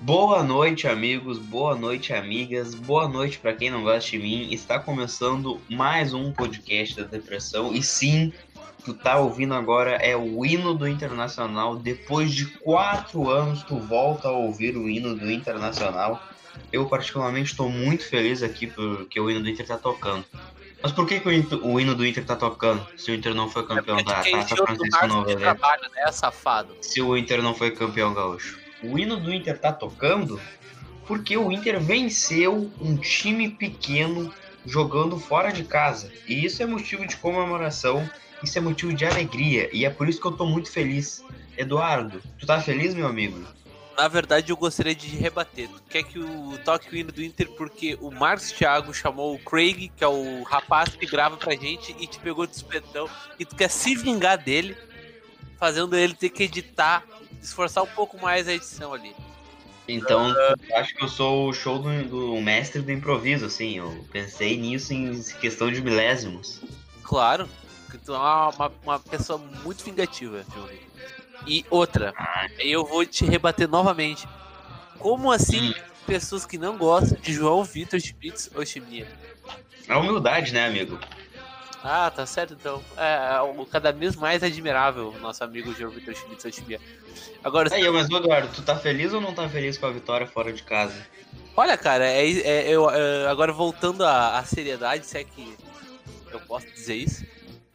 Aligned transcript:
Boa 0.00 0.42
noite, 0.42 0.86
amigos. 0.86 1.38
Boa 1.38 1.74
noite, 1.74 2.12
amigas. 2.12 2.74
Boa 2.74 3.08
noite 3.08 3.38
para 3.38 3.54
quem 3.54 3.70
não 3.70 3.82
gosta 3.82 4.10
de 4.10 4.18
mim. 4.18 4.52
Está 4.52 4.78
começando 4.78 5.60
mais 5.70 6.12
um 6.12 6.32
podcast 6.32 6.96
da 6.96 7.06
depressão. 7.06 7.72
E 7.74 7.82
sim, 7.82 8.32
tu 8.84 8.92
tá 8.92 9.18
ouvindo 9.18 9.54
agora 9.54 9.92
é 9.92 10.16
o 10.16 10.44
hino 10.44 10.74
do 10.74 10.86
Internacional. 10.86 11.76
Depois 11.76 12.32
de 12.32 12.46
quatro 12.46 13.30
anos, 13.30 13.62
tu 13.62 13.78
volta 13.78 14.28
a 14.28 14.32
ouvir 14.32 14.76
o 14.76 14.88
hino 14.88 15.14
do 15.14 15.30
Internacional. 15.30 16.22
Eu, 16.72 16.86
particularmente, 16.86 17.52
estou 17.52 17.70
muito 17.70 18.06
feliz 18.06 18.42
aqui 18.42 18.66
porque 18.66 19.18
o 19.18 19.30
hino 19.30 19.42
do 19.42 19.48
Inter 19.48 19.66
tá 19.66 19.78
tocando. 19.78 20.24
Mas 20.82 20.92
por 20.92 21.06
que, 21.06 21.18
que 21.18 21.28
o, 21.28 21.80
hino 21.80 21.94
do 21.94 22.04
Inter 22.04 22.26
tá 22.26 22.36
tocando 22.36 22.86
se 22.94 23.10
o 23.10 23.14
Inter 23.14 23.34
não 23.34 23.48
foi 23.48 23.66
campeão 23.66 23.98
é 23.98 24.02
da 24.02 24.16
Taça 24.16 24.54
Francisco 24.54 25.24
trabalho, 25.38 25.82
né, 25.94 26.12
safado? 26.12 26.76
Se 26.82 27.00
o 27.00 27.16
Inter 27.16 27.40
não 27.40 27.54
foi 27.54 27.70
campeão 27.70 28.12
gaúcho. 28.12 28.63
O 28.90 28.98
hino 28.98 29.16
do 29.16 29.32
Inter 29.32 29.58
tá 29.58 29.72
tocando 29.72 30.40
porque 31.06 31.36
o 31.36 31.52
Inter 31.52 31.80
venceu 31.80 32.70
um 32.80 32.96
time 32.96 33.50
pequeno 33.50 34.32
jogando 34.64 35.18
fora 35.18 35.52
de 35.52 35.64
casa. 35.64 36.10
E 36.26 36.44
isso 36.44 36.62
é 36.62 36.66
motivo 36.66 37.06
de 37.06 37.16
comemoração, 37.16 38.08
isso 38.42 38.58
é 38.58 38.60
motivo 38.60 38.94
de 38.94 39.04
alegria. 39.04 39.68
E 39.72 39.84
é 39.84 39.90
por 39.90 40.08
isso 40.08 40.20
que 40.20 40.26
eu 40.26 40.32
tô 40.32 40.46
muito 40.46 40.70
feliz. 40.70 41.22
Eduardo, 41.56 42.20
tu 42.38 42.46
tá 42.46 42.60
feliz, 42.60 42.94
meu 42.94 43.06
amigo? 43.06 43.44
Na 43.96 44.08
verdade, 44.08 44.50
eu 44.50 44.56
gostaria 44.56 44.94
de 44.94 45.06
rebater. 45.06 45.68
Tu 45.68 45.82
quer 45.88 46.02
que 46.02 46.18
o 46.18 46.58
toque 46.64 46.92
o 46.92 46.96
hino 46.96 47.12
do 47.12 47.22
Inter 47.22 47.48
porque 47.52 47.96
o 48.00 48.10
Marcos 48.10 48.50
Thiago 48.50 48.92
chamou 48.92 49.34
o 49.34 49.38
Craig, 49.38 49.88
que 49.96 50.02
é 50.02 50.08
o 50.08 50.42
rapaz 50.42 50.96
que 50.96 51.06
grava 51.06 51.36
pra 51.36 51.54
gente, 51.54 51.94
e 52.00 52.06
te 52.06 52.18
pegou 52.18 52.44
de 52.44 52.56
espetão. 52.56 53.08
E 53.38 53.44
tu 53.44 53.54
quer 53.54 53.70
se 53.70 53.94
vingar 53.94 54.36
dele, 54.36 54.76
fazendo 55.60 55.96
ele 55.96 56.14
ter 56.14 56.30
que 56.30 56.42
editar, 56.42 57.04
esforçar 57.44 57.84
um 57.84 57.88
pouco 57.88 58.20
mais 58.20 58.48
a 58.48 58.54
edição 58.54 58.92
ali. 58.92 59.14
Então, 59.86 60.32
uh, 60.32 60.76
acho 60.76 60.94
que 60.94 61.04
eu 61.04 61.08
sou 61.08 61.50
o 61.50 61.52
show 61.52 61.78
do, 61.78 62.04
do, 62.04 62.40
mestre 62.40 62.80
do 62.80 62.90
improviso, 62.90 63.44
assim. 63.44 63.76
Eu 63.76 64.04
pensei 64.10 64.56
nisso 64.56 64.94
em 64.94 65.22
questão 65.40 65.70
de 65.70 65.82
milésimos. 65.82 66.62
Claro, 67.02 67.46
que 67.90 67.98
tu 67.98 68.14
é 68.14 68.18
uma, 68.18 68.72
uma 68.82 68.98
pessoa 68.98 69.38
muito 69.62 69.84
vingativa, 69.84 70.42
Johnny. 70.54 70.80
E 71.46 71.66
outra, 71.68 72.14
eu 72.58 72.84
vou 72.84 73.04
te 73.04 73.26
rebater 73.26 73.68
novamente. 73.68 74.26
Como 74.98 75.30
assim 75.30 75.70
hum. 75.70 75.74
pessoas 76.06 76.46
que 76.46 76.56
não 76.56 76.78
gostam 76.78 77.20
de 77.20 77.34
João 77.34 77.62
Vitor 77.62 78.00
Spitz 78.00 78.50
Oshimia? 78.54 79.06
É 79.86 79.94
humildade, 79.94 80.54
né, 80.54 80.66
amigo? 80.66 80.98
Ah, 81.84 82.10
tá 82.10 82.24
certo 82.24 82.54
então. 82.54 82.82
É, 82.96 83.36
é 83.36 83.66
cada 83.70 83.92
vez 83.92 84.16
mais 84.16 84.42
admirável 84.42 85.10
o 85.14 85.20
nosso 85.20 85.44
amigo 85.44 85.74
João 85.74 85.90
Vitor 85.90 86.14
Oshimia. 86.46 86.80
Agora. 87.44 87.72
Aí, 87.74 87.88
mas 87.90 88.08
Eduardo, 88.08 88.48
tu 88.54 88.62
tá 88.62 88.74
feliz 88.74 89.12
ou 89.12 89.20
não 89.20 89.34
tá 89.34 89.46
feliz 89.50 89.76
com 89.76 89.84
a 89.84 89.90
vitória 89.90 90.26
fora 90.26 90.50
de 90.50 90.62
casa? 90.62 91.06
Olha, 91.54 91.76
cara, 91.76 92.06
é, 92.06 92.26
é 92.26 92.70
eu, 92.70 92.88
é, 92.88 93.28
agora 93.28 93.52
voltando 93.52 94.02
à, 94.02 94.38
à, 94.38 94.44
seriedade, 94.44 95.04
se 95.04 95.18
é 95.18 95.24
que 95.24 95.54
eu 96.32 96.40
posso 96.40 96.66
dizer 96.72 96.96
isso, 96.96 97.22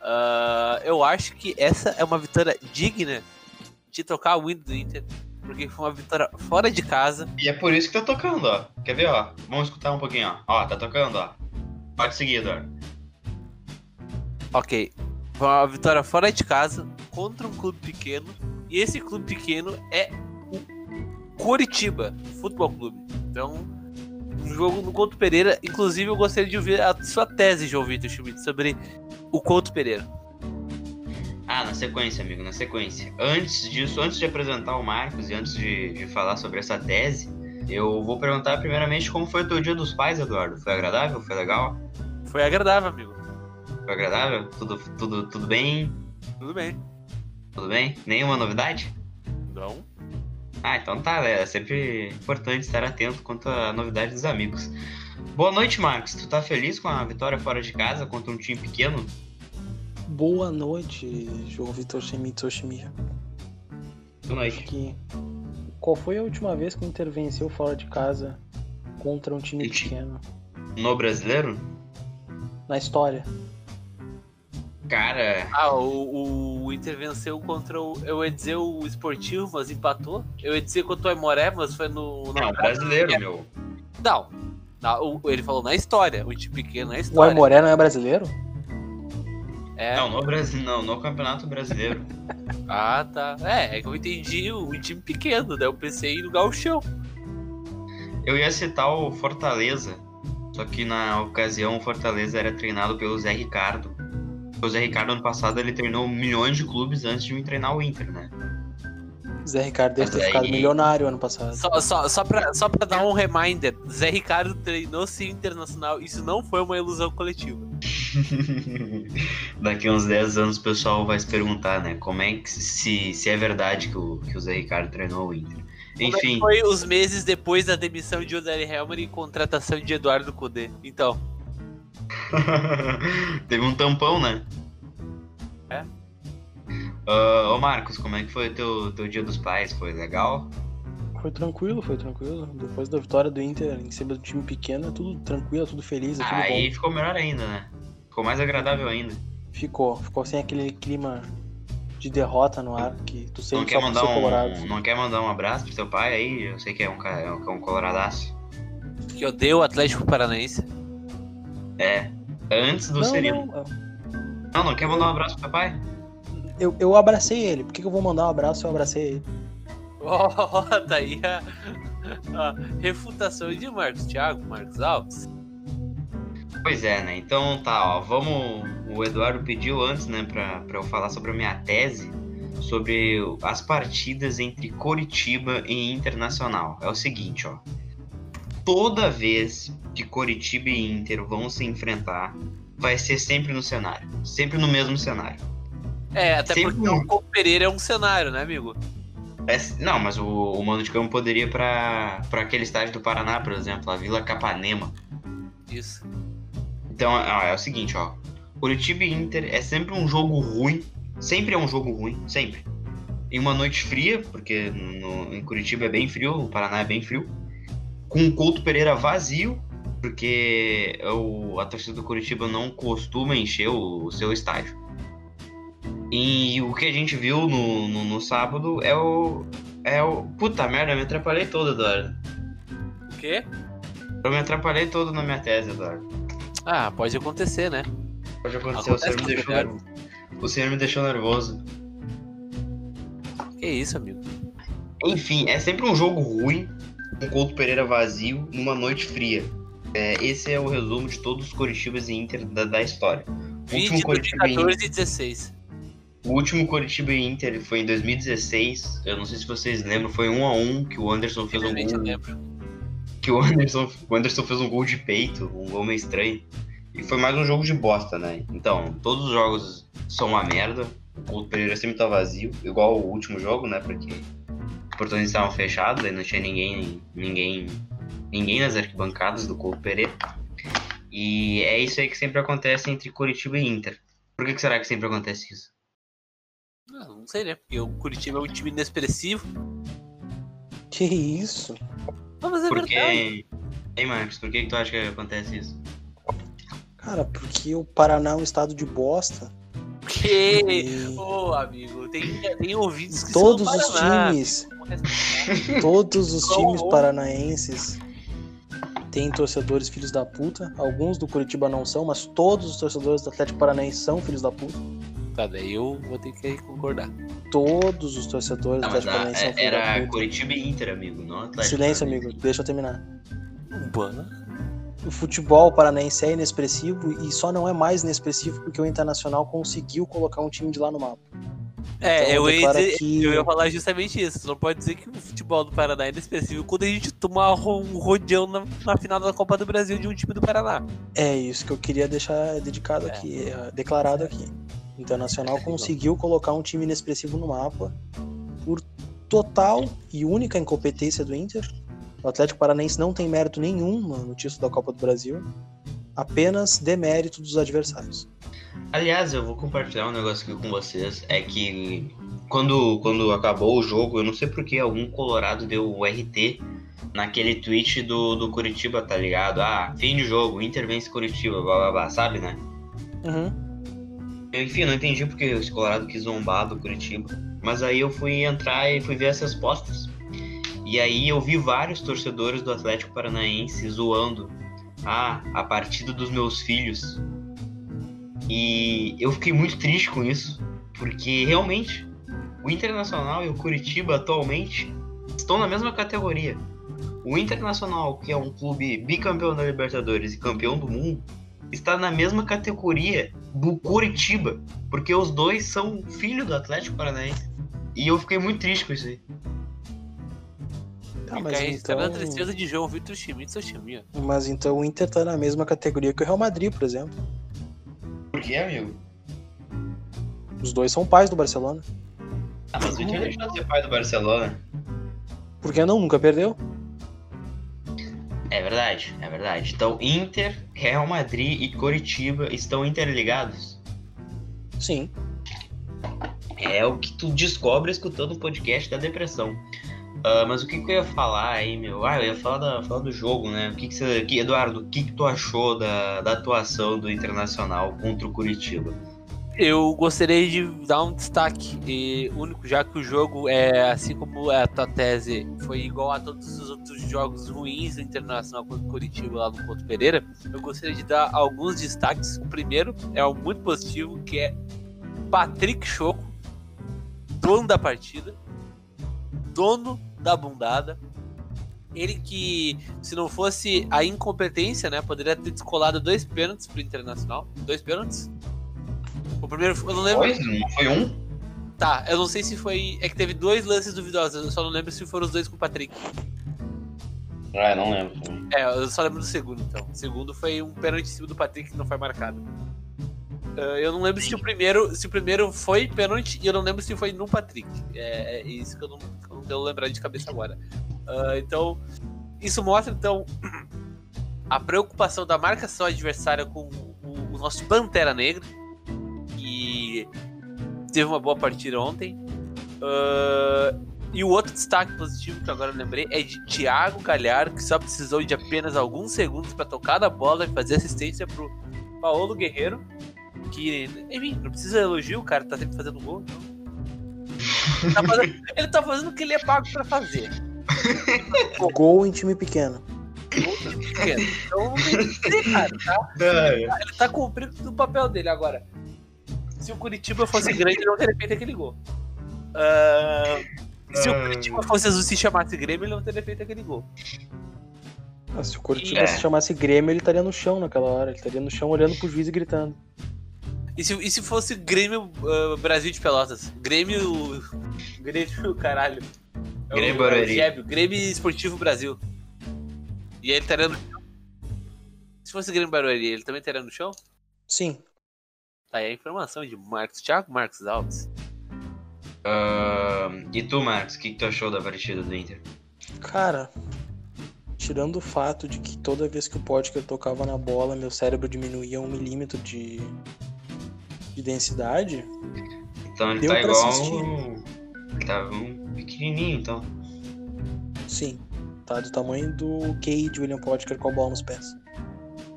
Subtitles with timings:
[0.01, 3.21] uh, eu acho que essa é uma vitória digna
[3.91, 5.03] de tocar o win do Inter,
[5.43, 7.29] porque foi uma vitória fora de casa.
[7.37, 8.65] E é por isso que tá tocando, ó.
[8.83, 9.33] Quer ver, ó?
[9.47, 10.61] Vamos escutar um pouquinho, ó.
[10.61, 11.29] Ó, tá tocando, ó.
[11.95, 12.78] Pode seguir, Eduardo.
[14.53, 14.91] Ok.
[15.33, 18.27] Foi uma vitória fora de casa contra um clube pequeno.
[18.69, 20.09] E esse clube pequeno é
[20.51, 22.97] o Coritiba Futebol Clube.
[23.29, 23.65] Então,
[24.43, 25.57] um jogo no Couto Pereira.
[25.63, 28.75] Inclusive, eu gostaria de ouvir a sua tese, João Vitor Schmidt, sobre
[29.31, 30.05] o Couto Pereira.
[31.47, 33.11] Ah, na sequência, amigo, na sequência.
[33.19, 37.27] Antes disso, antes de apresentar o Marcos e antes de, de falar sobre essa tese,
[37.67, 40.57] eu vou perguntar primeiramente como foi o teu dia dos pais, Eduardo.
[40.57, 41.21] Foi agradável?
[41.21, 41.75] Foi legal?
[42.25, 43.18] Foi agradável, amigo.
[43.89, 44.47] Foi agradável?
[44.51, 45.91] Tudo, tudo, tudo bem?
[46.37, 46.79] Tudo bem.
[47.51, 47.97] Tudo bem?
[48.05, 48.93] Nenhuma novidade?
[49.55, 49.83] Não.
[50.61, 54.69] Ah, então tá, é sempre importante estar atento quanto à novidade dos amigos.
[55.35, 56.13] Boa noite, Marcos.
[56.13, 59.03] Tu tá feliz com a vitória fora de casa contra um time pequeno?
[60.07, 62.93] Boa noite, João Vitor Shemitsushimiya.
[64.27, 64.65] Boa noite.
[64.65, 64.95] Que...
[65.79, 68.37] Qual foi a última vez que o Inter venceu fora de casa
[68.99, 70.21] contra um time pequeno?
[70.77, 71.59] No brasileiro?
[72.67, 73.23] Na história.
[74.89, 75.47] Cara.
[75.53, 77.93] Ah, o, o Inter venceu contra o.
[78.03, 80.25] Eu ia dizer o esportivo, mas empatou.
[80.41, 82.23] Eu ia dizer contra o Aimoré, mas foi no.
[82.23, 83.19] no não, brasileiro, é.
[83.19, 83.45] meu.
[84.03, 84.27] Não.
[84.81, 85.21] não.
[85.25, 87.19] Ele falou na história, o time pequeno na história.
[87.19, 88.25] O Aimoré não é brasileiro?
[89.77, 89.95] É.
[89.95, 92.05] Não, no Brasil, não, no Campeonato Brasileiro.
[92.67, 93.37] ah, tá.
[93.43, 96.81] É, é que eu entendi o, o time pequeno, daí eu pensei no Gauchão.
[98.25, 99.97] Eu ia citar o Fortaleza,
[100.53, 103.98] só que na ocasião o Fortaleza era treinado pelo Zé Ricardo.
[104.61, 107.81] O Zé Ricardo ano passado ele treinou milhões de clubes antes de me treinar o
[107.81, 108.29] Inter, né?
[109.47, 110.27] Zé Ricardo deve ter aí...
[110.27, 111.55] ficado milionário ano passado.
[111.55, 116.23] Só, só, só, pra, só pra dar um reminder, Zé Ricardo treinou sim internacional, isso
[116.23, 117.59] não foi uma ilusão coletiva.
[119.59, 121.95] Daqui uns 10 anos o pessoal vai se perguntar, né?
[121.95, 125.33] Como é que se, se é verdade que o, que o Zé Ricardo treinou o
[125.33, 125.57] Inter.
[125.95, 126.37] Como Enfim.
[126.37, 130.69] É foi os meses depois da demissão de Odair Helmer e contratação de Eduardo Cudê.
[130.83, 131.19] Então.
[133.47, 134.43] Teve um tampão, né?
[135.69, 135.83] É.
[137.07, 139.73] Uh, ô Marcos, como é que foi o teu, teu dia dos pais?
[139.73, 140.47] Foi legal?
[141.21, 142.45] Foi tranquilo, foi tranquilo.
[142.53, 145.81] Depois da vitória do Inter em cima do time pequeno, é tudo tranquilo, é tudo
[145.81, 146.19] feliz.
[146.19, 146.73] É tudo Aí bom.
[146.73, 147.67] ficou melhor ainda, né?
[148.07, 149.13] Ficou mais agradável ainda.
[149.51, 151.21] Ficou, ficou sem aquele clima
[151.97, 154.65] de derrota no ar que tu sempre não quer mandar um, colorado.
[154.65, 156.43] Não quer mandar um abraço pro teu pai aí?
[156.43, 158.35] Eu sei que é um, é um, é um coloradaço.
[159.17, 160.63] Que odeia o Atlético Paranaense.
[161.77, 162.09] É,
[162.51, 163.63] antes do não, Não.
[164.53, 165.79] não, não quer mandar um abraço pro teu pai?
[166.59, 167.63] Eu, eu abracei ele.
[167.63, 169.23] Por que, que eu vou mandar um abraço se eu abracei ele?
[170.01, 171.41] Oh, tá aí a,
[172.35, 175.29] a refutação de Marcos Thiago, Marcos Alves.
[176.63, 177.17] Pois é, né?
[177.17, 178.67] Então tá, ó, vamos.
[178.89, 182.11] O Eduardo pediu antes, né, pra, pra eu falar sobre a minha tese
[182.61, 186.77] sobre as partidas entre Coritiba e Internacional.
[186.81, 187.57] É o seguinte, ó.
[188.71, 192.35] Toda vez que Coritiba e Inter vão se enfrentar,
[192.77, 194.07] vai ser sempre no cenário.
[194.23, 195.39] Sempre no mesmo cenário.
[196.13, 198.75] É, até Sempre porque o Couto Pereira é um cenário, né, amigo?
[199.47, 202.99] É, não, mas o, o mando de campo poderia ir pra, pra aquele estádio do
[202.99, 204.93] Paraná, por exemplo, a Vila Capanema.
[205.71, 206.05] Isso.
[206.91, 208.13] Então, ó, é o seguinte, ó.
[208.59, 210.83] Curitiba e Inter é sempre um jogo ruim.
[211.19, 212.63] Sempre é um jogo ruim, sempre.
[213.31, 217.01] Em uma noite fria, porque no, em Curitiba é bem frio, o Paraná é bem
[217.01, 217.27] frio.
[218.09, 219.61] Com o Couto Pereira vazio,
[220.01, 224.77] porque o, a torcida do Curitiba não costuma encher o, o seu estádio.
[226.11, 229.45] E o que a gente viu no, no, no, sábado é o.
[229.83, 230.23] É o.
[230.37, 232.15] Puta merda, eu me atrapalhei todo, Eduardo.
[233.13, 233.45] O quê?
[234.23, 236.07] Eu me atrapalhei todo na minha tese, Eduardo.
[236.65, 237.83] Ah, pode acontecer, né?
[238.41, 239.85] Pode acontecer, Acontece o senhor me deixou nervoso.
[240.41, 241.63] O senhor me deixou nervoso.
[243.59, 244.21] Que isso, amigo?
[245.03, 246.67] Enfim, é sempre um jogo ruim,
[247.21, 249.43] um Couto Pereira vazio, numa noite fria.
[249.93, 253.25] É, esse é o resumo de todos os Corintibas e Inter da, da história.
[253.27, 255.53] O último Coritiba 2014 e 16.
[256.25, 259.03] O último Coritiba e Inter foi em 2016.
[259.05, 261.73] Eu não sei se vocês lembram, foi um a um que o Anderson fez um
[261.73, 262.37] gol.
[263.21, 266.41] Que o Anderson, o Anderson fez um gol de peito, um gol meio estranho.
[266.93, 268.43] E foi mais um jogo de bosta, né?
[268.53, 270.87] Então, todos os jogos são uma merda.
[271.31, 273.79] O Pereira sempre tá vazio, igual o último jogo, né?
[273.79, 274.13] Porque
[274.99, 277.67] portões estavam fechados, aí não tinha ninguém, ninguém,
[278.29, 280.11] ninguém nas arquibancadas do Couto Pereira.
[281.09, 283.97] E é isso aí que sempre acontece entre Curitiba e Inter.
[284.35, 285.71] Por que, que será que sempre acontece isso?
[286.89, 287.55] Não, ah, não sei, né?
[287.55, 289.47] Porque o Curitiba é um time inexpressivo.
[290.91, 291.75] Que isso?
[292.41, 292.93] Não, mas é porque...
[292.93, 293.47] verdade.
[293.95, 295.81] Ei, Marcos, por que, que tu acha que acontece isso?
[296.97, 299.49] Cara, porque o Paraná é um estado de bosta.
[300.09, 301.07] Que?
[301.15, 304.67] Ô, oh, amigo, tem, tem ouvidos que Todos são os times.
[305.81, 307.99] Todos os times paranaenses
[309.11, 310.73] têm torcedores filhos da puta.
[310.77, 314.51] Alguns do Curitiba não são, mas todos os torcedores do Atlético Paranaense são filhos da
[314.51, 314.77] puta.
[315.35, 317.09] Tá, daí eu vou ter que concordar.
[317.51, 319.91] Todos os torcedores não, do Atlético Paranaense são filhos da puta.
[319.91, 321.63] Era Curitiba e Inter, amigo, não Atlético.
[321.63, 323.05] Silêncio, amigo, deixa eu terminar.
[323.93, 324.38] Bana
[325.05, 330.05] o futebol paranaense é inexpressivo e só não é mais inexpressivo porque o Internacional conseguiu
[330.05, 331.19] colocar um time de lá no mapa.
[332.01, 333.23] É, então, eu, ia dizer, que...
[333.23, 334.39] eu ia falar justamente isso.
[334.39, 337.53] Você não pode dizer que o futebol do Paraná é inexpressivo quando a gente toma
[337.53, 340.85] um rodeão na, na, final da Copa do Brasil de um time do Paraná.
[341.13, 343.09] É isso que eu queria deixar dedicado é.
[343.09, 344.45] aqui, é, declarado aqui.
[344.97, 347.93] O Internacional é, conseguiu colocar um time inexpressivo no mapa
[348.63, 348.81] por
[349.27, 351.69] total e única incompetência do Inter
[352.23, 355.43] o Atlético Paranaense não tem mérito nenhum no título da Copa do Brasil,
[356.15, 358.27] apenas demérito dos adversários.
[358.91, 361.23] Aliás, eu vou compartilhar um negócio aqui com vocês.
[361.29, 362.13] É que
[362.49, 366.59] quando, quando acabou o jogo, eu não sei porque algum colorado deu o RT
[367.13, 369.61] naquele tweet do, do Curitiba, tá ligado?
[369.61, 372.57] Ah, fim de jogo, Inter vence Curitiba, blá blá blá, sabe, né?
[373.23, 373.69] Uhum.
[374.53, 377.29] Enfim, não entendi porque o Colorado quis zombar do Curitiba.
[377.61, 380.08] Mas aí eu fui entrar e fui ver as respostas.
[380.89, 384.49] E aí eu vi vários torcedores do Atlético Paranaense zoando
[385.05, 387.21] ah, a partida dos meus filhos.
[388.49, 390.59] E eu fiquei muito triste com isso,
[390.97, 392.09] porque realmente
[392.63, 394.91] o Internacional e o Curitiba atualmente
[395.37, 396.57] estão na mesma categoria.
[397.23, 401.23] O Internacional, que é um clube bicampeão da Libertadores e campeão do mundo,
[401.71, 404.59] está na mesma categoria do Curitiba,
[404.89, 407.47] porque os dois são filhos do Atlético Paranaense.
[407.95, 409.19] E eu fiquei muito triste com isso aí.
[411.29, 411.99] Tá, mas então...
[411.99, 414.03] na tristeza de João Vitor Schmidt, seu time.
[414.23, 417.13] Mas então o Inter tá na mesma categoria que o Real Madrid, por exemplo.
[418.31, 418.95] Por que, amigo?
[420.61, 421.83] Os dois são pais do Barcelona.
[422.73, 424.59] Ah, mas o Inter deixou de ser pai do Barcelona.
[425.61, 425.99] Por que não?
[425.99, 426.57] Nunca perdeu?
[428.49, 429.73] É verdade, é verdade.
[429.75, 433.79] Então, Inter, Real Madrid e Coritiba estão interligados?
[434.79, 435.11] Sim.
[436.57, 439.55] É o que tu descobre escutando o podcast da depressão.
[440.19, 442.05] Uh, mas o que, que, eu ia falar aí, meu?
[442.05, 443.69] Ah, eu ia falar, da, falar do jogo, né?
[443.69, 444.21] O que, que você.
[444.25, 448.93] Que, Eduardo, o que, que tu achou da, da atuação do Internacional contra o Curitiba?
[449.55, 454.49] Eu gostaria de dar um destaque e único, já que o jogo é assim como
[454.49, 458.85] é a tua tese foi igual a todos os outros jogos ruins do Internacional contra
[458.85, 460.23] o Curitiba lá no Ponto Pereira.
[460.45, 462.37] Eu gostaria de dar alguns destaques.
[462.37, 464.55] O primeiro é um muito positivo, que é
[465.29, 466.23] Patrick Choco,
[467.41, 468.33] dono da partida,
[469.53, 470.99] dono da bundada.
[471.95, 477.47] Ele que, se não fosse a incompetência, né, poderia ter descolado dois pênaltis pro Internacional.
[477.65, 478.29] Dois pênaltis?
[479.41, 480.21] O primeiro, eu não lembro.
[480.21, 480.39] Dois?
[480.39, 481.29] Não foi um?
[481.77, 482.99] Tá, eu não sei se foi.
[483.01, 485.55] É que teve dois lances duvidosos, eu só não lembro se foram os dois com
[485.55, 485.93] o Patrick.
[487.55, 488.47] Ah, eu não lembro.
[488.53, 489.87] É, eu só lembro do segundo, então.
[489.89, 492.39] O segundo foi um pênalti em cima do Patrick que não foi marcado.
[493.59, 496.61] Uh, eu não lembro se o primeiro, se o primeiro foi pênalti e eu não
[496.61, 497.67] lembro se foi no Patrick.
[497.93, 500.57] É, é isso que eu não, que eu não devo lembrar de cabeça agora.
[501.05, 501.77] Uh, então,
[502.39, 503.25] isso mostra então
[504.49, 506.69] a preocupação da marcação adversária com
[507.03, 508.43] o, o nosso Pantera Negra,
[509.35, 510.07] que
[510.93, 512.15] teve uma boa partida ontem.
[512.15, 517.77] Uh, e o outro destaque positivo que agora lembrei é de Thiago Galhardo, que só
[517.77, 521.49] precisou de apenas alguns segundos para tocar na bola e fazer assistência pro
[522.01, 522.83] Paulo Guerreiro.
[523.51, 526.21] Que, enfim, não precisa elogio, o cara tá sempre fazendo gol.
[526.21, 526.59] Então.
[527.93, 530.29] Tá fazendo, ele tá fazendo o que ele é pago para fazer.
[531.73, 532.83] Gol em time pequeno.
[533.33, 534.21] Gol em time pequeno.
[534.45, 534.73] Então,
[535.45, 536.13] não cara, tá?
[536.21, 536.63] É.
[536.63, 538.65] Ele tá cumprindo o papel dele agora.
[539.59, 541.75] Se o Curitiba fosse grande, ele não teria feito aquele gol.
[542.49, 546.85] Uh, se o Curitiba fosse azul se chamasse Grêmio, ele não teria feito aquele gol.
[548.37, 549.07] Ah, se o Curitiba é.
[549.07, 551.11] se chamasse Grêmio, ele estaria no chão naquela hora.
[551.11, 552.75] Ele estaria no chão olhando pro juiz e gritando.
[553.79, 556.49] E se, e se fosse Grêmio uh, Brasil de Pelotas?
[556.57, 557.41] Grêmio.
[558.01, 559.01] Grêmio, caralho.
[559.69, 560.41] É Grêmio Barueri.
[560.41, 561.97] É Grêmio Esportivo Brasil.
[563.23, 564.03] E ele estaria no chão?
[565.23, 566.91] Se fosse Grêmio Barueri, ele também estaria no chão?
[567.47, 567.81] Sim.
[568.69, 571.09] Tá aí a informação de Marcos Thiago Marcos Alves.
[572.25, 575.41] Uh, e tu, Marcos, o que, que tu achou da partida do Inter?
[576.01, 576.51] Cara,
[577.57, 581.29] tirando o fato de que toda vez que o Potker tocava na bola, meu cérebro
[581.29, 582.81] diminuía um milímetro de,
[584.19, 585.05] de densidade.
[585.93, 586.81] Então ele tá igual.
[586.91, 587.43] Um...
[587.91, 589.63] Ele tava um pequenininho, então.
[590.87, 591.19] Sim,
[591.65, 594.55] tá do tamanho do Cade William Potker com a bola nos pés.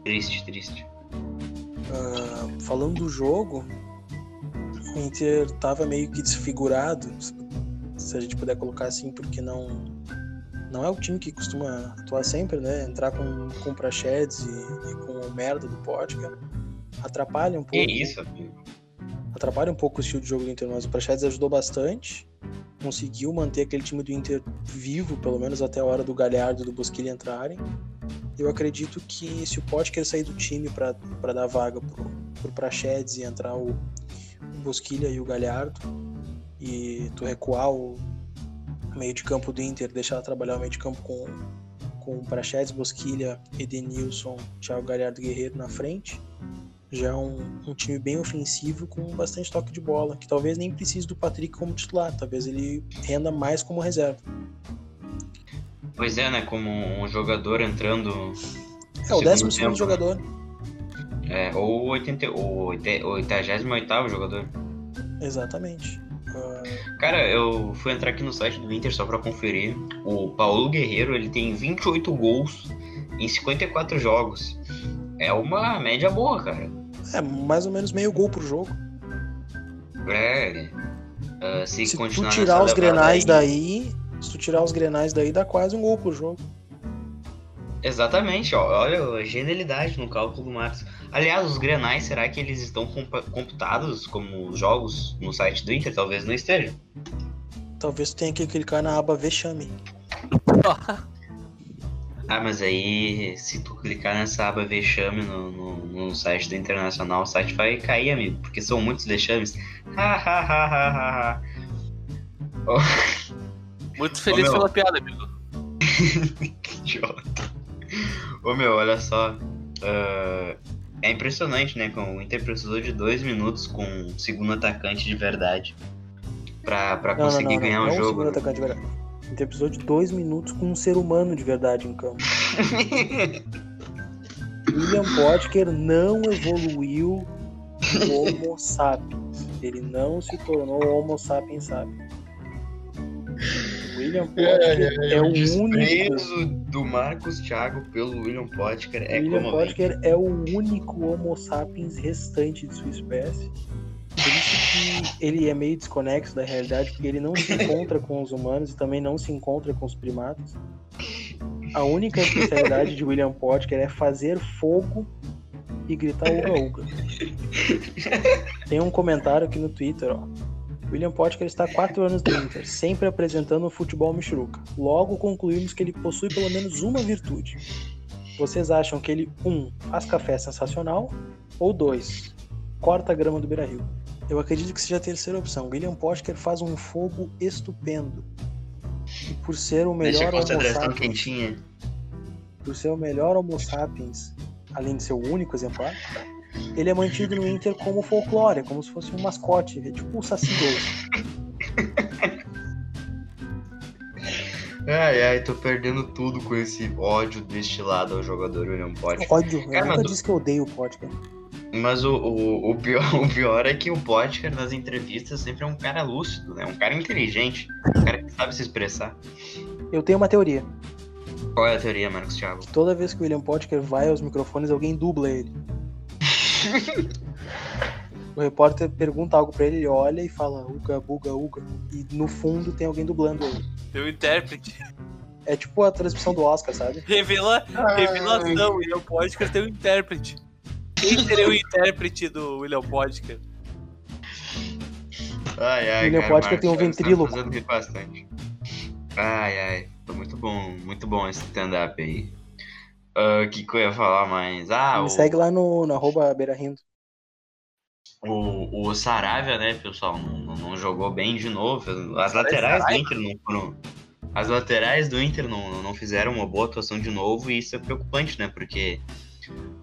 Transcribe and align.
Triste, 0.05 0.45
triste. 0.45 0.87
Uh, 1.12 2.61
falando 2.61 2.95
do 2.95 3.09
jogo, 3.09 3.65
o 4.97 4.99
Inter 4.99 5.47
estava 5.47 5.87
meio 5.87 6.11
que 6.11 6.23
desfigurado, 6.23 7.09
se 7.97 8.17
a 8.17 8.21
gente 8.21 8.35
puder 8.35 8.57
colocar 8.57 8.87
assim, 8.87 9.12
porque 9.12 9.41
não 9.41 9.85
não 10.73 10.83
é 10.85 10.89
o 10.89 10.95
time 10.95 11.19
que 11.19 11.31
costuma 11.31 11.95
atuar 11.99 12.25
sempre, 12.25 12.59
né? 12.59 12.85
Entrar 12.85 13.11
com, 13.11 13.49
com 13.62 13.75
Prachedes 13.75 14.41
e, 14.41 14.91
e, 14.91 14.95
com 15.05 15.12
o 15.27 15.35
merda 15.35 15.69
do 15.69 15.77
Pótica 15.83 16.33
atrapalha 17.03 17.61
um 17.61 17.62
pouco. 17.62 17.87
Que 17.87 18.03
isso, 18.03 18.21
amigo? 18.21 18.62
Atrapalha 19.42 19.72
um 19.72 19.75
pouco 19.75 19.99
o 19.99 20.00
estilo 20.00 20.22
de 20.22 20.28
jogo 20.28 20.44
do 20.44 20.50
Inter, 20.50 20.68
mas 20.68 20.84
o 20.84 20.88
Prachedes 20.88 21.25
ajudou 21.25 21.49
bastante. 21.49 22.28
Conseguiu 22.80 23.32
manter 23.32 23.62
aquele 23.62 23.82
time 23.82 24.00
do 24.00 24.12
Inter 24.12 24.40
vivo, 24.62 25.16
pelo 25.16 25.37
menos 25.37 25.61
até 25.61 25.80
a 25.80 25.84
hora 25.84 26.04
do 26.04 26.14
Galhardo 26.14 26.62
e 26.62 26.64
do 26.64 26.72
Bosquilha 26.72 27.11
entrarem. 27.11 27.58
Eu 28.38 28.49
acredito 28.49 29.00
que 29.00 29.44
se 29.44 29.58
o 29.58 29.62
Potker 29.62 30.06
sair 30.06 30.22
do 30.22 30.32
time 30.34 30.70
para 30.70 31.32
dar 31.32 31.49
vaga 31.49 31.80
pro, 31.80 32.08
pro 32.40 32.52
Prachedes 32.52 33.16
e 33.16 33.25
entrar 33.25 33.56
o, 33.56 33.76
Bosquilha 34.62 35.08
e 35.08 35.18
o 35.18 35.25
Galhardo 35.25 35.80
e 36.61 37.11
tu 37.16 37.25
recuar 37.25 37.68
o 37.68 37.96
meio 38.94 39.12
de 39.12 39.25
campo 39.25 39.52
do 39.52 39.61
Inter, 39.61 39.92
deixar 39.92 40.22
trabalhar 40.22 40.56
o 40.56 40.61
meio 40.61 40.70
de 40.70 40.78
campo 40.78 41.02
com, 41.02 41.26
com 42.04 42.25
Prachedes, 42.25 42.70
Bosquilha, 42.70 43.40
Edenilson, 43.58 44.37
Thiago 44.61 44.87
Galhardo 44.87 45.20
Guerreiro 45.20 45.58
na 45.58 45.68
frente, 45.68 46.20
já 46.92 47.08
é 47.08 47.14
um, 47.14 47.38
um, 47.66 47.75
time 47.75 47.99
bem 47.99 48.18
ofensivo 48.18 48.87
com 48.87 49.02
bastante 49.16 49.50
toque 49.50 49.72
de 49.72 49.80
bola, 49.80 50.14
que 50.14 50.28
talvez 50.28 50.58
nem 50.58 50.70
precise 50.70 51.06
do 51.06 51.16
Patrick 51.16 51.58
como 51.58 51.72
titular, 51.72 52.14
talvez 52.14 52.46
ele 52.46 52.84
renda 53.02 53.32
mais 53.32 53.62
como 53.62 53.80
reserva. 53.80 54.18
Pois 55.96 56.18
é, 56.18 56.30
né? 56.30 56.42
Como 56.42 56.70
um 56.70 57.08
jogador 57.08 57.62
entrando. 57.62 58.32
É, 59.08 59.14
o 59.14 59.20
décimo 59.22 59.50
segundo 59.50 59.76
jogador. 59.76 60.20
É, 61.28 61.50
ou, 61.54 61.88
80, 61.88 62.30
ou 62.30 62.66
88 62.66 64.11
jogador. 64.11 64.46
Exatamente. 65.20 65.99
Uh... 66.28 66.99
Cara, 66.99 67.26
eu 67.28 67.72
fui 67.75 67.92
entrar 67.92 68.11
aqui 68.11 68.22
no 68.22 68.32
site 68.32 68.58
do 68.61 68.72
Inter 68.72 68.94
só 68.94 69.06
pra 69.06 69.18
conferir. 69.18 69.75
O 70.04 70.30
Paulo 70.30 70.68
Guerreiro 70.68 71.14
ele 71.14 71.30
tem 71.30 71.54
28 71.54 72.14
gols 72.14 72.70
em 73.18 73.28
54 73.28 73.99
jogos. 73.99 74.58
É 75.18 75.32
uma 75.32 75.78
média 75.78 76.11
boa, 76.11 76.42
cara. 76.42 76.82
É, 77.12 77.21
mais 77.21 77.66
ou 77.66 77.73
menos 77.73 77.92
meio 77.92 78.12
gol 78.12 78.28
por 78.28 78.42
jogo. 78.42 78.69
É. 80.09 80.69
Uh, 81.42 81.66
se, 81.66 81.87
se 81.87 81.97
continuar 81.97 82.31
tu 82.31 82.35
tirar 82.35 82.62
os 82.62 82.73
grenais 82.73 83.25
daí, 83.25 83.92
se 84.21 84.31
tu 84.31 84.38
tirar 84.38 84.62
os 84.62 84.73
grenais 84.73 85.12
daí, 85.12 85.33
dá 85.33 85.45
quase 85.45 85.76
um 85.76 85.83
gol 85.83 85.99
por 85.99 86.12
jogo. 86.12 86.38
Exatamente, 87.83 88.54
ó, 88.54 88.83
olha 88.83 89.02
a 89.02 89.25
genialidade 89.25 89.99
no 89.99 90.09
cálculo 90.09 90.45
do 90.45 90.50
Marcos. 90.52 90.85
Aliás, 91.11 91.50
os 91.50 91.59
grenais, 91.59 92.04
será 92.04 92.28
que 92.28 92.38
eles 92.38 92.62
estão 92.62 92.87
computados 92.87 94.07
como 94.07 94.57
jogos 94.57 95.16
no 95.21 95.33
site 95.33 95.64
do 95.64 95.73
Inter? 95.73 95.92
Talvez 95.92 96.25
não 96.25 96.33
esteja. 96.33 96.73
Talvez 97.81 98.11
tu 98.11 98.19
tenha 98.19 98.33
que 98.33 98.47
clicar 98.47 98.85
na 98.85 98.97
aba 98.97 99.16
Vexame. 99.16 99.69
ah, 102.29 102.41
mas 102.41 102.62
aí, 102.62 103.37
se 103.37 103.62
tu 103.62 103.75
clicar 103.76 104.14
nessa 104.14 104.49
aba 104.49 104.64
Vexame 104.64 105.23
no, 105.23 105.50
no, 105.50 105.87
no, 105.87 106.14
site 106.14 106.49
do 106.49 106.55
Internacional, 106.55 107.23
o 107.23 107.26
site 107.26 107.55
vai 107.55 107.76
cair, 107.76 108.11
amigo, 108.11 108.38
porque 108.41 108.62
são 108.62 108.81
muitos 108.81 109.05
vexames. 109.05 109.59
Muito 113.99 114.23
feliz 114.23 114.49
pela 114.49 114.69
piada, 114.69 114.99
amigo. 114.99 115.29
que 116.62 116.76
idiota. 116.79 117.52
Ô 118.43 118.55
meu, 118.55 118.73
olha 118.73 118.99
só. 119.00 119.33
Uh, 119.33 120.57
é 121.02 121.11
impressionante, 121.11 121.76
né? 121.76 121.91
Com 121.91 122.17
o 122.17 122.23
Inter 122.23 122.43
precisou 122.45 122.81
de 122.81 122.93
dois 122.93 123.23
minutos 123.23 123.67
com 123.67 123.85
um 123.85 124.19
segundo 124.19 124.52
atacante 124.52 125.05
de 125.05 125.14
verdade 125.14 125.75
pra, 126.62 126.97
pra 126.97 127.14
não, 127.14 127.25
conseguir 127.25 127.45
não, 127.47 127.55
não, 127.55 127.61
ganhar 127.61 127.83
o 127.83 127.87
um 127.87 127.91
jogo. 127.91 128.09
segundo 128.09 128.29
atacante 128.29 128.55
de 128.55 128.61
verdade. 128.61 129.01
O 129.33 129.35
Inter 129.35 129.47
precisou 129.47 129.71
de 129.71 129.79
dois 129.79 130.12
minutos 130.12 130.53
com 130.53 130.73
um 130.73 130.77
ser 130.77 130.95
humano 130.95 131.35
de 131.35 131.43
verdade 131.43 131.89
em 131.89 131.95
campo. 131.95 132.19
William 134.71 135.05
Potker 135.17 135.73
não 135.73 136.21
evoluiu 136.31 137.15
o 137.15 137.27
Homo 138.12 138.59
sapiens. 138.59 139.49
Ele 139.62 139.81
não 139.81 140.21
se 140.21 140.37
tornou 140.45 140.87
Homo 140.87 141.17
sapiens 141.17 141.65
sapiens. 141.65 142.12
William 143.97 144.27
Potker 144.27 145.01
é, 145.01 145.12
é, 145.12 145.15
é 145.15 145.23
o 145.23 145.33
único. 145.62 146.45
do 146.71 146.85
Marcos 146.85 147.41
Thiago 147.41 147.89
pelo 147.91 148.21
William 148.21 148.49
Potker 148.49 149.07
é 149.09 149.19
William 149.19 149.51
Potker 149.51 149.99
é 150.03 150.15
o 150.15 150.27
único 150.27 151.07
Homo 151.07 151.35
sapiens 151.39 151.97
restante 151.97 152.67
de 152.67 152.75
sua 152.75 152.91
espécie. 152.91 153.51
Isso 154.15 154.41
que 154.73 155.25
ele 155.25 155.49
é 155.49 155.55
meio 155.55 155.76
desconexo 155.76 156.35
da 156.35 156.45
realidade, 156.45 156.93
porque 156.93 157.07
ele 157.07 157.21
não 157.21 157.37
se 157.37 157.52
encontra 157.55 158.00
com 158.00 158.23
os 158.23 158.33
humanos 158.33 158.71
e 158.71 158.76
também 158.76 159.00
não 159.00 159.19
se 159.19 159.31
encontra 159.31 159.75
com 159.75 159.85
os 159.85 159.95
primatas. 159.95 160.57
A 161.75 161.85
única 161.85 162.21
especialidade 162.21 162.95
de 162.95 163.05
William 163.05 163.33
Potker 163.33 163.79
é 163.79 163.88
fazer 163.88 164.38
fogo 164.38 165.07
e 165.88 165.97
gritar 165.97 166.31
uga 166.31 166.52
uga. 166.52 166.85
Tem 168.69 168.81
um 168.81 168.91
comentário 168.91 169.47
aqui 169.47 169.59
no 169.59 169.69
Twitter, 169.69 170.11
ó. 170.11 170.26
William 170.91 171.11
Potker 171.11 171.47
está 171.47 171.64
há 171.64 171.73
quatro 171.73 172.02
anos 172.02 172.23
no 172.23 172.45
Inter, 172.45 172.69
sempre 172.69 173.09
apresentando 173.09 173.64
o 173.64 173.71
futebol 173.71 174.12
michuruca. 174.12 174.61
Logo 174.76 175.17
concluímos 175.17 175.73
que 175.73 175.83
ele 175.83 175.93
possui 175.93 176.29
pelo 176.29 176.50
menos 176.50 176.83
uma 176.83 177.00
virtude. 177.00 177.57
Vocês 178.38 178.71
acham 178.71 179.00
que 179.00 179.11
ele, 179.11 179.31
um, 179.45 179.73
faz 179.91 180.05
café 180.05 180.37
sensacional, 180.37 181.11
ou 181.59 181.73
dois, 181.73 182.35
corta 182.79 183.12
a 183.12 183.14
grama 183.14 183.41
do 183.41 183.47
Beira-Rio? 183.47 183.83
Eu 184.33 184.41
acredito 184.41 184.73
que 184.73 184.81
seja 184.81 184.97
a 184.97 185.01
terceira 185.01 185.39
opção. 185.39 185.69
William 185.69 185.95
Potker 185.95 186.35
faz 186.35 186.62
um 186.62 186.75
fogo 186.75 187.31
estupendo. 187.39 188.25
E 189.29 189.35
por 189.35 189.55
ser 189.55 189.87
o 189.87 189.93
melhor 189.93 190.35
Homo 190.35 190.47
sapiens, 190.47 190.95
quentinha. 190.95 191.59
por 192.65 192.75
ser 192.75 192.89
o 192.89 192.97
melhor 192.97 193.37
Homo 193.37 193.61
sapiens, 193.61 194.35
além 194.73 194.97
de 194.97 195.03
ser 195.03 195.12
o 195.12 195.19
único 195.19 195.55
exemplar, 195.55 195.95
ele 196.75 196.89
é 196.89 196.95
mantido 196.95 197.37
no 197.37 197.47
Inter 197.47 197.75
como 197.75 198.01
folclore, 198.01 198.61
é 198.61 198.62
como 198.62 198.83
se 198.83 198.91
fosse 198.91 199.15
um 199.15 199.21
mascote, 199.21 199.87
é 199.87 199.93
tipo 199.93 200.19
o 200.19 200.23
Saci 200.23 200.49
Ai, 204.89 205.23
ai, 205.23 205.45
tô 205.45 205.55
perdendo 205.55 206.05
tudo 206.05 206.41
com 206.41 206.57
esse 206.57 206.91
ódio 206.97 207.43
destilado 207.43 208.15
ao 208.15 208.23
jogador 208.23 208.67
William 208.67 208.95
Potker. 208.95 209.31
Ódio, 209.31 209.61
eu 209.61 209.71
Cara, 209.73 209.85
nunca 209.85 210.05
disse 210.05 210.25
que 210.25 210.31
eu 210.31 210.37
odeio 210.37 210.62
o 210.62 210.71
Potker. 210.71 211.11
Mas 211.73 212.05
o, 212.05 212.14
o, 212.14 212.71
o, 212.71 212.76
pior, 212.76 213.02
o 213.17 213.29
pior 213.29 213.64
é 213.64 213.75
que 213.75 213.91
o 213.91 213.99
Potker 213.99 214.55
nas 214.55 214.73
entrevistas 214.73 215.41
sempre 215.41 215.64
é 215.64 215.67
um 215.67 215.75
cara 215.75 216.02
lúcido, 216.02 216.55
né? 216.55 216.67
Um 216.67 216.75
cara 216.75 216.95
inteligente, 216.95 217.67
um 217.97 218.05
cara 218.05 218.23
que 218.23 218.31
sabe 218.31 218.55
se 218.55 218.62
expressar. 218.62 219.17
Eu 219.91 220.02
tenho 220.02 220.19
uma 220.19 220.29
teoria. 220.29 220.62
Qual 221.55 221.67
é 221.67 221.76
a 221.76 221.81
teoria, 221.81 222.11
Marcos 222.11 222.37
Thiago? 222.37 222.61
Toda 222.73 222.95
vez 222.95 223.14
que 223.14 223.21
o 223.21 223.23
William 223.23 223.41
Potker 223.41 223.81
vai 223.81 224.09
aos 224.09 224.21
microfones, 224.21 224.71
alguém 224.71 224.95
dubla 224.95 225.31
ele. 225.31 225.52
o 228.37 228.41
repórter 228.41 228.88
pergunta 228.91 229.37
algo 229.37 229.52
pra 229.52 229.67
ele, 229.67 229.76
ele 229.76 229.87
olha 229.87 230.23
e 230.23 230.29
fala 230.29 230.67
Uga, 230.67 231.00
Buga, 231.00 231.33
Uga. 231.35 231.62
E 231.91 232.07
no 232.14 232.29
fundo 232.29 232.73
tem 232.73 232.87
alguém 232.87 233.05
dublando 233.05 233.45
ele. 233.45 233.64
Tem 233.93 234.02
um 234.02 234.09
intérprete. 234.09 234.79
É 235.45 235.57
tipo 235.57 235.83
a 235.83 235.91
transmissão 235.91 236.33
do 236.33 236.43
Oscar, 236.43 236.75
sabe? 236.75 237.02
Revela, 237.07 237.64
revelação, 237.97 238.76
William 238.76 239.00
Potker 239.00 239.50
tem 239.50 239.62
um 239.62 239.69
intérprete. 239.69 240.37
Quem 241.02 241.18
seria 241.18 241.49
o 241.49 241.52
intérprete 241.52 242.28
do 242.28 242.59
William 242.59 242.80
Potker? 242.80 243.38
Ai, 245.59 245.90
ai, 245.90 246.04
William 246.04 246.21
cara, 246.21 246.35
Potker 246.35 246.61
tem 246.61 246.71
um 246.71 246.76
ventríloco. 246.76 247.35
Tá 247.35 247.61
bastante. 247.66 248.26
Ai, 249.16 249.61
ai. 249.61 249.88
Muito 250.14 250.37
bom, 250.37 250.71
muito 250.85 251.06
bom 251.06 251.28
esse 251.28 251.44
stand-up 251.44 252.00
aí. 252.00 252.32
O 253.16 253.44
uh, 253.44 253.50
que, 253.50 253.64
que 253.64 253.76
eu 253.76 253.80
ia 253.80 253.92
falar 253.92 254.26
mais? 254.26 254.71
Ah, 254.71 255.00
Me 255.00 255.06
o... 255.06 255.09
segue 255.09 255.37
lá 255.37 255.50
no, 255.50 255.87
no 255.87 255.94
arroba 255.94 256.32
Beira 256.35 256.54
Rindo. 256.54 256.80
O, 258.25 258.88
o 258.88 258.94
Saravia, 258.94 259.59
né, 259.59 259.75
pessoal, 259.75 260.16
não, 260.16 260.54
não 260.54 260.76
jogou 260.76 261.11
bem 261.11 261.37
de 261.37 261.49
novo. 261.49 262.18
As 262.18 262.32
laterais 262.32 262.85
do 262.87 262.92
Inter 262.92 263.18
não 263.18 263.32
foram. 263.44 263.76
As 264.35 264.49
laterais 264.49 265.09
do 265.09 265.21
Inter 265.21 265.49
não, 265.49 265.82
não 265.82 265.92
fizeram 265.92 266.32
uma 266.32 266.47
boa 266.47 266.66
atuação 266.66 266.99
de 266.99 267.11
novo 267.11 267.50
e 267.50 267.59
isso 267.59 267.76
é 267.76 267.78
preocupante, 267.78 268.38
né? 268.38 268.49
Porque, 268.49 269.00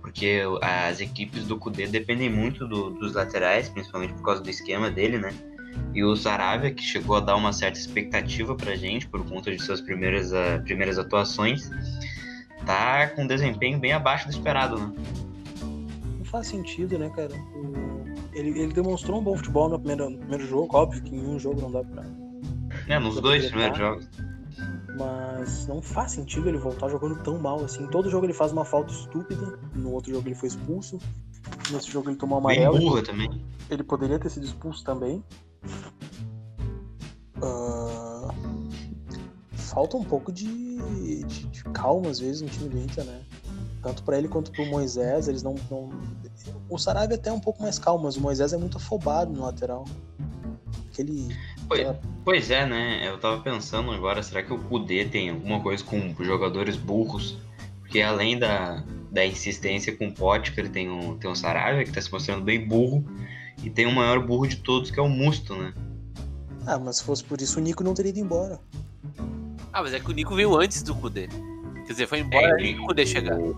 porque 0.02 0.42
as 0.62 1.00
equipes 1.00 1.46
do 1.46 1.58
Cudê 1.58 1.88
dependem 1.88 2.30
muito 2.30 2.68
do, 2.68 2.90
dos 2.92 3.14
laterais, 3.14 3.70
principalmente 3.70 4.14
por 4.14 4.24
causa 4.24 4.42
do 4.42 4.50
esquema 4.50 4.90
dele, 4.90 5.18
né? 5.18 5.34
E 5.94 6.04
o 6.04 6.16
Saravia, 6.16 6.74
que 6.74 6.84
chegou 6.84 7.18
a 7.18 7.20
dar 7.20 7.36
uma 7.36 7.54
certa 7.54 7.80
expectativa 7.80 8.56
pra 8.56 8.76
gente 8.76 9.08
por 9.08 9.24
conta 9.28 9.52
de 9.52 9.62
suas 9.62 9.82
primeiras, 9.82 10.32
uh, 10.32 10.64
primeiras 10.64 10.98
atuações, 10.98 11.70
tá 12.66 13.08
com 13.10 13.24
um 13.24 13.28
desempenho 13.28 13.80
bem 13.80 13.94
abaixo 13.94 14.28
do 14.28 14.32
esperado, 14.32 14.80
né? 14.80 14.94
Não 16.18 16.26
faz 16.26 16.48
sentido, 16.48 16.98
né, 16.98 17.10
cara? 17.16 17.34
Ele, 18.34 18.50
ele 18.60 18.74
demonstrou 18.74 19.20
um 19.20 19.24
bom 19.24 19.36
futebol 19.36 19.70
no 19.70 19.80
primeiro, 19.80 20.10
no 20.10 20.18
primeiro 20.18 20.46
jogo, 20.46 20.76
óbvio 20.76 21.02
que 21.02 21.16
em 21.16 21.26
um 21.26 21.40
jogo 21.40 21.62
não 21.62 21.72
dá 21.72 21.84
pra. 21.84 22.04
É, 22.88 23.00
nos 23.00 23.20
dois 23.20 23.48
primeiros 23.48 23.78
jogos. 23.78 24.10
Mas 25.00 25.66
não 25.66 25.82
faz 25.82 26.12
sentido 26.12 26.50
ele 26.50 26.58
voltar 26.58 26.90
jogando 26.90 27.24
tão 27.24 27.40
mal 27.40 27.64
assim. 27.64 27.88
Todo 27.88 28.10
jogo 28.10 28.26
ele 28.26 28.34
faz 28.34 28.52
uma 28.52 28.66
falta 28.66 28.92
estúpida, 28.92 29.58
no 29.74 29.94
outro 29.94 30.12
jogo 30.14 30.28
ele 30.28 30.36
foi 30.36 30.50
expulso. 30.50 31.00
Nesse 31.72 31.90
jogo 31.90 32.10
ele 32.10 32.18
tomou 32.18 32.38
amarelo. 32.38 32.78
Bem 32.78 32.86
burra 32.86 33.02
também. 33.02 33.46
Ele 33.70 33.82
poderia 33.82 34.20
ter 34.20 34.30
sido 34.30 34.46
expulso 34.46 34.84
também. 34.84 35.24
Uh, 37.38 38.28
falta 39.54 39.96
um 39.96 40.04
pouco 40.04 40.34
de, 40.34 40.78
de, 41.24 41.46
de, 41.46 41.64
calma 41.66 42.10
às 42.10 42.20
vezes 42.20 42.42
no 42.42 42.50
time 42.50 42.68
do 42.68 42.78
Inter, 42.78 43.06
né? 43.06 43.22
Tanto 43.82 44.04
para 44.04 44.18
ele 44.18 44.28
quanto 44.28 44.52
pro 44.52 44.66
Moisés, 44.66 45.30
eles 45.30 45.42
não, 45.42 45.56
não. 45.72 45.90
O 46.70 46.78
Sarabia 46.78 47.16
é 47.16 47.20
até 47.20 47.32
um 47.32 47.40
pouco 47.40 47.62
mais 47.62 47.80
calmo, 47.80 48.04
mas 48.04 48.18
o 48.18 48.22
Moisés 48.22 48.52
é 48.52 48.58
muito 48.58 48.76
afobado 48.76 49.32
no 49.32 49.44
lateral. 49.44 49.86
Aquele. 50.92 51.34
Pois, 51.70 51.88
pois 52.26 52.52
é, 52.52 52.66
né? 52.66 53.08
Eu 53.08 53.20
tava 53.20 53.42
pensando 53.42 53.92
agora, 53.92 54.24
será 54.24 54.42
que 54.42 54.52
o 54.52 54.58
Kudê 54.58 55.06
tem 55.06 55.30
alguma 55.30 55.62
coisa 55.62 55.84
com 55.84 56.14
jogadores 56.20 56.76
burros? 56.76 57.38
Porque 57.80 58.02
além 58.02 58.38
da, 58.38 58.84
da 59.12 59.26
insistência 59.26 59.96
com 59.96 60.08
o 60.08 60.14
Potker, 60.14 60.70
tem 60.70 60.90
um, 60.90 61.16
tem 61.18 61.30
um 61.30 61.36
Sarabia 61.36 61.84
que 61.84 61.92
tá 61.92 62.02
se 62.02 62.12
mostrando 62.12 62.44
bem 62.44 62.68
burro. 62.68 63.06
E 63.64 63.70
tem 63.70 63.86
o 63.86 63.92
maior 63.92 64.26
burro 64.26 64.48
de 64.48 64.58
todos, 64.58 64.90
que 64.90 65.00
é 65.00 65.04
o 65.04 65.10
Musto, 65.10 65.56
né? 65.56 65.74
Ah, 66.66 66.80
mas 66.80 66.98
se 66.98 67.04
fosse 67.04 67.24
por 67.24 67.42
isso, 67.42 67.60
o 67.60 67.62
Nico 67.62 67.84
não 67.84 67.94
teria 67.94 68.10
ido 68.10 68.20
embora. 68.20 68.60
Ah, 69.72 69.82
mas 69.82 69.94
é 69.94 70.00
que 70.00 70.10
o 70.10 70.14
Nico 70.14 70.34
veio 70.34 70.56
antes 70.56 70.82
do 70.82 70.96
Kudê. 70.96 71.28
Quer 71.86 71.94
dizer, 71.94 72.08
foi 72.08 72.20
embora 72.20 72.48
é, 72.48 72.54
antes 72.54 72.76
do 72.76 72.86
Kudê 72.86 73.06
chegar. 73.06 73.38
O, 73.38 73.56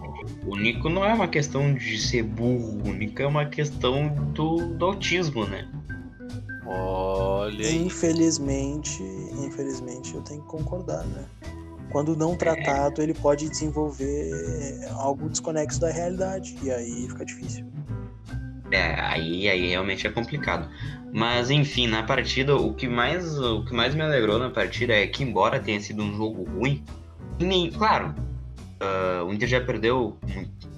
o, 0.47 0.55
Nico 0.55 0.89
não 0.89 1.05
é 1.05 1.13
uma 1.13 1.27
questão 1.27 1.73
de 1.73 1.97
ser 1.97 2.23
burro, 2.23 2.81
o 2.83 2.93
Nico 2.93 3.21
é 3.21 3.27
uma 3.27 3.45
questão 3.45 4.07
do, 4.33 4.73
do 4.75 4.85
autismo, 4.85 5.45
né? 5.45 5.69
Olha. 6.71 7.71
Infelizmente, 7.71 9.03
infelizmente 9.39 10.15
eu 10.15 10.21
tenho 10.21 10.41
que 10.41 10.47
concordar, 10.47 11.05
né? 11.05 11.25
Quando 11.91 12.15
não 12.15 12.35
tratado, 12.35 13.01
ele 13.01 13.13
pode 13.13 13.49
desenvolver 13.49 14.31
algo 14.91 15.29
desconexo 15.29 15.79
da 15.79 15.91
realidade. 15.91 16.57
E 16.63 16.71
aí 16.71 17.07
fica 17.09 17.25
difícil. 17.25 17.65
É, 18.71 18.95
aí, 19.01 19.49
aí 19.49 19.67
realmente 19.67 20.07
é 20.07 20.09
complicado. 20.09 20.69
Mas 21.13 21.49
enfim, 21.49 21.87
na 21.87 22.03
partida, 22.03 22.55
o 22.55 22.73
que 22.73 22.87
mais, 22.87 23.37
o 23.37 23.65
que 23.65 23.73
mais 23.73 23.93
me 23.93 24.01
alegrou 24.01 24.39
na 24.39 24.49
partida 24.49 24.93
é 24.93 25.05
que, 25.05 25.23
embora 25.23 25.59
tenha 25.59 25.81
sido 25.81 26.01
um 26.01 26.15
jogo 26.15 26.49
ruim, 26.49 26.81
nem, 27.37 27.69
claro, 27.69 28.15
uh, 28.81 29.25
o 29.25 29.33
Inter 29.33 29.49
já 29.49 29.59
perdeu 29.59 30.17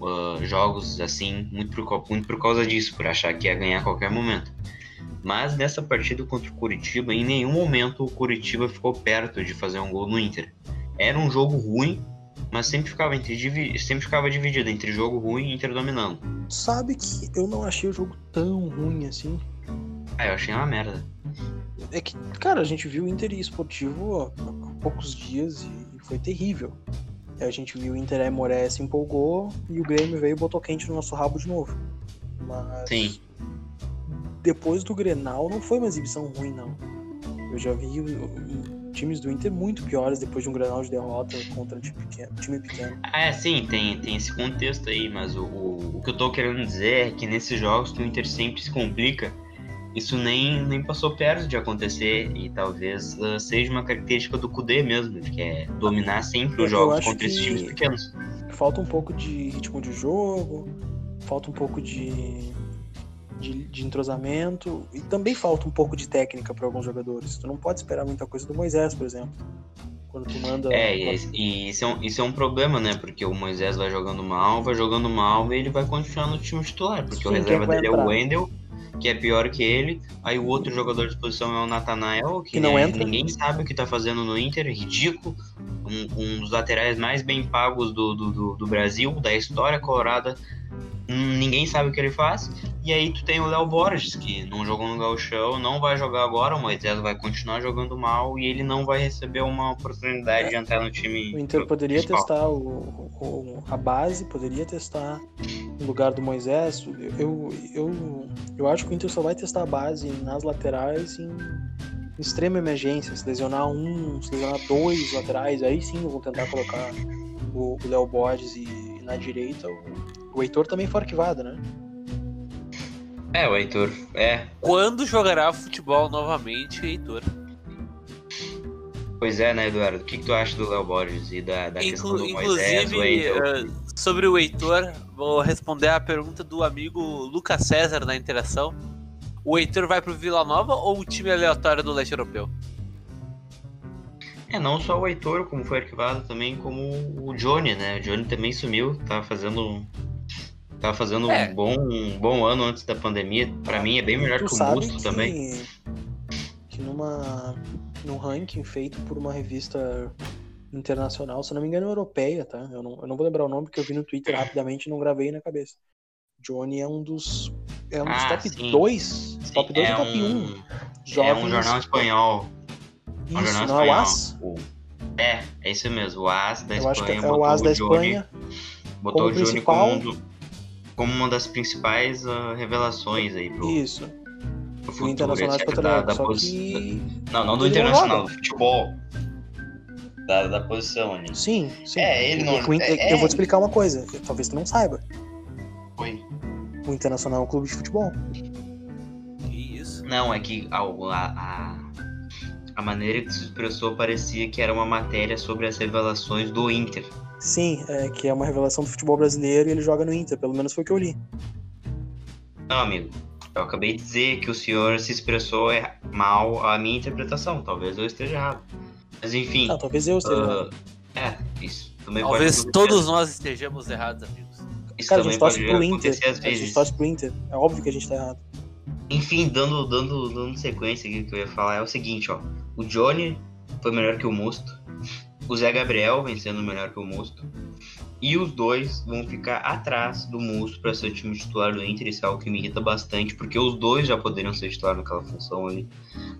uh, 0.01 0.43
jogos 0.43 0.99
assim 0.99 1.47
muito 1.51 1.75
por, 1.75 2.03
muito 2.10 2.27
por 2.27 2.39
causa 2.39 2.65
disso, 2.65 2.95
por 2.95 3.06
achar 3.06 3.34
que 3.36 3.47
ia 3.47 3.53
ganhar 3.53 3.82
a 3.82 3.84
qualquer 3.84 4.10
momento. 4.10 4.51
Mas 5.23 5.55
nessa 5.55 5.81
partida 5.81 6.23
contra 6.25 6.49
o 6.49 6.53
Curitiba, 6.53 7.13
em 7.13 7.23
nenhum 7.23 7.51
momento 7.51 8.03
o 8.03 8.11
Curitiba 8.11 8.67
ficou 8.67 8.93
perto 8.93 9.43
de 9.43 9.53
fazer 9.53 9.79
um 9.79 9.91
gol 9.91 10.07
no 10.07 10.19
Inter. 10.19 10.53
Era 10.99 11.17
um 11.17 11.31
jogo 11.31 11.55
ruim, 11.57 12.03
mas 12.51 12.67
sempre 12.67 12.89
ficava, 12.89 13.15
entre, 13.15 13.79
sempre 13.79 14.03
ficava 14.03 14.29
dividido 14.29 14.69
entre 14.69 14.91
jogo 14.91 15.17
ruim 15.17 15.49
e 15.49 15.53
Inter 15.55 15.73
dominando. 15.73 16.19
Sabe 16.49 16.95
que 16.95 17.29
eu 17.35 17.47
não 17.47 17.63
achei 17.63 17.89
o 17.89 17.93
jogo 17.93 18.15
tão 18.31 18.67
ruim 18.69 19.07
assim. 19.07 19.39
Ah, 20.17 20.27
eu 20.27 20.33
achei 20.33 20.53
uma 20.53 20.65
merda. 20.65 21.03
É 21.91 22.01
que, 22.01 22.15
cara, 22.39 22.61
a 22.61 22.63
gente 22.63 22.87
viu 22.87 23.05
o 23.05 23.07
Inter 23.07 23.33
esportivo 23.33 24.21
há 24.21 24.81
poucos 24.81 25.15
dias 25.15 25.63
e 25.63 25.99
foi 25.99 26.19
terrível. 26.19 26.73
A 27.39 27.49
gente 27.49 27.77
viu 27.77 27.93
o 27.93 27.95
Inter 27.95 28.21
e 28.21 28.29
Moré 28.29 28.69
se 28.69 28.83
empolgou 28.83 29.51
e 29.69 29.79
o 29.79 29.83
Grêmio 29.83 30.19
veio 30.19 30.33
e 30.33 30.39
botou 30.39 30.61
quente 30.61 30.87
no 30.87 30.95
nosso 30.95 31.15
rabo 31.15 31.39
de 31.39 31.47
novo. 31.47 31.75
Mas. 32.45 32.87
Sim. 32.87 33.19
Depois 34.43 34.84
do 34.84 34.93
Grenal 34.93 35.49
não 35.49 35.62
foi 35.62 35.77
uma 35.77 35.88
exibição 35.88 36.27
ruim, 36.36 36.51
não. 36.51 36.75
Eu 37.51 37.58
já 37.58 37.71
vi 37.73 37.88
times 38.93 39.19
do 39.19 39.32
Inter 39.32 39.51
muito 39.51 39.84
piores 39.84 40.19
depois 40.19 40.43
de 40.43 40.49
um 40.49 40.53
granal 40.53 40.84
de 40.84 40.91
derrota 40.91 41.38
contra 41.56 41.77
um 41.77 41.82
time 41.82 41.97
pequeno. 41.97 42.32
Time 42.41 42.60
pequeno. 42.60 42.97
Ah, 43.03 43.21
é, 43.21 43.32
sim, 43.32 43.65
tem, 43.69 43.99
tem 44.01 44.17
esse 44.17 44.36
contexto 44.36 44.89
aí, 44.89 45.10
mas 45.10 45.38
o, 45.38 45.45
o, 45.45 45.97
o, 45.97 46.01
que 46.01 46.10
eu 46.10 46.17
tô 46.17 46.32
querendo 46.32 46.63
dizer 46.65 47.08
é 47.08 47.12
que 47.12 47.25
nesses 47.25 47.60
jogos 47.60 47.93
que 47.93 48.01
o 48.01 48.06
Inter 48.06 48.27
sempre 48.27 48.62
se 48.62 48.69
complica, 48.69 49.34
isso 49.95 50.17
nem, 50.17 50.65
nem 50.65 50.84
passou 50.84 51.15
perto 51.15 51.47
de 51.47 51.56
acontecer 51.56 52.32
e 52.36 52.49
talvez 52.49 53.17
uh, 53.19 53.39
seja 53.39 53.71
uma 53.71 53.84
característica 53.84 54.38
do 54.38 54.49
Kudê 54.49 54.84
mesmo, 54.84 55.21
que 55.21 55.41
é 55.41 55.67
dominar 55.79 56.21
sempre 56.23 56.63
os 56.63 56.69
jogos 56.69 57.03
contra 57.06 57.25
esses 57.25 57.41
times 57.41 57.63
pequenos. 57.63 58.13
Falta 58.49 58.82
um 58.82 58.86
pouco 58.86 59.13
de 59.13 59.49
ritmo 59.49 59.79
de 59.79 59.93
jogo, 59.93 60.67
falta 61.21 61.49
um 61.49 61.53
pouco 61.53 61.82
de 61.82 62.51
de, 63.43 63.65
de 63.65 63.86
entrosamento 63.86 64.88
e 64.93 65.01
também 65.01 65.36
falta 65.36 65.67
um 65.67 65.71
pouco 65.71 65.95
de 65.95 66.08
técnica 66.08 66.53
para 66.53 66.65
alguns 66.65 66.86
jogadores. 66.86 67.38
Tu 67.38 67.45
não 67.45 67.58
pode 67.58 67.79
esperar 67.79 68.06
muita 68.06 68.25
coisa 68.25 68.47
do 68.47 68.53
Moisés, 68.53 68.95
por 68.95 69.06
exemplo. 69.06 69.34
Quando 70.08 70.27
tu 70.27 70.39
manda. 70.39 70.73
É, 70.73 70.95
e, 70.95 71.69
isso 71.69 71.84
é, 71.84 71.88
um, 71.88 72.03
isso 72.03 72.21
é 72.21 72.23
um 72.23 72.32
problema, 72.32 72.79
né? 72.79 72.95
Porque 72.95 73.25
o 73.25 73.34
Moisés 73.34 73.75
vai 73.75 73.89
jogando 73.89 74.23
mal, 74.23 74.63
vai 74.63 74.75
jogando 74.75 75.10
mal 75.10 75.51
e 75.51 75.58
ele 75.58 75.69
vai 75.69 75.86
continuar 75.86 76.27
no 76.27 76.38
time 76.38 76.63
titular. 76.63 77.03
Porque 77.03 77.23
Sim, 77.23 77.29
o 77.29 77.32
reserva 77.32 77.67
dele 77.67 77.88
entrar? 77.88 78.01
é 78.01 78.06
o 78.06 78.08
Wendel, 78.08 78.49
que 78.99 79.10
é 79.10 79.15
pior 79.15 79.49
que 79.49 79.63
ele. 79.63 80.01
Aí 80.23 80.39
o 80.39 80.45
outro 80.45 80.73
jogador 80.73 81.10
de 81.10 81.17
posição 81.17 81.53
é 81.53 81.63
o 81.63 81.67
Natanael, 81.67 82.41
que, 82.43 82.51
que 82.51 82.60
não 82.60 82.77
é, 82.77 82.84
entra. 82.84 83.03
ninguém 83.03 83.27
sabe 83.27 83.63
o 83.63 83.65
que 83.65 83.73
tá 83.73 83.86
fazendo 83.86 84.23
no 84.23 84.38
Inter, 84.38 84.67
ridículo. 84.67 85.36
Um, 85.86 86.21
um 86.21 86.39
dos 86.39 86.51
laterais 86.51 86.97
mais 86.97 87.21
bem 87.21 87.43
pagos 87.43 87.91
do, 87.91 88.13
do, 88.13 88.32
do, 88.32 88.56
do 88.56 88.67
Brasil, 88.67 89.12
da 89.19 89.34
história 89.34 89.79
colorada 89.79 90.38
ninguém 91.08 91.65
sabe 91.65 91.89
o 91.89 91.91
que 91.91 91.99
ele 91.99 92.12
faz. 92.12 92.49
E 92.84 92.91
aí 92.91 93.13
tu 93.13 93.24
tem 93.24 93.39
o 93.39 93.48
Léo 93.48 93.65
Borges, 93.65 94.15
que 94.15 94.46
não 94.46 94.65
jogou 94.65 94.88
no 94.88 94.98
Gauchão, 94.98 95.58
não 95.58 95.80
vai 95.80 95.98
jogar 95.98 96.24
agora, 96.24 96.56
o 96.56 96.62
Moisés 96.62 97.00
vai 97.00 97.17
continuar 97.17 97.62
jogando 97.62 97.98
mal 97.98 98.38
e 98.38 98.46
ele 98.46 98.62
não 98.62 98.86
vai 98.86 99.00
receber 99.00 99.41
uma 99.41 99.72
oportunidade 99.72 100.48
é. 100.48 100.50
de 100.50 100.56
entrar 100.58 100.82
no 100.82 100.91
time. 100.91 101.34
O 101.34 101.39
Inter 101.39 101.65
poderia 101.65 101.98
principal. 101.98 102.19
testar 102.19 102.50
o, 102.50 103.10
o, 103.22 103.63
a 103.69 103.78
base, 103.78 104.26
poderia 104.26 104.65
testar 104.65 105.17
no 105.80 105.86
lugar 105.86 106.12
do 106.12 106.22
Moisés. 106.22 106.86
Eu, 107.17 107.50
eu, 107.74 108.28
eu 108.58 108.67
acho 108.67 108.86
que 108.86 108.91
o 108.91 108.93
Inter 108.93 109.10
só 109.10 109.22
vai 109.22 109.34
testar 109.34 109.63
a 109.63 109.65
base 109.65 110.10
nas 110.22 110.43
laterais 110.43 111.17
em 111.17 111.32
extrema 112.19 112.58
emergência. 112.58 113.15
Se 113.15 113.26
lesionar 113.26 113.65
um, 113.69 114.22
se 114.22 114.30
lesionar 114.32 114.60
dois 114.67 115.13
laterais, 115.13 115.63
aí 115.63 115.82
sim 115.82 116.04
eu 116.04 116.10
vou 116.10 116.19
tentar 116.19 116.50
colocar 116.50 116.91
o 117.54 117.78
Léo 117.86 118.06
Borges 118.08 118.58
e 118.58 119.02
na 119.04 119.15
direita 119.15 119.67
o 119.69 120.24
o 120.34 120.41
Heitor 120.41 120.65
também 120.65 120.88
foi 120.88 121.02
arquivado, 121.02 121.43
né? 121.43 121.56
É, 123.34 123.48
o 123.50 123.56
Heitor. 123.58 123.89
É, 124.13 124.46
Quando 124.62 125.06
jogará 125.06 125.52
futebol 125.52 126.10
novamente, 126.10 126.86
Heitor? 126.86 127.22
pois 129.19 129.39
é, 129.39 129.54
né, 129.54 129.67
Eduardo? 129.69 130.00
O 130.00 130.04
que, 130.04 130.17
que 130.17 130.26
tu 130.26 130.34
acha 130.34 130.56
do 130.58 130.69
Léo 130.69 130.84
Borges 130.84 131.32
e 131.32 131.41
da, 131.41 131.69
da 131.69 131.80
questão 131.80 132.13
Inclu- 132.13 132.28
do 132.28 132.34
Moisés, 132.34 132.91
inclusive, 132.91 133.26
eh, 133.28 133.65
sobre 133.96 134.28
o 134.28 134.38
Heitor, 134.38 134.91
vou 135.15 135.39
responder 135.39 135.88
a 135.88 136.00
pergunta 136.00 136.43
do 136.43 136.62
amigo 136.62 137.00
Lucas 137.02 137.62
César 137.62 138.06
na 138.06 138.15
interação. 138.15 138.74
O 139.46 139.58
Heitor 139.58 139.88
vai 139.88 140.02
pro 140.02 140.13
Vila 140.13 140.43
Nova 140.43 140.76
ou 140.76 141.00
o 141.00 141.06
time 141.06 141.32
aleatório 141.32 141.82
do 141.82 141.93
leste 141.93 142.12
europeu? 142.12 142.50
É, 144.50 144.60
não 144.60 144.80
só 144.80 145.00
o 145.00 145.08
Heitor, 145.08 145.46
como 145.46 145.63
foi 145.63 145.80
arquivado 145.80 146.28
também, 146.28 146.56
como 146.58 146.82
o 147.26 147.34
Johnny, 147.34 147.74
né? 147.76 147.98
O 147.98 148.02
Johnny 148.02 148.26
também 148.26 148.52
sumiu, 148.54 148.96
tava 149.08 149.24
fazendo. 149.24 149.86
Tava 150.84 150.98
fazendo 150.98 151.32
É. 151.32 151.50
um, 151.50 151.56
bom, 151.56 151.80
um 151.80 152.19
bom 152.19 152.46
ano 152.46 152.65
antes 152.65 152.84
da 152.84 152.93
pandemia. 152.93 153.50
Pra 153.63 153.82
mim 153.82 154.00
é 154.00 154.02
bem 154.02 154.17
melhor 154.17 154.39
Tu 154.39 154.48
que 154.48 154.62
o 154.62 154.65
Musto 154.76 154.98
que, 154.98 155.02
também. 155.04 155.62
que 156.67 156.82
numa 156.82 157.56
num 158.04 158.17
ranking 158.17 158.65
feito 158.65 159.00
por 159.04 159.17
uma 159.17 159.32
revista 159.32 160.12
internacional, 160.74 161.41
se 161.41 161.54
não 161.54 161.62
me 161.62 161.69
engano, 161.69 161.88
europeia, 161.88 162.43
tá? 162.43 162.67
Eu 162.69 162.84
não, 162.84 163.00
eu 163.02 163.08
não 163.08 163.15
vou 163.15 163.26
lembrar 163.26 163.46
o 163.46 163.48
nome 163.48 163.67
porque 163.67 163.80
eu 163.80 163.84
vi 163.86 163.93
no 163.93 164.04
Twitter 164.04 164.36
rapidamente 164.38 164.88
e 164.88 164.89
não 164.89 165.00
gravei 165.00 165.32
na 165.32 165.39
cabeça. 165.39 165.76
Johnny 166.41 166.82
é 166.82 166.88
um 166.88 167.02
dos 167.02 167.54
é 167.89 168.02
um 168.02 168.06
dos 168.06 168.13
Ah, 168.15 168.28
top 168.36 168.50
sim. 168.50 168.69
2, 168.72 169.39
top 169.54 169.72
2 169.72 169.88
é 169.88 169.91
e 169.93 169.96
top 169.96 170.10
1 170.12 170.26
um, 170.26 170.54
é 170.54 170.63
jovens. 171.06 171.43
um 171.46 171.50
jornal 171.50 171.80
espanhol. 171.80 172.46
É 173.08 173.38
um 173.38 173.41
Isso, 173.41 173.54
jornal 173.54 173.67
não 173.67 173.76
é 173.76 173.80
o 173.80 173.84
espanhol. 173.86 174.02
As? 174.02 174.38
O- 174.41 174.56
É, 175.17 175.43
é 175.62 175.72
isso 175.72 175.89
mesmo. 175.89 176.24
O 176.24 176.28
As 176.28 176.63
da 176.63 176.76
Eu 176.76 176.89
acho 176.89 177.06
que 177.06 177.12
Espanha 177.13 177.26
é 177.30 177.32
o 177.38 177.46
As 177.46 177.62
da 177.62 177.72
Johnny- 177.72 177.93
Espanha. 178.17 178.30
Botou 179.02 179.22
como 179.22 179.28
o 179.28 179.32
Johnny 179.34 179.46
principal. 179.46 179.89
como, 179.89 179.93
um 179.96 180.00
do- 180.00 180.33
como 180.95 181.12
uma 181.13 181.29
das 181.29 181.47
principais 181.47 182.25
ah, 182.27 182.53
revelações 182.56 183.36
aí 183.36 183.49
pro, 183.49 183.69
Isso. 183.69 184.08
pro 184.82 184.89
O 184.89 184.93
futuro, 184.93 185.10
Internacional 185.10 185.56
etc, 185.56 185.75
da, 185.82 186.01
da 186.01 186.13
Só 186.15 186.25
posi- 186.25 186.51
que. 186.51 187.01
Não, 187.32 187.45
não 187.45 187.58
do 187.58 187.67
internacional, 187.67 188.23
do 188.23 188.29
futebol. 188.29 188.93
Da, 190.27 190.47
da 190.47 190.62
posição 190.62 191.15
ali. 191.15 191.36
Sim, 191.36 191.69
sim. 191.86 191.99
É, 191.99 192.32
ele 192.32 192.43
não- 192.43 192.53
O 192.67 192.73
Inter- 192.73 192.97
é- 192.97 193.12
Eu 193.13 193.17
vou 193.17 193.27
te 193.27 193.32
explicar 193.32 193.58
uma 193.58 193.67
coisa, 193.69 194.06
talvez 194.25 194.47
tu 194.47 194.56
não 194.56 194.65
saiba. 194.65 195.01
Foi. 195.97 196.23
O 196.88 196.93
Internacional 196.93 197.41
é 197.41 197.43
um 197.43 197.47
clube 197.47 197.67
de 197.67 197.73
futebol. 197.73 198.12
Que 199.49 199.77
isso? 199.77 200.03
Não, 200.06 200.34
é 200.34 200.39
que 200.39 200.67
a, 200.71 200.79
a, 200.79 201.25
a, 201.25 201.77
a 202.77 202.82
maneira 202.82 203.21
que 203.21 203.34
se 203.34 203.43
expressou 203.43 203.95
parecia 203.95 204.49
que 204.49 204.62
era 204.62 204.73
uma 204.73 204.86
matéria 204.86 205.38
sobre 205.38 205.67
as 205.67 205.77
revelações 205.77 206.51
do 206.51 206.71
Inter. 206.71 207.06
Sim, 207.43 207.84
é 207.89 208.10
que 208.10 208.25
é 208.25 208.34
uma 208.34 208.45
revelação 208.45 208.86
do 208.86 208.89
futebol 208.89 209.17
brasileiro 209.17 209.67
e 209.67 209.73
ele 209.73 209.82
joga 209.82 210.06
no 210.06 210.13
Inter, 210.13 210.38
pelo 210.38 210.56
menos 210.56 210.71
foi 210.71 210.82
o 210.82 210.86
que 210.86 210.93
eu 210.93 210.97
li. 210.97 211.17
Não, 212.69 212.79
amigo. 212.79 213.10
Eu 213.53 213.63
acabei 213.63 213.97
de 213.97 214.01
dizer 214.01 214.39
que 214.39 214.49
o 214.49 214.56
senhor 214.56 214.97
se 214.97 215.12
expressou 215.12 215.69
er- 215.69 215.99
mal 216.10 216.65
a 216.65 216.79
minha 216.79 216.97
interpretação. 216.97 217.62
Talvez 217.62 217.97
eu 217.97 218.06
esteja 218.06 218.38
errado. 218.38 218.62
Mas 219.21 219.34
enfim. 219.34 219.69
Ah, 219.69 219.77
talvez 219.77 220.08
eu 220.08 220.17
esteja. 220.17 220.41
errado. 220.41 220.69
ah, 221.15 221.19
é, 221.19 221.38
isso. 221.62 221.93
Também 222.06 222.23
Talvez 222.23 222.62
pode 222.62 222.71
todos 222.71 223.08
nós 223.08 223.29
estejamos 223.29 223.89
errados, 223.89 224.23
amigos. 224.23 224.60
Isso 224.97 225.10
Cara, 225.10 225.21
a 225.21 225.23
gente 225.25 225.38
torce 225.38 225.60
pode 225.60 225.69
pro 225.69 225.84
Inter. 225.84 226.17
A 226.25 226.49
gente 226.49 226.73
torce 226.73 226.93
pro 226.93 227.06
Inter. 227.06 227.34
É 227.51 227.58
óbvio 227.58 227.84
que 227.84 227.89
a 227.89 227.91
gente 227.91 228.08
tá 228.08 228.15
errado. 228.15 228.39
Enfim, 229.10 229.49
dando, 229.49 229.86
dando, 229.86 230.29
dando 230.29 230.58
sequência 230.58 231.10
aqui 231.10 231.25
que 231.25 231.36
eu 231.36 231.39
ia 231.39 231.47
falar 231.47 231.75
é 231.75 231.82
o 231.82 231.88
seguinte, 231.88 232.32
ó. 232.32 232.39
O 232.77 232.86
Johnny 232.86 233.38
foi 233.82 233.91
melhor 233.91 234.17
que 234.17 234.25
o 234.25 234.32
Musto. 234.32 234.82
O 235.47 235.56
Zé 235.56 235.71
Gabriel 235.71 236.23
vem 236.23 236.38
sendo 236.38 236.62
melhor 236.62 236.89
que 236.89 236.99
o 236.99 237.03
Musto. 237.03 237.43
E 238.21 238.38
os 238.38 238.53
dois 238.53 239.03
vão 239.06 239.27
ficar 239.27 239.58
atrás 239.58 240.25
do 240.25 240.39
Musto 240.39 240.79
para 240.79 240.93
ser 240.93 241.08
o 241.08 241.13
time 241.13 241.38
titular 241.38 241.73
do 241.73 241.84
Inter. 241.84 242.08
Isso 242.08 242.25
é 242.25 242.29
algo 242.29 242.41
que 242.41 242.49
me 242.49 242.58
irrita 242.58 242.79
bastante, 242.79 243.36
porque 243.36 243.60
os 243.60 243.75
dois 243.75 244.08
já 244.08 244.17
poderiam 244.17 244.53
ser 244.53 244.69
titular 244.69 244.95
naquela 244.95 245.21
função 245.21 245.67
ali. 245.67 245.86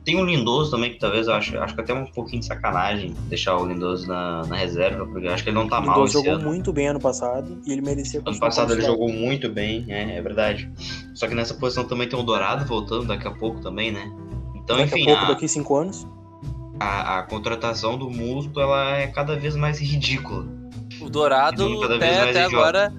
Tem 0.06 0.16
o 0.16 0.24
Lindoso 0.24 0.72
também, 0.72 0.94
que 0.94 1.00
talvez 1.00 1.28
eu 1.28 1.34
acho, 1.34 1.58
acho 1.58 1.76
que 1.76 1.82
até 1.82 1.94
um 1.94 2.06
pouquinho 2.06 2.40
de 2.40 2.46
sacanagem 2.46 3.14
deixar 3.28 3.58
o 3.58 3.68
Lindoso 3.68 4.08
na, 4.08 4.46
na 4.46 4.56
reserva, 4.56 5.06
porque 5.06 5.28
eu 5.28 5.34
acho 5.34 5.44
que 5.44 5.50
ele 5.50 5.58
não 5.58 5.68
tá 5.68 5.80
o 5.80 5.86
mal 5.86 6.06
esse 6.06 6.14
jogou 6.14 6.36
ano. 6.36 6.46
muito 6.46 6.72
bem 6.72 6.88
ano 6.88 7.02
passado 7.02 7.62
e 7.66 7.72
ele 7.74 7.82
merecia 7.82 8.22
Ano 8.26 8.40
passado 8.40 8.72
ele 8.72 8.82
jogou 8.82 9.12
muito 9.12 9.50
bem, 9.50 9.84
é, 9.90 10.16
é 10.16 10.22
verdade. 10.22 10.72
Só 11.14 11.28
que 11.28 11.36
nessa 11.36 11.54
posição 11.54 11.84
também 11.84 12.08
tem 12.08 12.18
o 12.18 12.24
Dourado 12.24 12.66
voltando 12.66 13.08
daqui 13.08 13.28
a 13.28 13.32
pouco 13.32 13.60
também, 13.60 13.92
né? 13.92 14.10
Então, 14.56 14.78
Daqui 14.78 15.02
enfim, 15.02 15.02
a 15.04 15.06
pouco, 15.16 15.26
a, 15.26 15.28
daqui 15.34 15.48
cinco 15.50 15.76
anos. 15.76 16.08
A, 16.84 17.20
a 17.20 17.24
contratação 17.24 17.98
do 17.98 18.10
Musto 18.10 18.60
ela 18.60 18.98
é 18.98 19.08
cada 19.08 19.36
vez 19.38 19.56
mais 19.56 19.80
ridícula. 19.80 20.46
O 21.02 21.10
Dourado, 21.10 21.84
até, 21.84 22.22
até 22.22 22.46
idiota. 22.46 22.56
agora, 22.56 22.94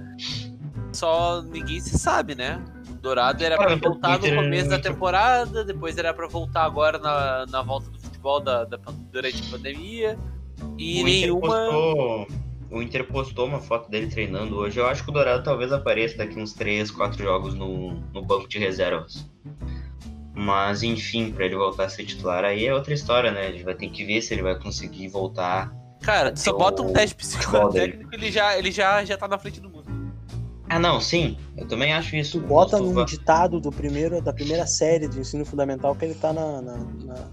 só 0.93 1.43
ninguém 1.43 1.81
se 1.81 1.99
sabe, 1.99 2.35
né? 2.35 2.63
O 2.91 2.95
Dourado 3.05 3.43
era 3.45 3.57
pra 3.57 3.67
Cara, 3.67 3.77
o 3.77 3.81
voltar 3.81 4.09
no 4.11 4.27
Inter- 4.27 4.35
começo 4.37 4.69
da 4.71 4.79
temporada, 4.79 5.65
depois 5.65 5.97
era 5.99 6.13
pra 6.15 6.27
voltar 6.27 6.65
agora 6.65 6.99
na, 6.99 7.47
na 7.47 7.63
volta 7.63 7.91
do 7.91 7.99
futebol 8.01 8.41
da, 8.41 8.65
da, 8.65 8.79
durante 9.13 9.43
a 9.47 9.51
pandemia. 9.51 10.19
E 10.79 11.03
o, 11.03 11.09
Inter 11.09 11.21
nenhuma. 11.21 11.41
postou, 11.49 12.27
o 12.71 12.83
Inter 12.83 13.07
postou 13.07 13.47
uma 13.47 13.59
foto 13.61 13.91
dele 13.91 14.07
treinando 14.07 14.57
hoje. 14.57 14.79
Eu 14.79 14.87
acho 14.87 15.05
que 15.05 15.11
o 15.11 15.13
Dourado 15.13 15.43
talvez 15.43 15.73
apareça 15.73 16.17
daqui 16.19 16.39
uns 16.39 16.53
3, 16.55 16.91
4 16.91 17.23
jogos 17.23 17.55
no, 17.55 17.93
no 18.13 18.23
banco 18.23 18.49
de 18.49 18.59
reservas. 18.59 19.29
Mas 20.35 20.83
enfim, 20.83 21.31
pra 21.33 21.45
ele 21.45 21.55
voltar 21.57 21.85
a 21.85 21.89
ser 21.89 22.05
titular 22.05 22.45
aí 22.45 22.67
é 22.67 22.75
outra 22.75 22.93
história, 22.93 23.31
né? 23.31 23.47
A 23.47 23.53
gente 23.53 23.63
vai 23.65 23.75
ter 23.75 23.89
que 23.89 24.05
ver 24.05 24.21
se 24.21 24.35
ele 24.35 24.43
vai 24.43 24.59
conseguir 24.59 25.09
voltar. 25.09 25.73
Cara, 26.03 26.35
só 26.37 26.53
bota 26.53 26.83
um 26.83 26.93
teste 26.93 27.15
psicotécnico 27.17 28.13
ele 28.15 28.31
já, 28.31 28.59
ele 28.59 28.71
já, 28.71 29.05
já 29.05 29.17
tá 29.17 29.27
na 29.29 29.39
frente 29.39 29.61
do 29.61 29.71
mundo. 29.71 29.85
Ah, 30.69 30.79
não, 30.79 31.01
sim. 31.01 31.39
Eu 31.57 31.69
também 31.69 31.93
acho 31.93 32.17
isso. 32.17 32.41
Tu 32.41 32.47
bota 32.47 32.79
num 32.79 32.93
vai- 32.93 33.05
ditado 33.05 33.61
do 33.61 33.71
primeiro, 33.71 34.21
da 34.21 34.33
primeira 34.33 34.67
série 34.67 35.07
do 35.07 35.19
ensino 35.21 35.45
fundamental 35.45 35.95
que 35.95 36.05
ele 36.05 36.15
tá 36.15 36.33
na, 36.33 36.61
na, 36.61 36.77
na, 36.79 37.29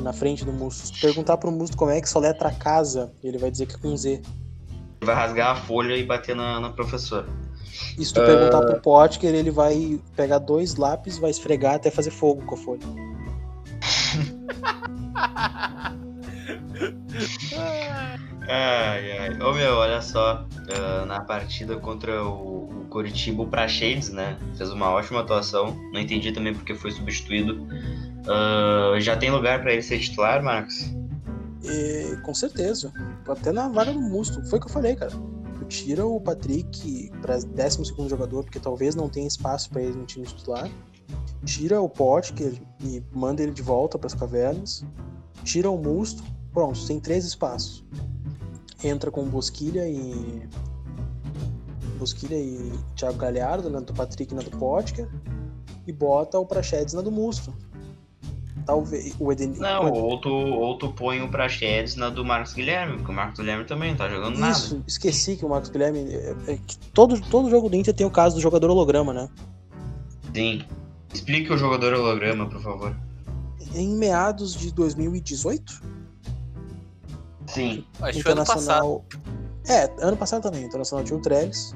na 0.00 0.12
frente 0.12 0.44
do 0.44 0.52
Musto. 0.52 0.86
Se 0.86 0.92
tu 0.92 1.00
perguntar 1.00 1.38
pro 1.38 1.50
Musto 1.50 1.76
como 1.76 1.90
é 1.90 2.00
que 2.00 2.08
soletra 2.08 2.50
casa, 2.52 3.12
ele 3.22 3.38
vai 3.38 3.50
dizer 3.50 3.66
que 3.66 3.74
é 3.74 3.78
com 3.78 3.96
Z. 3.96 4.20
vai 5.02 5.14
rasgar 5.14 5.52
a 5.52 5.56
folha 5.56 5.96
e 5.96 6.04
bater 6.04 6.36
na, 6.36 6.60
na 6.60 6.70
professora. 6.70 7.26
E 7.98 8.04
se 8.04 8.12
tu 8.12 8.20
perguntar 8.20 8.62
pro 8.62 8.80
Potker, 8.80 9.34
ele 9.34 9.50
vai 9.50 9.98
pegar 10.16 10.38
dois 10.38 10.76
lápis, 10.76 11.18
vai 11.18 11.30
esfregar 11.30 11.74
até 11.74 11.90
fazer 11.90 12.10
fogo 12.10 12.42
com 12.42 12.54
a 12.54 12.58
folha. 12.58 12.80
Ai, 18.50 19.18
ai. 19.18 19.42
Ô 19.42 19.52
meu, 19.52 19.74
olha 19.74 20.00
só. 20.00 20.46
ah, 20.74 21.04
na 21.06 21.20
partida 21.20 21.76
contra 21.76 22.24
o, 22.24 22.64
o 22.64 22.86
Coritiba, 22.88 23.42
o 23.42 23.46
Praxedes, 23.46 24.10
né? 24.10 24.38
Fez 24.56 24.70
uma 24.70 24.90
ótima 24.90 25.20
atuação. 25.20 25.76
Não 25.92 26.00
entendi 26.00 26.32
também 26.32 26.54
porque 26.54 26.74
foi 26.74 26.90
substituído. 26.90 27.66
Ah, 28.26 28.98
já 28.98 29.16
tem 29.16 29.30
lugar 29.30 29.60
pra 29.60 29.72
ele 29.72 29.82
ser 29.82 29.98
titular, 29.98 30.42
Marcos? 30.42 30.90
E, 31.62 32.16
com 32.22 32.34
certeza. 32.34 32.92
Até 33.28 33.52
na 33.52 33.68
vaga 33.68 33.92
do 33.92 34.00
Musto. 34.00 34.42
Foi 34.48 34.58
o 34.58 34.62
que 34.62 34.68
eu 34.68 34.72
falei, 34.72 34.96
cara. 34.96 35.12
Tira 35.66 36.06
o 36.06 36.20
Patrick 36.20 37.10
pra 37.20 37.36
12 37.36 38.08
jogador, 38.08 38.44
porque 38.44 38.60
talvez 38.60 38.94
não 38.94 39.08
tenha 39.08 39.26
espaço 39.26 39.70
pra 39.70 39.82
ele 39.82 39.96
no 39.96 40.06
time 40.06 40.24
titular. 40.26 40.70
Tira 41.44 41.80
o 41.80 41.88
Potker 41.88 42.60
e 42.80 43.02
manda 43.12 43.42
ele 43.42 43.52
de 43.52 43.62
volta 43.62 43.98
pras 43.98 44.14
cavernas. 44.14 44.84
Tira 45.44 45.70
o 45.70 45.78
Musto. 45.78 46.22
Pronto, 46.52 46.86
tem 46.86 46.98
três 46.98 47.24
espaços. 47.24 47.84
Entra 48.82 49.10
com 49.10 49.24
Bosquilha 49.24 49.88
e. 49.88 50.48
Bosquilha 51.98 52.36
e 52.36 52.72
Thiago 52.94 53.18
Galhardo, 53.18 53.68
na 53.68 53.80
do 53.80 53.92
Patrick 53.92 54.32
e 54.32 54.36
na 54.36 54.42
do 54.42 54.50
Potker. 54.50 55.08
E 55.86 55.92
bota 55.92 56.38
o 56.38 56.46
Praxedes 56.46 56.94
na 56.94 57.00
do 57.00 57.10
Musto. 57.10 57.52
Talvez. 58.68 59.14
O 59.18 59.32
Eden... 59.32 59.54
Não, 59.56 59.90
o 59.90 59.94
ou 59.94 60.20
tu, 60.20 60.28
ou 60.28 60.76
tu 60.76 60.92
põe 60.92 61.22
o 61.22 61.30
Praxedes 61.30 61.96
na 61.96 62.10
do 62.10 62.22
Marcos 62.22 62.52
Guilherme, 62.52 62.98
porque 62.98 63.10
o 63.10 63.14
Marcos 63.14 63.40
Guilherme 63.40 63.64
também 63.64 63.92
não 63.92 63.96
tá 63.96 64.10
jogando 64.10 64.38
nada. 64.38 64.52
Isso, 64.52 64.84
esqueci 64.86 65.36
que 65.36 65.44
o 65.46 65.48
Marcos 65.48 65.70
Guilherme. 65.70 66.00
É, 66.12 66.36
é 66.48 66.58
que 66.66 66.76
todo, 66.92 67.18
todo 67.30 67.48
jogo 67.48 67.70
do 67.70 67.76
Inter 67.76 67.94
tem 67.94 68.06
o 68.06 68.10
caso 68.10 68.36
do 68.36 68.42
jogador 68.42 68.68
holograma, 68.68 69.14
né? 69.14 69.30
Sim. 70.34 70.66
Explique 71.14 71.50
o 71.50 71.56
jogador 71.56 71.94
holograma, 71.94 72.46
por 72.46 72.60
favor. 72.60 72.94
Em 73.74 73.96
meados 73.96 74.54
de 74.54 74.70
2018, 74.70 75.80
Sim. 77.46 77.86
Acho 78.02 78.18
que 78.18 78.22
foi 78.22 78.32
ano 78.32 78.44
passado. 78.44 79.02
É, 79.66 79.90
ano 80.00 80.16
passado 80.18 80.42
também. 80.42 80.64
O 80.64 80.66
Internacional 80.66 81.06
tinha 81.06 81.18
o 81.18 81.22
Trellis. 81.22 81.74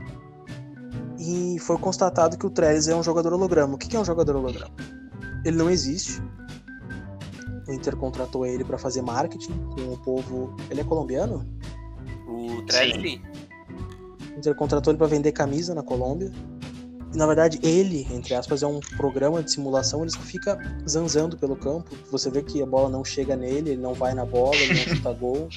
E 1.18 1.58
foi 1.58 1.78
constatado 1.78 2.36
que 2.36 2.44
o 2.44 2.50
Trellis 2.50 2.86
é 2.86 2.94
um 2.94 3.02
jogador 3.02 3.32
holograma. 3.32 3.76
O 3.76 3.78
que 3.78 3.88
que 3.88 3.96
é 3.96 4.00
um 4.00 4.04
jogador 4.04 4.36
holograma? 4.36 4.74
Ele 5.42 5.56
não 5.56 5.70
existe. 5.70 6.20
O 7.72 7.74
Inter 7.74 7.96
contratou 7.96 8.44
ele 8.44 8.64
pra 8.64 8.76
fazer 8.76 9.00
marketing 9.00 9.52
com 9.74 9.94
o 9.94 9.96
povo. 9.96 10.54
Ele 10.70 10.82
é 10.82 10.84
colombiano? 10.84 11.46
O 12.28 12.62
sim. 12.70 13.22
O 14.34 14.38
Inter 14.38 14.54
contratou 14.54 14.92
ele 14.92 14.98
pra 14.98 15.06
vender 15.06 15.32
camisa 15.32 15.74
na 15.74 15.82
Colômbia. 15.82 16.30
na 17.14 17.26
verdade, 17.26 17.58
ele, 17.62 18.06
entre 18.10 18.34
aspas, 18.34 18.62
é 18.62 18.66
um 18.66 18.78
programa 18.96 19.42
de 19.42 19.50
simulação, 19.50 20.02
ele 20.02 20.10
só 20.10 20.20
fica 20.20 20.58
zanzando 20.86 21.36
pelo 21.36 21.56
campo. 21.56 21.96
Você 22.10 22.30
vê 22.30 22.42
que 22.42 22.62
a 22.62 22.66
bola 22.66 22.90
não 22.90 23.02
chega 23.04 23.36
nele, 23.36 23.70
ele 23.70 23.80
não 23.80 23.94
vai 23.94 24.12
na 24.12 24.26
bola, 24.26 24.54
ele 24.56 24.74
não 24.74 24.94
chuta 24.96 25.12
gol, 25.12 25.48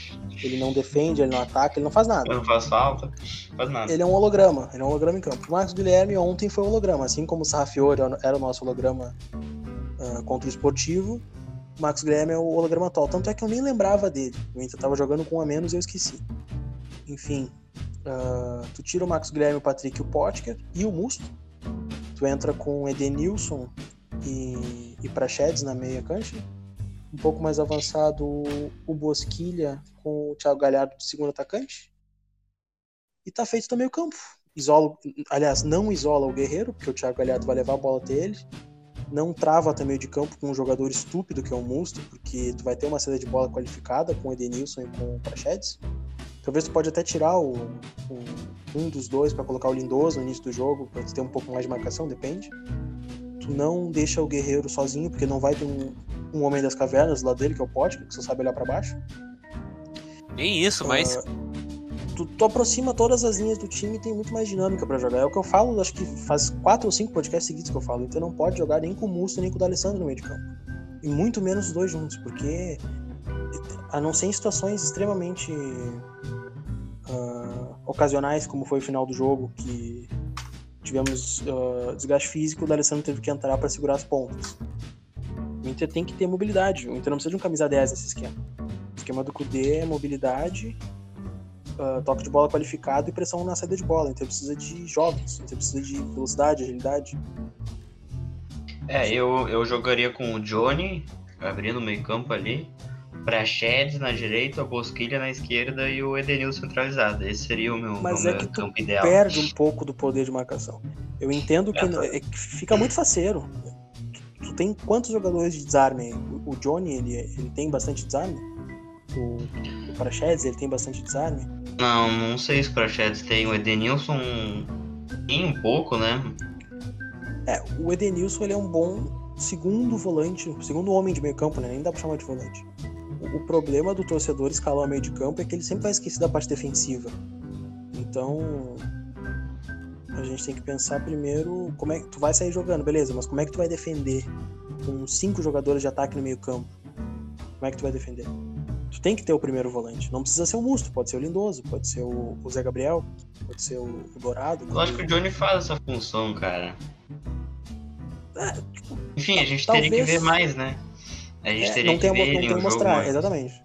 ele 0.41 0.57
não 0.57 0.71
defende, 0.71 1.21
ele 1.21 1.31
não 1.31 1.41
ataca, 1.41 1.77
ele 1.77 1.83
não 1.83 1.91
faz 1.91 2.07
nada. 2.07 2.23
Ele 2.27 2.37
não 2.37 2.45
faz 2.45 2.65
falta, 2.65 3.11
faz 3.57 3.69
nada. 3.69 3.91
Ele 3.91 4.01
é 4.01 4.05
um 4.05 4.13
holograma, 4.13 4.69
ele 4.73 4.81
é 4.81 4.85
um 4.85 4.89
holograma 4.89 5.17
em 5.17 5.21
campo. 5.21 5.47
O 5.49 5.51
Marcos 5.51 5.73
Guilherme 5.73 6.17
ontem 6.17 6.47
foi 6.47 6.63
um 6.63 6.67
holograma, 6.67 7.03
assim 7.03 7.25
como 7.25 7.41
o 7.41 7.45
Sarrafiore 7.45 8.01
era 8.23 8.37
o 8.37 8.39
nosso 8.39 8.63
holograma 8.63 9.13
uh, 9.33 10.23
contra 10.23 10.47
o 10.47 10.49
esportivo, 10.49 11.21
o 11.77 11.81
Marcos 11.81 12.03
Guilherme 12.03 12.33
é 12.33 12.37
o 12.37 12.45
holograma 12.45 12.87
atual. 12.87 13.07
Tanto 13.07 13.29
é 13.29 13.33
que 13.33 13.43
eu 13.43 13.47
nem 13.47 13.61
lembrava 13.61 14.09
dele. 14.09 14.35
O 14.53 14.61
Inter 14.61 14.79
tava 14.79 14.95
jogando 14.95 15.25
com 15.25 15.37
um 15.37 15.41
a 15.41 15.45
menos 15.45 15.73
e 15.73 15.75
eu 15.75 15.79
esqueci. 15.79 16.19
Enfim, 17.07 17.51
uh, 18.01 18.65
tu 18.73 18.81
tira 18.81 19.03
o 19.05 19.07
Marcos 19.07 19.29
Guilherme, 19.29 19.57
o 19.57 19.61
Patrick, 19.61 20.01
o 20.01 20.05
Potker 20.05 20.57
e 20.73 20.85
o 20.85 20.91
Musto 20.91 21.23
Tu 22.15 22.25
entra 22.25 22.53
com 22.53 22.87
Edenilson 22.87 23.69
e, 24.25 24.95
e 25.03 25.09
Prachedes 25.09 25.63
na 25.63 25.75
meia 25.75 26.01
cancha. 26.01 26.37
Um 27.13 27.17
pouco 27.17 27.41
mais 27.41 27.59
avançado 27.59 28.25
o 28.25 28.93
Bosquilha 28.93 29.83
com 30.01 30.31
o 30.31 30.35
Thiago 30.35 30.59
Galhardo 30.59 30.97
de 30.97 31.05
segundo 31.05 31.29
atacante. 31.29 31.93
E 33.25 33.31
tá 33.31 33.45
feito 33.45 33.67
também 33.67 33.87
o 33.87 33.91
campo. 33.91 34.15
Isola, 34.55 34.97
aliás, 35.29 35.63
não 35.63 35.91
isola 35.91 36.25
o 36.25 36.33
Guerreiro, 36.33 36.73
porque 36.73 36.89
o 36.89 36.93
Thiago 36.93 37.17
Galhardo 37.17 37.45
vai 37.45 37.57
levar 37.57 37.73
a 37.73 37.77
bola 37.77 38.01
até 38.01 38.13
ele. 38.13 38.37
Não 39.11 39.33
trava 39.33 39.73
também 39.73 39.97
de 39.97 40.07
campo 40.07 40.37
com 40.39 40.49
um 40.49 40.53
jogador 40.53 40.89
estúpido 40.89 41.43
que 41.43 41.53
é 41.53 41.55
o 41.55 41.61
Musto, 41.61 42.01
porque 42.09 42.53
tu 42.57 42.63
vai 42.63 42.75
ter 42.75 42.87
uma 42.87 42.99
saída 42.99 43.19
de 43.19 43.25
bola 43.25 43.49
qualificada 43.49 44.13
com 44.15 44.29
o 44.29 44.33
Edenilson 44.33 44.81
e 44.81 44.87
com 44.97 45.15
o 45.15 45.19
Prachedes. 45.19 45.79
Talvez 46.43 46.65
tu 46.65 46.71
pode 46.71 46.89
até 46.89 47.03
tirar 47.03 47.37
o, 47.37 47.53
o 48.09 48.19
um 48.75 48.89
dos 48.89 49.07
dois 49.07 49.33
para 49.33 49.43
colocar 49.43 49.69
o 49.69 49.73
Lindoso 49.73 50.17
no 50.17 50.23
início 50.25 50.43
do 50.43 50.51
jogo, 50.51 50.87
para 50.91 51.01
ter 51.03 51.21
um 51.21 51.27
pouco 51.27 51.51
mais 51.51 51.63
de 51.63 51.69
marcação, 51.69 52.07
depende. 52.07 52.49
Tu 53.39 53.51
não 53.51 53.89
deixa 53.89 54.21
o 54.21 54.27
Guerreiro 54.27 54.67
sozinho, 54.67 55.09
porque 55.09 55.25
não 55.25 55.39
vai 55.39 55.55
ter 55.55 55.65
um, 55.65 55.93
um 56.33 56.43
homem 56.43 56.61
das 56.61 56.75
cavernas 56.75 57.23
lá 57.23 57.33
dele, 57.33 57.53
que 57.53 57.61
é 57.61 57.63
o 57.63 57.67
Pote, 57.67 57.97
que 58.05 58.13
só 58.13 58.21
sabe 58.21 58.41
olhar 58.41 58.53
para 58.53 58.65
baixo. 58.65 58.97
Nem 60.35 60.61
isso, 60.63 60.85
mas. 60.85 61.15
Uh, 61.15 61.44
tu, 62.15 62.25
tu, 62.25 62.45
aproxima 62.45 62.93
todas 62.93 63.23
as 63.23 63.37
linhas 63.37 63.57
do 63.57 63.67
time 63.67 63.97
e 63.97 63.99
tem 63.99 64.13
muito 64.13 64.33
mais 64.33 64.47
dinâmica 64.47 64.85
para 64.85 64.97
jogar. 64.97 65.19
É 65.19 65.25
o 65.25 65.31
que 65.31 65.37
eu 65.37 65.43
falo, 65.43 65.79
acho 65.79 65.93
que 65.93 66.05
faz 66.05 66.49
quatro 66.49 66.87
ou 66.87 66.91
cinco 66.91 67.11
podcasts 67.13 67.47
seguidos 67.47 67.69
que 67.69 67.77
eu 67.77 67.81
falo. 67.81 68.03
Então 68.03 68.21
não 68.21 68.31
pode 68.31 68.57
jogar 68.57 68.81
nem 68.81 68.93
com 68.93 69.05
o 69.05 69.09
Musto 69.09 69.41
nem 69.41 69.49
com 69.49 69.57
o 69.57 69.59
D'Alessandro 69.59 69.99
no 69.99 70.05
meio 70.05 70.15
de 70.17 70.23
campo. 70.23 70.43
E 71.03 71.09
muito 71.09 71.41
menos 71.41 71.67
os 71.67 71.73
dois 71.73 71.91
juntos, 71.91 72.17
porque 72.17 72.77
a 73.91 74.01
não 74.01 74.13
ser 74.13 74.27
em 74.27 74.31
situações 74.31 74.83
extremamente 74.83 75.51
uh, 77.09 77.75
ocasionais, 77.85 78.47
como 78.47 78.65
foi 78.65 78.79
o 78.79 78.81
final 78.81 79.05
do 79.05 79.13
jogo, 79.13 79.51
que 79.55 80.09
tivemos 80.83 81.41
uh, 81.41 81.95
desgaste 81.95 82.29
físico, 82.29 82.65
o 82.65 82.67
D'Alessandro 82.67 83.03
teve 83.03 83.21
que 83.21 83.29
entrar 83.29 83.57
para 83.57 83.69
segurar 83.69 83.95
as 83.95 84.03
pontas. 84.03 84.57
O 85.63 85.67
Inter 85.67 85.91
tem 85.91 86.05
que 86.05 86.13
ter 86.13 86.27
mobilidade. 86.27 86.87
O 86.87 86.95
Inter 86.95 87.09
não 87.09 87.17
precisa 87.17 87.31
de 87.31 87.35
um 87.35 87.39
camisa 87.39 87.67
10 87.67 87.91
nesse 87.91 88.07
esquema. 88.07 88.35
O 88.59 88.97
esquema 88.97 89.23
do 89.23 89.33
Kudê 89.33 89.77
é 89.77 89.85
mobilidade, 89.85 90.77
uh, 91.79 92.01
toque 92.03 92.23
de 92.23 92.29
bola 92.29 92.49
qualificado 92.49 93.09
e 93.09 93.13
pressão 93.13 93.43
na 93.43 93.55
saída 93.55 93.75
de 93.75 93.83
bola. 93.83 94.09
O 94.09 94.11
Inter 94.11 94.27
precisa 94.27 94.55
de 94.55 94.85
jovens, 94.87 95.39
o 95.39 95.43
Inter 95.43 95.57
precisa 95.57 95.81
de 95.81 95.93
velocidade, 95.95 96.63
agilidade. 96.63 97.17
É, 98.87 99.09
eu, 99.09 99.47
eu 99.49 99.65
jogaria 99.65 100.11
com 100.11 100.35
o 100.35 100.39
Johnny, 100.39 101.05
abrindo 101.39 101.79
o 101.79 101.81
meio 101.81 102.03
campo 102.03 102.33
ali, 102.33 102.69
Praxedes 103.23 103.97
na 103.99 104.11
direita, 104.11 104.61
a 104.61 104.63
Bosquilha 104.63 105.17
na 105.17 105.31
esquerda 105.31 105.89
e 105.89 106.03
o 106.03 106.15
Edenilson 106.15 106.61
centralizado. 106.61 107.27
Esse 107.27 107.47
seria 107.47 107.73
o 107.73 107.77
meu, 107.77 107.95
Mas 107.95 108.23
meu 108.23 108.33
é 108.33 108.37
que 108.37 108.45
tu 108.45 108.61
campo 108.61 108.79
ideal. 108.79 109.03
perde 109.03 109.39
um 109.39 109.49
pouco 109.49 109.83
do 109.83 109.95
poder 109.95 110.25
de 110.25 110.31
marcação. 110.31 110.79
Eu 111.19 111.31
entendo 111.31 111.73
que, 111.73 111.79
é, 111.79 112.17
é 112.17 112.19
que 112.19 112.37
fica 112.37 112.77
muito 112.77 112.93
faceiro. 112.93 113.49
Tu 114.43 114.53
tem 114.53 114.75
quantos 114.85 115.09
jogadores 115.09 115.55
de 115.55 115.65
desarme? 115.65 116.13
O 116.45 116.55
Johnny, 116.57 116.93
ele, 116.93 117.15
ele 117.15 117.49
tem 117.55 117.67
bastante 117.71 118.05
desarme? 118.05 118.39
O, 119.17 119.37
o 119.91 119.93
Praxedes, 119.97 120.45
ele 120.45 120.55
tem 120.55 120.69
bastante 120.69 121.01
desarme? 121.01 121.54
Não, 121.79 122.11
não 122.11 122.37
sei 122.37 122.63
se 122.63 122.69
o 122.69 122.73
Praxedes 122.73 123.21
tem. 123.21 123.45
O 123.47 123.53
Edenilson 123.53 124.19
tem 125.27 125.45
um 125.45 125.61
pouco, 125.61 125.97
né? 125.97 126.21
É, 127.47 127.63
o 127.79 127.91
Edenilson 127.91 128.43
ele 128.45 128.53
é 128.53 128.57
um 128.57 128.67
bom 128.67 129.33
segundo 129.37 129.97
volante, 129.97 130.55
segundo 130.61 130.91
homem 130.91 131.13
de 131.13 131.21
meio 131.21 131.35
campo, 131.35 131.59
né? 131.59 131.67
Nem 131.67 131.81
dá 131.81 131.91
pra 131.91 131.99
chamar 131.99 132.17
de 132.17 132.25
volante 132.25 132.63
o 133.33 133.39
problema 133.41 133.93
do 133.93 134.05
torcedor 134.05 134.51
escalar 134.51 134.85
o 134.85 134.87
meio 134.87 135.01
de 135.01 135.11
campo 135.11 135.41
é 135.41 135.45
que 135.45 135.55
ele 135.55 135.63
sempre 135.63 135.83
vai 135.83 135.91
esquecer 135.91 136.19
da 136.19 136.29
parte 136.29 136.47
defensiva. 136.47 137.09
Então, 137.97 138.75
a 140.09 140.23
gente 140.23 140.45
tem 140.45 140.55
que 140.55 140.61
pensar 140.61 141.03
primeiro 141.03 141.73
como 141.77 141.93
é 141.93 141.99
que 141.99 142.07
tu 142.07 142.19
vai 142.19 142.33
sair 142.33 142.51
jogando, 142.51 142.83
beleza, 142.83 143.13
mas 143.13 143.25
como 143.25 143.41
é 143.41 143.45
que 143.45 143.51
tu 143.51 143.57
vai 143.57 143.67
defender 143.67 144.23
com 144.85 145.05
cinco 145.07 145.41
jogadores 145.41 145.81
de 145.81 145.87
ataque 145.87 146.15
no 146.15 146.23
meio 146.23 146.37
campo? 146.37 146.67
Como 147.37 147.65
é 147.65 147.71
que 147.71 147.77
tu 147.77 147.83
vai 147.83 147.91
defender? 147.91 148.25
Tu 148.95 149.01
tem 149.01 149.13
que 149.13 149.23
ter 149.23 149.33
o 149.33 149.39
primeiro 149.39 149.69
volante. 149.69 150.09
Não 150.11 150.21
precisa 150.21 150.45
ser 150.45 150.55
o 150.55 150.61
Musto, 150.61 150.89
pode 150.89 151.09
ser 151.09 151.17
o 151.17 151.19
Lindoso, 151.19 151.61
pode 151.63 151.85
ser 151.85 152.01
o, 152.01 152.37
o 152.41 152.49
Zé 152.49 152.63
Gabriel, 152.63 153.03
pode 153.45 153.61
ser 153.61 153.77
o, 153.77 154.05
o 154.15 154.19
Dourado. 154.19 154.65
Eu 154.69 154.79
acho 154.79 154.93
que 154.95 155.01
o 155.01 155.05
Johnny 155.05 155.29
faz 155.29 155.65
essa 155.65 155.75
função, 155.81 156.33
cara. 156.33 156.73
É, 158.37 158.51
tipo, 158.71 158.97
Enfim, 159.17 159.37
a 159.39 159.43
gente 159.43 159.65
talvez... 159.65 159.89
teria 159.89 160.05
que 160.05 160.11
ver 160.11 160.21
mais, 160.21 160.55
né? 160.55 160.77
A 161.43 161.49
gente 161.49 161.71
é, 161.71 161.73
teria 161.73 161.91
não 161.91 161.99
que 161.99 162.01
tem, 162.01 162.13
ver 162.13 162.33
não 162.33 162.41
tem 162.41 162.51
a 162.51 162.57
mostrar, 162.57 162.95
jogo, 162.95 163.09
exatamente. 163.09 163.63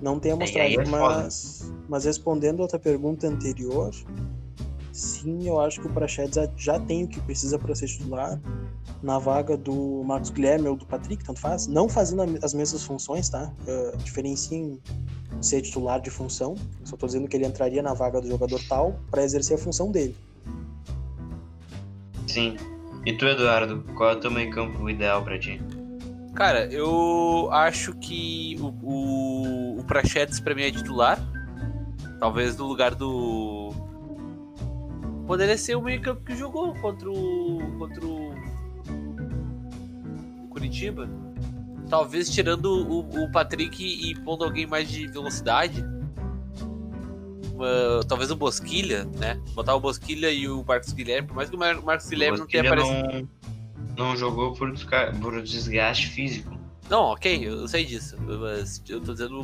Não 0.00 0.18
tem 0.18 0.32
a 0.32 0.36
mostrar, 0.36 0.64
é 0.64 0.84
mas, 0.86 1.72
mas 1.86 2.04
respondendo 2.06 2.60
a 2.60 2.62
outra 2.62 2.78
pergunta 2.78 3.26
anterior, 3.26 3.94
sim, 4.92 5.48
eu 5.48 5.60
acho 5.60 5.80
que 5.80 5.86
o 5.86 5.90
Prachedes 5.90 6.38
já 6.56 6.78
tem 6.78 7.04
o 7.04 7.08
que 7.08 7.20
precisa 7.20 7.58
para 7.58 7.74
ser 7.74 7.86
titular 7.86 8.40
na 9.02 9.18
vaga 9.18 9.56
do 9.56 10.02
Marcos 10.04 10.30
Guilherme 10.30 10.68
ou 10.68 10.76
do 10.76 10.86
Patrick, 10.86 11.24
tanto 11.24 11.40
faz. 11.40 11.66
Não 11.66 11.88
fazendo 11.88 12.22
as 12.42 12.54
mesmas 12.54 12.84
funções, 12.84 13.28
tá? 13.28 13.52
Uh, 13.66 13.96
diferenciem 13.98 14.80
ser 15.40 15.62
titular 15.62 16.00
de 16.00 16.10
função. 16.10 16.54
Eu 16.80 16.86
só 16.86 16.96
tô 16.96 17.06
dizendo 17.06 17.26
que 17.26 17.36
ele 17.36 17.46
entraria 17.46 17.82
na 17.82 17.94
vaga 17.94 18.20
do 18.20 18.28
jogador 18.28 18.60
tal 18.68 19.00
para 19.10 19.24
exercer 19.24 19.56
a 19.56 19.58
função 19.58 19.90
dele. 19.90 20.14
Sim. 22.26 22.56
E 23.04 23.12
tu, 23.12 23.26
Eduardo, 23.26 23.82
qual 23.96 24.10
é 24.10 24.12
o 24.14 24.20
teu 24.20 24.30
meio 24.30 24.50
campo 24.50 24.88
ideal 24.88 25.22
para 25.24 25.38
ti? 25.38 25.60
Cara, 26.34 26.66
eu 26.66 27.48
acho 27.52 27.94
que 27.94 28.56
o, 28.60 28.66
o, 28.82 29.80
o 29.80 29.84
Prachetes 29.84 30.40
pra 30.40 30.54
mim 30.54 30.62
é 30.62 30.70
titular. 30.70 31.18
Talvez 32.18 32.56
no 32.56 32.66
lugar 32.66 32.94
do. 32.94 33.41
Poderia 35.32 35.56
ser 35.56 35.74
o 35.76 35.80
meio 35.80 35.98
campo 36.02 36.22
que 36.26 36.36
jogou 36.36 36.74
contra 36.74 37.10
o. 37.10 37.58
contra 37.78 38.04
o. 38.04 38.34
o 40.44 40.48
Curitiba. 40.50 41.08
Talvez 41.88 42.28
tirando 42.28 42.66
o, 42.66 43.24
o 43.24 43.32
Patrick 43.32 43.82
e 43.82 44.14
pondo 44.26 44.44
alguém 44.44 44.66
mais 44.66 44.90
de 44.90 45.06
velocidade. 45.08 45.82
Uh, 47.54 48.04
talvez 48.06 48.30
o 48.30 48.36
Bosquilha, 48.36 49.06
né? 49.18 49.40
Botar 49.54 49.74
o 49.74 49.80
Bosquilha 49.80 50.30
e 50.30 50.46
o 50.46 50.62
Marcos 50.68 50.92
Guilherme, 50.92 51.28
por 51.28 51.34
mais 51.34 51.48
que 51.48 51.56
o 51.56 51.58
Marcos 51.58 52.10
Guilherme 52.10 52.38
não 52.38 52.46
tenha 52.46 52.64
aparecido. 52.64 53.26
Não 53.96 54.06
não 54.10 54.14
jogou 54.14 54.52
por, 54.52 54.70
por 55.18 55.42
desgaste 55.42 56.08
físico. 56.08 56.54
Não, 56.90 57.04
ok, 57.04 57.48
eu 57.48 57.66
sei 57.66 57.86
disso. 57.86 58.18
Mas 58.20 58.82
eu 58.86 59.00
tô 59.00 59.14
dizendo. 59.14 59.40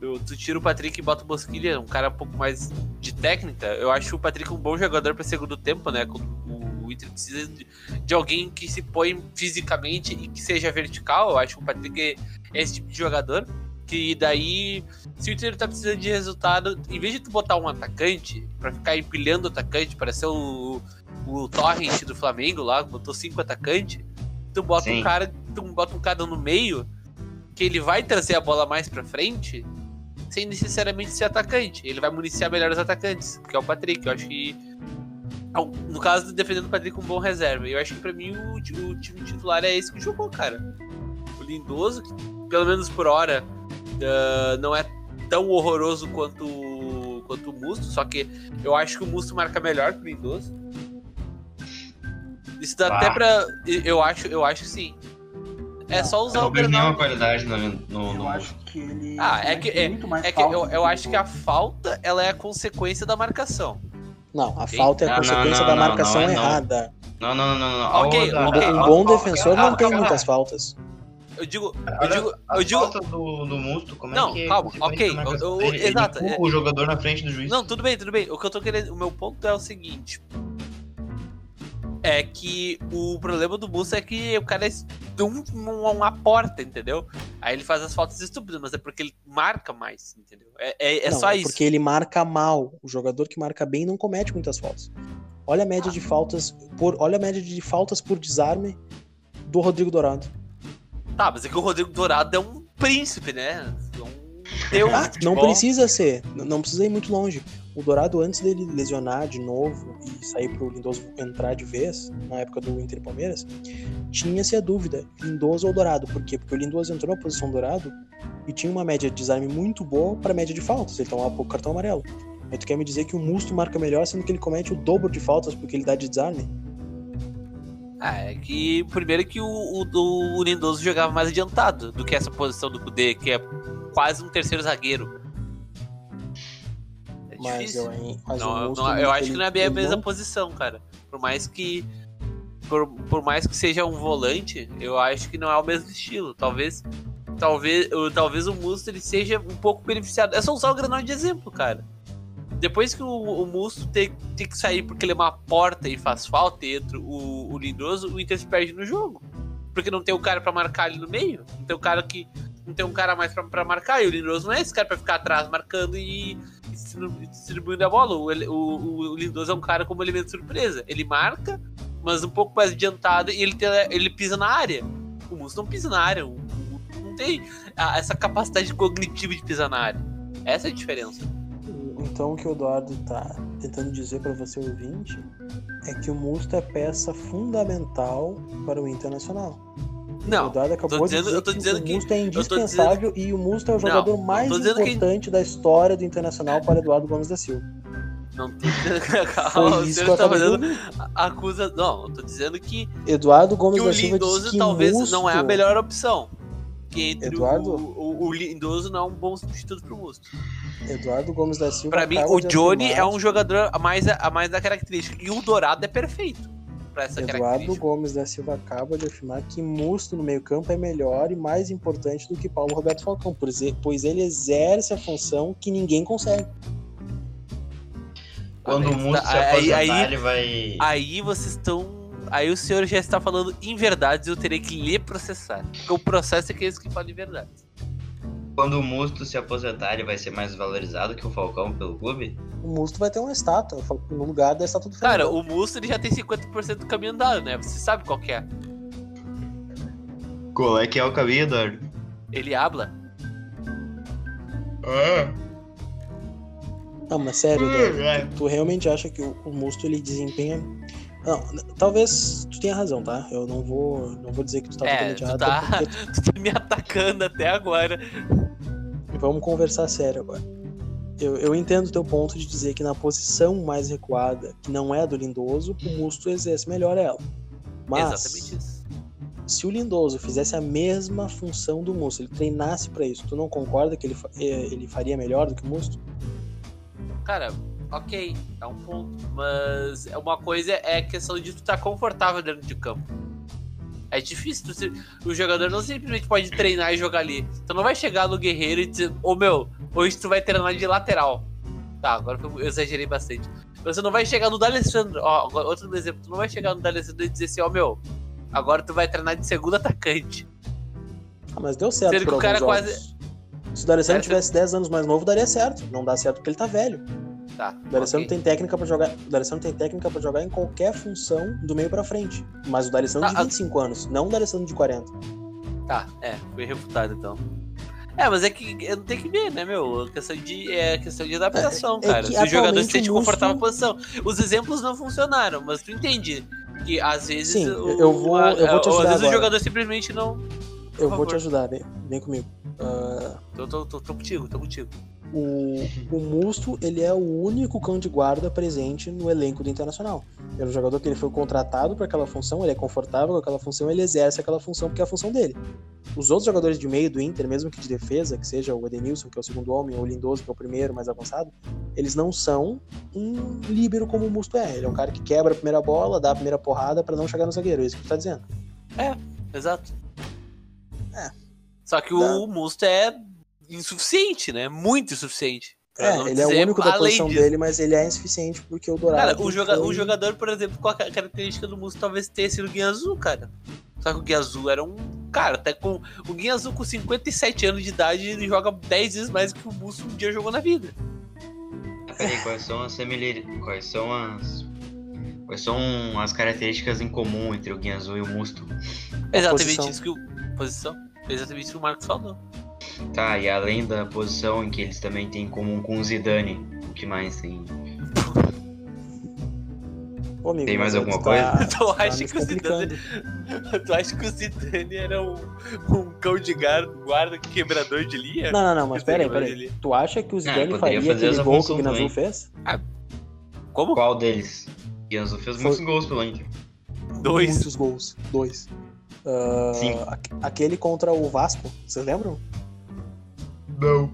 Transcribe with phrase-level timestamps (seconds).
[0.00, 3.14] Eu, tu tira o Patrick e bota o Bosquilha, um cara um pouco mais de
[3.14, 3.66] técnica.
[3.66, 6.06] Eu acho o Patrick um bom jogador para segundo tempo, né?
[6.06, 7.66] O, o Inter precisa de,
[8.04, 11.30] de, alguém que se põe fisicamente e que seja vertical.
[11.30, 12.16] Eu acho que o Patrick é
[12.54, 13.46] esse tipo de jogador.
[13.86, 14.84] Que daí,
[15.18, 18.72] se o Inter tá precisando de resultado, em vez de tu botar um atacante para
[18.72, 20.80] ficar empilhando o atacante, para ser o
[21.26, 24.00] o Torrent do Flamengo lá, botou cinco atacantes,
[24.52, 25.00] tu bota Sim.
[25.00, 26.86] um cara, tu bota um cara no meio
[27.54, 29.64] que ele vai trazer a bola mais pra frente
[30.30, 31.86] sem necessariamente ser atacante.
[31.86, 34.06] Ele vai municiar melhor os atacantes, que é o Patrick.
[34.06, 34.56] Eu acho que.
[35.88, 37.68] No caso, defendendo o Patrick com um bom reserva.
[37.68, 40.62] Eu acho que pra mim o, o, time titular é esse que jogou, cara.
[41.40, 42.14] O Lindoso, que
[42.48, 44.84] pelo menos por hora uh, não é
[45.28, 48.28] tão horroroso quanto, quanto o Musto, só que
[48.62, 50.54] eu acho que o Musto marca melhor que o Lindoso.
[52.60, 52.98] Isso dá bah.
[52.98, 53.46] até pra.
[53.66, 54.94] Eu acho, eu acho que sim.
[55.88, 56.80] É só usar o Bernal.
[56.82, 58.22] nenhuma qualidade no, no, no...
[58.22, 59.16] Eu acho que ele.
[59.18, 59.84] Ah, é que, é,
[60.22, 63.80] é que eu, eu acho que a falta ela é a consequência da marcação.
[64.32, 66.94] Não, a falta é a consequência não, da marcação não, é errada.
[67.18, 67.92] Não, não, não, não.
[68.06, 68.32] Ok.
[68.32, 70.76] Um olha, bom defensor não tem olha, muitas faltas.
[71.36, 72.80] Eu digo, eu digo, eu digo.
[72.80, 76.36] falta do, do Musto, como Não, é que calma, é ok, eu- eu- exato, é-
[76.38, 77.50] o jogador na frente do juiz.
[77.50, 78.30] Não, tudo bem, tudo bem.
[78.30, 78.92] O que eu tô querendo.
[78.92, 80.22] O meu ponto é o seguinte.
[82.02, 84.70] É que o problema do Musso é que o cara é
[85.22, 87.06] um, uma, porta, entendeu?
[87.40, 90.48] Aí ele faz as faltas estúpidas, mas é porque ele marca mais, entendeu?
[90.58, 91.48] É, é, é não, só é isso.
[91.48, 92.74] porque ele marca mal.
[92.82, 94.90] O jogador que marca bem não comete muitas faltas.
[95.46, 98.78] Olha a média de faltas por, olha a média de faltas por desarme
[99.46, 100.26] do Rodrigo Dourado.
[101.16, 103.74] Tá, mas é que o Rodrigo Dourado é um príncipe, né?
[104.92, 107.42] Ah, não precisa ser, não precisa ir muito longe.
[107.74, 112.40] O Dourado, antes dele lesionar de novo e sair pro Lindoso entrar de vez, na
[112.40, 113.46] época do Inter e Palmeiras,
[114.10, 116.06] tinha-se a dúvida, Lindoso ou Dourado.
[116.08, 116.36] Por quê?
[116.36, 117.92] Porque o Lindoso entrou na posição Dourado
[118.46, 120.98] e tinha uma média de desarme muito boa para média de faltas.
[120.98, 122.02] Ele tomava pouco cartão amarelo.
[122.50, 124.76] Aí tu quer me dizer que o Musto marca melhor, sendo que ele comete o
[124.76, 126.48] dobro de faltas porque ele dá de desarme?
[128.00, 132.30] Ah, é que primeiro que o, o, o Lindoso jogava mais adiantado do que essa
[132.30, 133.38] posição do Kudê, que é
[133.92, 135.20] quase um terceiro zagueiro.
[137.30, 137.92] É Mas difícil.
[137.92, 140.02] eu, mas Não, eu, não- eu acho ele- que não é bem a mesma não-
[140.02, 140.80] posição, cara.
[141.10, 141.84] Por mais que.
[142.68, 146.34] Por, por mais que seja um volante, eu acho que não é o mesmo estilo.
[146.34, 146.82] Talvez.
[147.38, 150.34] Talvez, o- talvez o Musto ele seja um pouco beneficiado.
[150.34, 151.84] É só usar o Granal de exemplo, cara.
[152.60, 155.96] Depois que o, o Musto tem, tem que sair porque ele é uma porta e
[155.96, 159.22] faz falta e entra o, o Lindoso, o Inter se perde no jogo.
[159.72, 161.46] Porque não tem o cara pra marcar ali no meio.
[161.58, 162.28] Não tem o cara que.
[162.66, 164.02] Não tem um cara mais pra, pra marcar.
[164.02, 167.84] E o Lindoso não é esse cara pra ficar atrás marcando e, e distribu- distribuindo
[167.84, 168.14] a bola.
[168.14, 170.84] O, o, o, Lindoso é um cara como elemento surpresa.
[170.86, 171.60] Ele marca,
[172.02, 174.84] mas um pouco mais adiantado e ele, tem, ele pisa na área.
[175.30, 176.26] O Musto não pisa na área.
[176.26, 177.42] O, o, não tem
[177.76, 180.00] a- essa capacidade cognitiva de pisar na área.
[180.44, 181.20] Essa é a diferença.
[182.02, 185.18] Então o que o Eduardo tá tentando dizer para você ouvinte
[185.86, 188.34] é que o Musto é peça fundamental
[188.66, 189.58] para o Internacional.
[190.26, 192.36] O Não, Eduardo acabou dizendo- de eu tô dizendo que, o Musto é tô dizendo
[192.38, 195.96] indispensável e o Musto é o jogador não mais tô dizendo que- importante da história
[195.96, 197.62] do Internacional para Eduardo Gomes da Silva.
[198.34, 199.00] não tô dizendo
[199.34, 200.60] Calma, o isso senhor que tá fazendo
[201.14, 201.72] acusa.
[201.76, 205.12] Não, eu tô dizendo que, Eduardo Gomes que o da Silva disse Lindoso talvez Musto,
[205.12, 206.30] não é a melhor opção.
[206.90, 207.70] Que entre Eduardo?
[207.70, 207.76] o,
[208.22, 210.28] o, o Lindoso não é um bom substituto pro Musto.
[210.88, 214.06] Eduardo Gomes da Silva Pra mim, o de Johnny afirmar- é um jogador a mais,
[214.08, 215.16] a mais da característica.
[215.22, 216.48] E o Dourado é perfeito
[217.00, 217.80] pra essa Eduardo característica.
[217.86, 222.28] Gomes da Silva acaba de afirmar que Musto no meio-campo é melhor e mais importante
[222.28, 226.46] do que Paulo Roberto Falcão, pois pois ele exerce a função que ninguém consegue.
[228.62, 230.76] Quando o Musto se aí- aposentar, aí- ele vai.
[230.80, 231.98] Aí vocês estão.
[232.30, 235.64] Aí o senhor já está falando inverdades e eu terei que lhe processar.
[235.72, 237.64] Porque o processo é que é esse que fala inverdades.
[238.56, 242.36] Quando o Musto se aposentar, ele vai ser mais valorizado que o Falcão pelo clube?
[242.62, 245.52] O Musto vai ter uma estátua no lugar da estátua do Cara, Fernandão.
[245.54, 247.56] o Musto ele já tem 50% do caminho andado, né?
[247.56, 248.44] Você sabe qual que é.
[250.54, 251.78] Qual é que é o caminho, Eduardo?
[252.32, 252.92] Ele habla.
[254.84, 255.28] É.
[257.08, 258.18] Não, mas sério, Eduardo, É.
[258.26, 260.62] tu, tu realmente acha que o, o Musto ele desempenha.
[261.24, 261.40] Não,
[261.76, 263.28] talvez tu tenha razão, tá?
[263.30, 265.86] Eu não vou, não vou dizer que tu tá É, totalmente errado, tá- porque
[266.22, 267.98] Tu tá me atacando até agora.
[269.18, 270.42] Vamos conversar sério agora.
[271.20, 274.94] Eu, eu entendo o teu ponto de dizer que na posição mais recuada, que não
[274.94, 277.18] é a do Lindoso, o Musto exerce melhor ela.
[277.86, 278.84] Mas, Exatamente isso.
[279.46, 283.50] se o Lindoso fizesse a mesma função do Musto, ele treinasse pra isso, tu não
[283.50, 285.98] concorda que ele, eh, ele faria melhor do que o Musto?
[287.24, 287.52] Cara,
[287.90, 289.28] ok, é um ponto.
[289.32, 293.02] Mas é uma coisa é a questão de tu estar confortável dentro de campo.
[294.10, 294.74] É difícil.
[294.74, 297.46] tu o jogador não simplesmente pode treinar e jogar ali.
[297.66, 300.86] Tu não vai chegar no guerreiro e dizer, ô meu, hoje tu vai treinar de
[300.86, 301.44] lateral.
[302.02, 303.48] Tá, agora eu exagerei bastante.
[303.84, 305.20] Você não vai chegar no D'Alessandro.
[305.22, 307.98] Ó, outro exemplo, tu não vai chegar no D'Alessandro e dizer assim, ó meu,
[308.52, 310.48] agora tu vai treinar de segundo atacante.
[311.54, 313.14] Ah, mas deu certo Sendo que o cara quase-.
[313.74, 315.84] Se o D'Alessandro tivesse 10 anos mais novo, daria certo.
[315.92, 317.00] Não dá certo porque ele tá velho.
[317.60, 317.74] Tá.
[317.84, 318.28] O D'Alessandro ok.
[318.38, 319.10] tem técnica para jogar.
[319.10, 322.42] O D'Alessandro tem técnica para jogar em qualquer função do meio pra frente.
[322.66, 325.04] Mas o D'Alessandro Tá, de 25 anos, não o D'Alessandro de 40.
[325.86, 327.36] Tá, é, foi refutado então.
[328.16, 330.04] É, mas é que eu não tem que ver, né, meu?
[330.04, 332.26] A questão de, é questão de adaptação, É- é cara.
[332.26, 333.98] que Se o jogador se sente o confortável na posição.
[334.24, 336.42] Os exemplos não funcionaram, mas tu entende
[336.86, 337.52] que às vezes.
[337.52, 339.32] Sim, o, eu vou- a- eu vou te Às ajudar vezes o agora.
[339.36, 340.38] jogador simplesmente não.
[340.98, 341.34] Eu Por vou te favor.
[341.36, 342.46] ajudar, vem, vem comigo.
[342.78, 344.88] Ah, Tô, tô, tô, tô contigo, tô contigo.
[345.32, 350.24] O, o Musto, ele é o único cão de guarda presente no elenco do Internacional.
[350.54, 353.36] Ele é um jogador que ele foi contratado para aquela função, ele é confortável com
[353.36, 355.56] aquela função, ele exerce aquela função porque é a função dele.
[356.16, 359.28] Os outros jogadores de meio do Inter, mesmo que de defesa, que seja o Edenilson,
[359.28, 361.52] que é o segundo homem, ou o Lindoso, que é o primeiro, mais avançado,
[361.96, 362.80] eles não são
[363.14, 364.76] um líbero como o Musto é.
[364.76, 367.28] Ele é um cara que quebra a primeira bola, dá a primeira porrada para não
[367.28, 367.82] chegar no zagueiro.
[367.82, 368.42] É isso que tu tá dizendo.
[368.98, 369.16] É,
[369.56, 369.92] exato.
[371.14, 371.30] É.
[371.84, 373.14] Só que o Musto é
[373.76, 374.68] insuficiente, né?
[374.68, 375.76] Muito insuficiente.
[375.98, 377.40] É, ele é o único da posição disso.
[377.42, 379.22] dele, mas ele é insuficiente porque o Dourado.
[379.36, 382.26] Cara, o, joga- foi- o jogador, por exemplo, com a ca- característica do Musto talvez
[382.28, 383.50] tenha sido o Guia Azul, cara.
[384.00, 384.96] Só que o Guia Azul era um.
[385.30, 386.00] Cara, até com.
[386.26, 389.72] O Guia Azul com 57 anos de idade, ele joga 10 vezes mais que o
[389.74, 390.88] Musto um dia jogou na vida.
[392.08, 393.44] Ah, Peraí, quais são as semelhanças?
[393.62, 394.64] Quais são as.
[395.46, 398.64] Quais são as características em comum entre o Guianzu e o Musto?
[399.32, 399.90] Exatamente posição.
[399.90, 400.14] isso que o.
[400.56, 400.96] Posição?
[401.28, 402.38] Exatamente isso que o Marcos falou.
[403.14, 406.64] Tá, e além da posição em que eles também têm em comum com o Zidane,
[406.88, 407.64] o que mais tem?
[410.42, 411.52] Ô, amigo, Tem mais alguma tu coisa?
[411.66, 412.98] Tu tá acha nos que o Zidane.
[413.86, 415.34] Tu acha que o Zidane era um,
[415.90, 418.50] um cão de guarda, guarda quebrador de linha?
[418.52, 419.70] Não, não, não, mas peraí, peraí.
[419.82, 422.08] Tu acha que o Zidane poderia faria aquele gol que o também.
[422.08, 422.50] fez?
[423.72, 423.94] Como?
[423.94, 424.66] Qual deles?
[425.08, 426.46] Guianzu fez Foi- muitos gols pelo Inter.
[427.22, 427.50] Dois.
[427.54, 428.16] Muitos gols.
[428.32, 428.68] Dois.
[429.26, 429.98] Ah, Sim.
[430.06, 432.38] aque- aquele contra o Vasco, vocês lembram?
[433.80, 434.12] Não.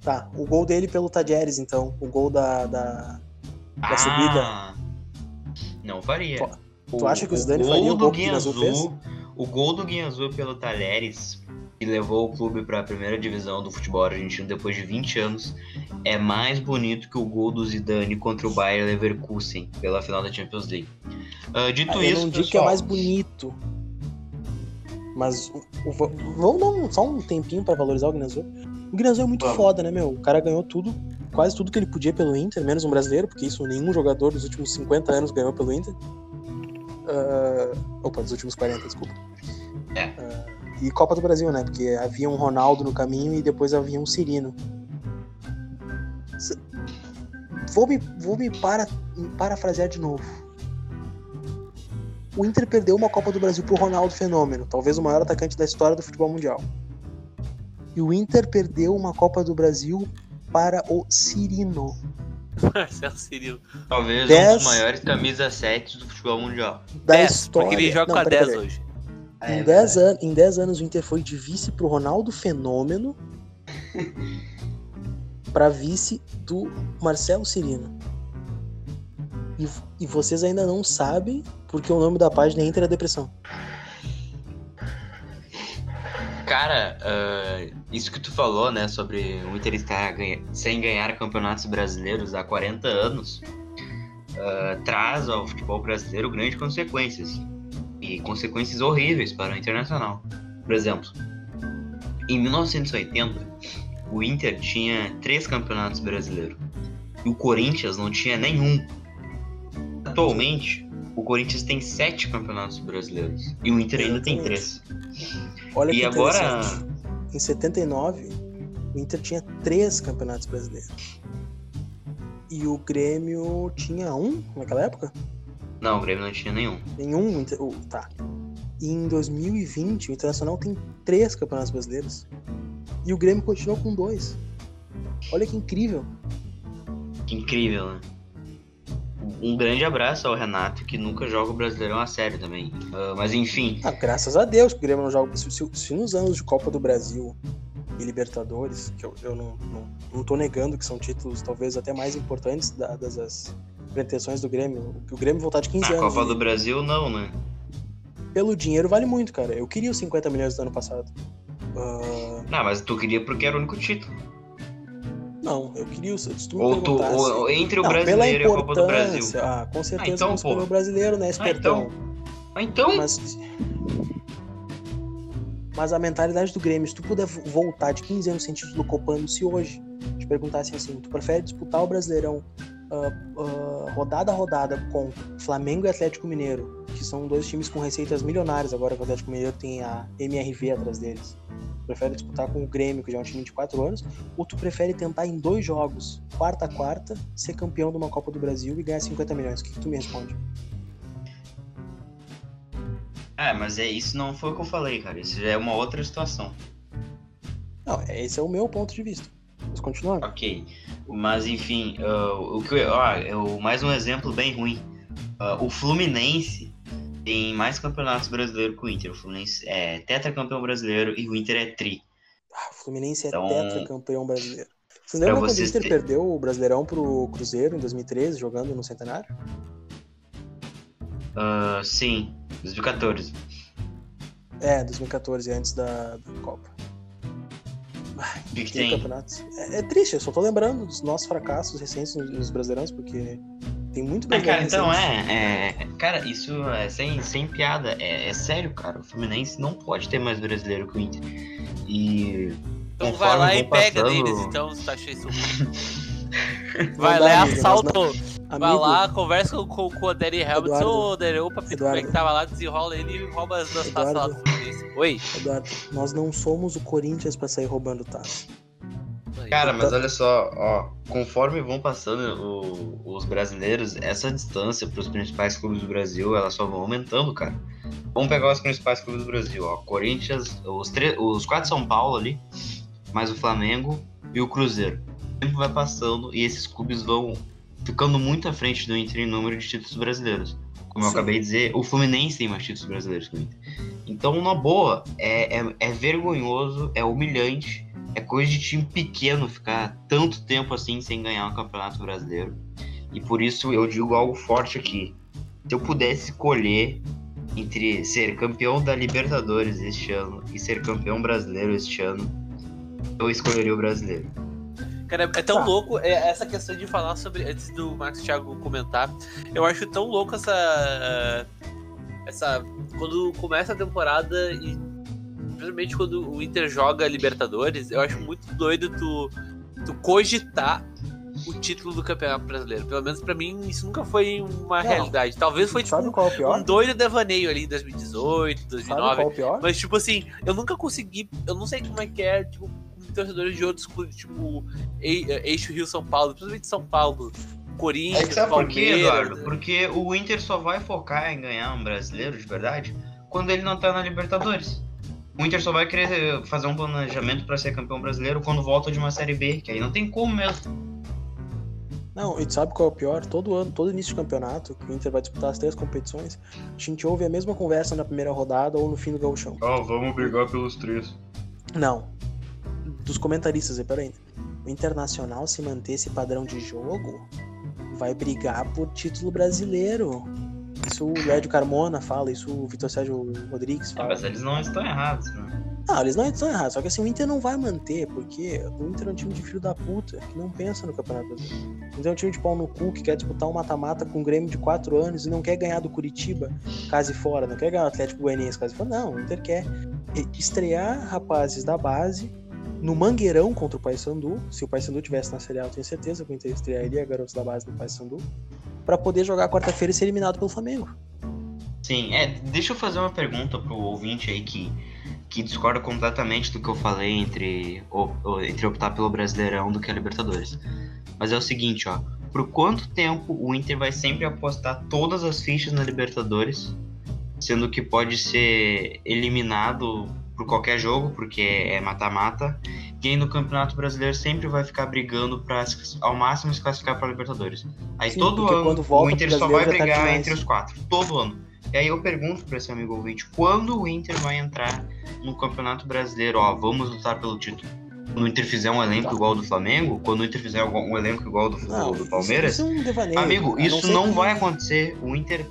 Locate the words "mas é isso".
203.54-204.18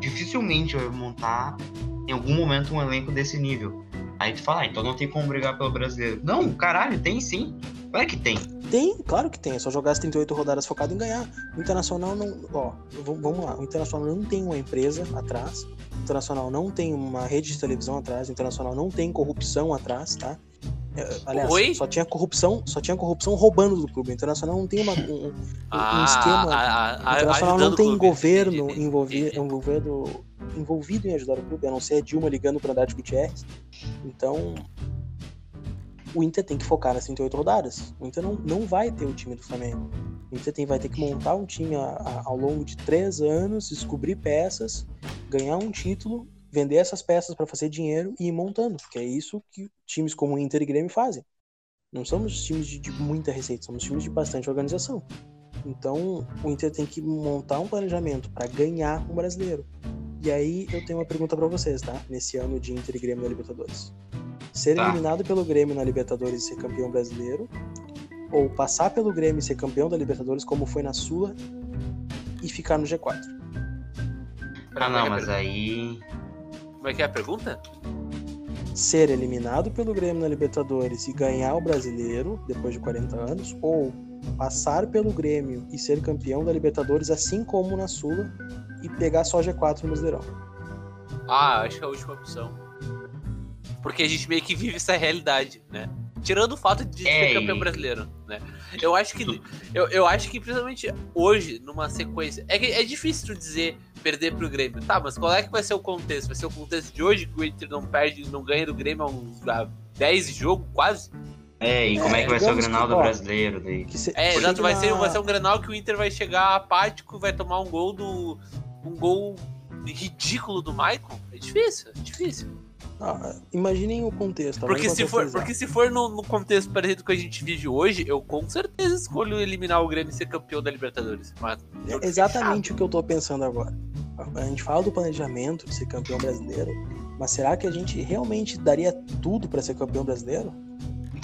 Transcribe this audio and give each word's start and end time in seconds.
dificilmente 0.00 0.76
vai 0.76 0.88
montar 0.90 1.56
em 2.06 2.12
algum 2.12 2.34
momento 2.34 2.72
um 2.74 2.80
elenco 2.80 3.10
desse 3.10 3.36
nível. 3.36 3.84
Aí 4.18 4.32
tu 4.32 4.42
fala, 4.42 4.62
ah, 4.62 4.66
então 4.66 4.82
não 4.82 4.94
tem 4.94 5.08
como 5.08 5.26
brigar 5.28 5.56
pelo 5.56 5.70
brasileiro. 5.70 6.20
Não, 6.24 6.52
caralho, 6.52 6.98
tem 7.00 7.20
sim. 7.20 7.54
Claro 7.90 8.06
que 8.06 8.16
tem. 8.16 8.36
Tem, 8.70 8.98
claro 8.98 9.30
que 9.30 9.38
tem. 9.38 9.52
É 9.54 9.58
só 9.58 9.70
jogar 9.70 9.92
as 9.92 9.98
38 9.98 10.34
rodadas 10.34 10.66
focado 10.66 10.92
em 10.92 10.98
ganhar. 10.98 11.26
O 11.56 11.60
Internacional 11.60 12.14
não. 12.16 12.36
Ó, 12.52 12.72
vamos 13.02 13.44
lá. 13.44 13.56
O 13.58 13.62
Internacional 13.62 14.06
não 14.14 14.24
tem 14.24 14.42
uma 14.42 14.58
empresa 14.58 15.04
atrás. 15.16 15.62
O 15.62 16.02
Internacional 16.02 16.50
não 16.50 16.70
tem 16.70 16.92
uma 16.92 17.26
rede 17.26 17.52
de 17.52 17.58
televisão 17.58 17.96
atrás. 17.96 18.28
O 18.28 18.32
Internacional 18.32 18.74
não 18.74 18.90
tem 18.90 19.10
corrupção 19.12 19.72
atrás, 19.72 20.16
tá? 20.16 20.36
É, 20.96 21.08
Aliás, 21.26 21.50
Oi? 21.50 21.74
só 21.74 21.86
tinha 21.86 22.04
corrupção, 22.04 22.62
só 22.66 22.80
tinha 22.80 22.96
corrupção 22.96 23.34
roubando 23.34 23.76
do 23.76 23.86
clube. 23.86 24.10
O 24.10 24.12
Internacional 24.12 24.56
não 24.58 24.66
tem 24.66 24.82
uma, 24.82 24.92
um, 24.94 25.26
um- 25.28 25.32
Ah, 25.70 26.04
esquema- 26.08 26.54
a- 26.54 26.58
a- 26.58 26.90
a- 26.94 26.96
o 26.96 27.16
Internacional 27.16 27.58
não 27.58 27.74
tem 27.76 27.96
governo 27.96 28.64
Entendi, 28.70 28.82
envolvi- 28.82 29.20
entendi. 29.28 29.38
Envolvido, 30.56 31.08
em 31.08 31.14
ajudar 31.14 31.38
o 31.38 31.42
clube, 31.42 31.66
a 31.66 31.70
não 31.70 31.80
ser 31.80 31.94
a 31.94 32.00
Dilma 32.00 32.28
ligando 32.28 32.60
para 32.60 32.72
Andrade 32.72 32.94
Gutierrez. 32.94 33.44
Então, 34.04 34.54
o 36.14 36.22
Inter 36.22 36.44
tem 36.44 36.56
que 36.56 36.64
focar 36.64 36.94
nas 36.94 37.04
38 37.04 37.36
rodadas. 37.36 37.94
O 38.00 38.06
Inter 38.06 38.22
não, 38.22 38.34
não 38.34 38.66
vai 38.66 38.90
ter 38.90 39.04
o 39.04 39.14
time 39.14 39.34
do 39.34 39.42
Flamengo. 39.42 39.90
O 40.30 40.36
Inter 40.36 40.52
tem, 40.52 40.66
vai 40.66 40.78
ter 40.78 40.88
que 40.88 41.00
montar 41.00 41.34
um 41.34 41.46
time 41.46 41.74
a- 41.74 41.80
a- 41.80 42.22
ao 42.26 42.36
longo 42.36 42.64
de 42.64 42.76
três 42.76 43.20
anos, 43.20 43.68
descobrir 43.68 44.16
peças, 44.16 44.86
ganhar 45.28 45.56
um 45.56 45.70
título, 45.70 46.28
vender 46.50 46.76
essas 46.76 47.02
peças 47.02 47.34
para 47.34 47.46
fazer 47.46 47.68
dinheiro 47.68 48.14
e 48.18 48.28
ir 48.28 48.32
montando. 48.32 48.76
Porque 48.76 48.98
é 48.98 49.04
isso 49.04 49.42
que 49.50 49.70
times 49.86 50.14
como 50.14 50.34
o 50.34 50.38
Inter 50.38 50.62
e 50.62 50.66
Grêmio 50.66 50.90
fazem. 50.90 51.24
Não 51.92 52.04
somos 52.04 52.44
times 52.44 52.66
de, 52.66 52.78
de 52.78 52.92
muita 52.92 53.32
receita, 53.32 53.64
somos 53.64 53.82
times 53.82 54.02
de 54.02 54.10
bastante 54.10 54.48
organização. 54.48 55.02
Então, 55.64 56.26
o 56.44 56.50
Inter 56.50 56.70
tem 56.70 56.86
que 56.86 57.00
montar 57.00 57.60
um 57.60 57.68
planejamento 57.68 58.30
para 58.30 58.46
ganhar 58.46 59.00
um 59.10 59.14
brasileiro. 59.14 59.66
E 60.22 60.30
aí 60.30 60.66
eu 60.72 60.84
tenho 60.84 60.98
uma 60.98 61.04
pergunta 61.04 61.36
para 61.36 61.46
vocês, 61.46 61.80
tá? 61.80 61.94
Nesse 62.08 62.36
ano 62.36 62.58
de 62.58 62.72
Inter 62.72 62.96
e 62.96 62.98
Grêmio 62.98 63.22
na 63.22 63.28
Libertadores. 63.28 63.92
Ser 64.52 64.74
Tá. 64.74 64.88
eliminado 64.88 65.24
pelo 65.24 65.44
Grêmio 65.44 65.74
na 65.74 65.84
Libertadores 65.84 66.42
e 66.42 66.46
ser 66.48 66.56
campeão 66.56 66.90
brasileiro, 66.90 67.48
ou 68.32 68.50
passar 68.50 68.90
pelo 68.90 69.12
Grêmio 69.12 69.38
e 69.38 69.42
ser 69.42 69.54
campeão 69.54 69.88
da 69.88 69.96
Libertadores, 69.96 70.44
como 70.44 70.66
foi 70.66 70.82
na 70.82 70.92
Sula, 70.92 71.34
e 72.42 72.48
ficar 72.48 72.78
no 72.78 72.84
G4. 72.84 73.18
Ah, 74.74 74.88
não, 74.88 75.08
mas 75.08 75.28
aí. 75.28 75.98
Como 76.74 76.88
é 76.88 76.94
que 76.94 77.02
é 77.02 77.04
a 77.04 77.08
pergunta? 77.08 77.60
Ser 78.74 79.10
eliminado 79.10 79.70
pelo 79.70 79.92
Grêmio 79.92 80.22
na 80.22 80.28
Libertadores 80.28 81.08
e 81.08 81.12
ganhar 81.12 81.54
o 81.54 81.60
brasileiro 81.60 82.40
depois 82.46 82.74
de 82.74 82.80
40 82.80 83.16
anos, 83.16 83.56
ou 83.60 83.92
passar 84.36 84.86
pelo 84.86 85.12
Grêmio 85.12 85.66
e 85.72 85.78
ser 85.78 86.00
campeão 86.00 86.44
da 86.44 86.52
Libertadores, 86.52 87.10
assim 87.10 87.44
como 87.44 87.76
na 87.76 87.88
Sula, 87.88 88.32
e 88.82 88.88
pegar 88.88 89.24
só 89.24 89.40
G4 89.40 89.82
no 89.82 89.88
Brasileirão. 89.88 90.20
Ah, 91.28 91.60
acho 91.62 91.78
que 91.78 91.82
é 91.84 91.86
a 91.86 91.90
última 91.90 92.14
opção. 92.14 92.58
Porque 93.82 94.02
a 94.02 94.08
gente 94.08 94.28
meio 94.28 94.42
que 94.42 94.54
vive 94.54 94.76
essa 94.76 94.96
realidade, 94.96 95.62
né? 95.70 95.88
Tirando 96.22 96.52
o 96.52 96.56
fato 96.56 96.84
de 96.84 97.06
É, 97.06 97.28
ser 97.28 97.34
campeão 97.34 97.58
brasileiro, 97.58 98.08
né? 98.26 98.40
Eu 98.82 98.94
acho 98.96 99.14
que 99.14 99.40
eu, 99.72 99.88
eu 99.88 100.06
acho 100.06 100.28
que 100.28 100.40
principalmente 100.40 100.92
hoje, 101.14 101.60
numa 101.64 101.88
sequência, 101.88 102.44
é 102.48 102.58
que 102.58 102.66
é 102.66 102.82
difícil 102.82 103.28
tu 103.28 103.38
dizer 103.38 103.78
perder 104.02 104.34
pro 104.34 104.48
Grêmio. 104.48 104.82
Tá, 104.82 104.98
mas 105.00 105.16
qual 105.16 105.32
é 105.32 105.42
que 105.42 105.50
vai 105.50 105.62
ser 105.62 105.74
o 105.74 105.78
contexto? 105.78 106.26
Vai 106.26 106.36
ser 106.36 106.46
o 106.46 106.50
contexto 106.50 106.92
de 106.92 107.02
hoje 107.02 107.26
que 107.26 107.40
o 107.40 107.44
Inter 107.44 107.68
não 107.68 107.82
perde, 107.86 108.28
não 108.30 108.42
ganha 108.42 108.66
do 108.66 108.74
Grêmio 108.74 109.04
há 109.04 109.08
uns 109.08 109.46
há 109.48 109.68
10 109.96 110.34
jogos, 110.34 110.66
quase? 110.74 111.10
É, 111.60 111.88
e 111.88 111.98
como 111.98 112.14
é, 112.14 112.20
É, 112.20 112.22
que 112.24 112.30
vai 112.30 112.40
ser 112.40 112.52
o 112.52 112.56
Grenal 112.56 112.88
do 112.88 112.96
brasileiro 112.96 113.60
daí? 113.60 113.84
Que 113.84 113.96
se- 113.98 114.12
É, 114.16 114.34
exato, 114.34 114.60
vai 114.62 114.74
ser, 114.76 114.92
vai 114.94 115.10
ser 115.10 115.18
um 115.18 115.24
Grenal 115.24 115.60
que 115.60 115.68
o 115.68 115.74
Inter 115.74 115.96
vai 115.96 116.10
chegar 116.10 116.54
apático, 116.56 117.18
vai 117.18 117.32
tomar 117.32 117.60
um 117.60 117.66
gol 117.66 117.92
do 117.92 118.38
um 118.84 118.96
gol 118.96 119.36
ridículo 119.84 120.62
do 120.62 120.72
Maicon. 120.72 121.18
É 121.32 121.38
difícil, 121.38 121.90
é 121.90 122.00
difícil. 122.00 122.48
Ah, 123.00 123.36
imaginem 123.52 124.04
o 124.04 124.10
contexto. 124.10 124.60
tá? 124.60 124.66
Porque 124.66 124.90
se, 124.90 125.06
for, 125.06 125.30
porque 125.30 125.54
se 125.54 125.66
for 125.66 125.90
no, 125.90 126.08
no 126.08 126.22
contexto 126.22 126.70
parecido 126.72 127.04
que 127.04 127.12
a 127.12 127.16
gente 127.16 127.44
vive 127.44 127.68
hoje, 127.68 128.04
eu 128.06 128.20
com 128.20 128.48
certeza 128.48 128.94
escolho 128.94 129.38
eliminar 129.40 129.82
o 129.82 129.88
Grêmio 129.88 130.10
e 130.10 130.14
ser 130.14 130.26
campeão 130.26 130.60
da 130.60 130.70
Libertadores. 130.70 131.32
Mas, 131.40 131.64
É 131.88 132.06
exatamente 132.06 132.72
o 132.72 132.74
que 132.74 132.82
eu 132.82 132.88
tô 132.88 133.02
pensando 133.02 133.44
agora. 133.44 133.76
A 134.34 134.44
gente 134.46 134.64
fala 134.64 134.82
do 134.82 134.90
planejamento 134.90 135.64
de 135.64 135.74
ser 135.74 135.86
campeão 135.86 136.18
brasileiro, 136.18 136.72
mas 137.20 137.30
será 137.30 137.56
que 137.56 137.68
a 137.68 137.70
gente 137.70 138.00
realmente 138.00 138.58
daria 138.58 138.92
tudo 139.22 139.48
pra 139.48 139.62
ser 139.62 139.74
campeão 139.74 140.04
brasileiro? 140.04 140.52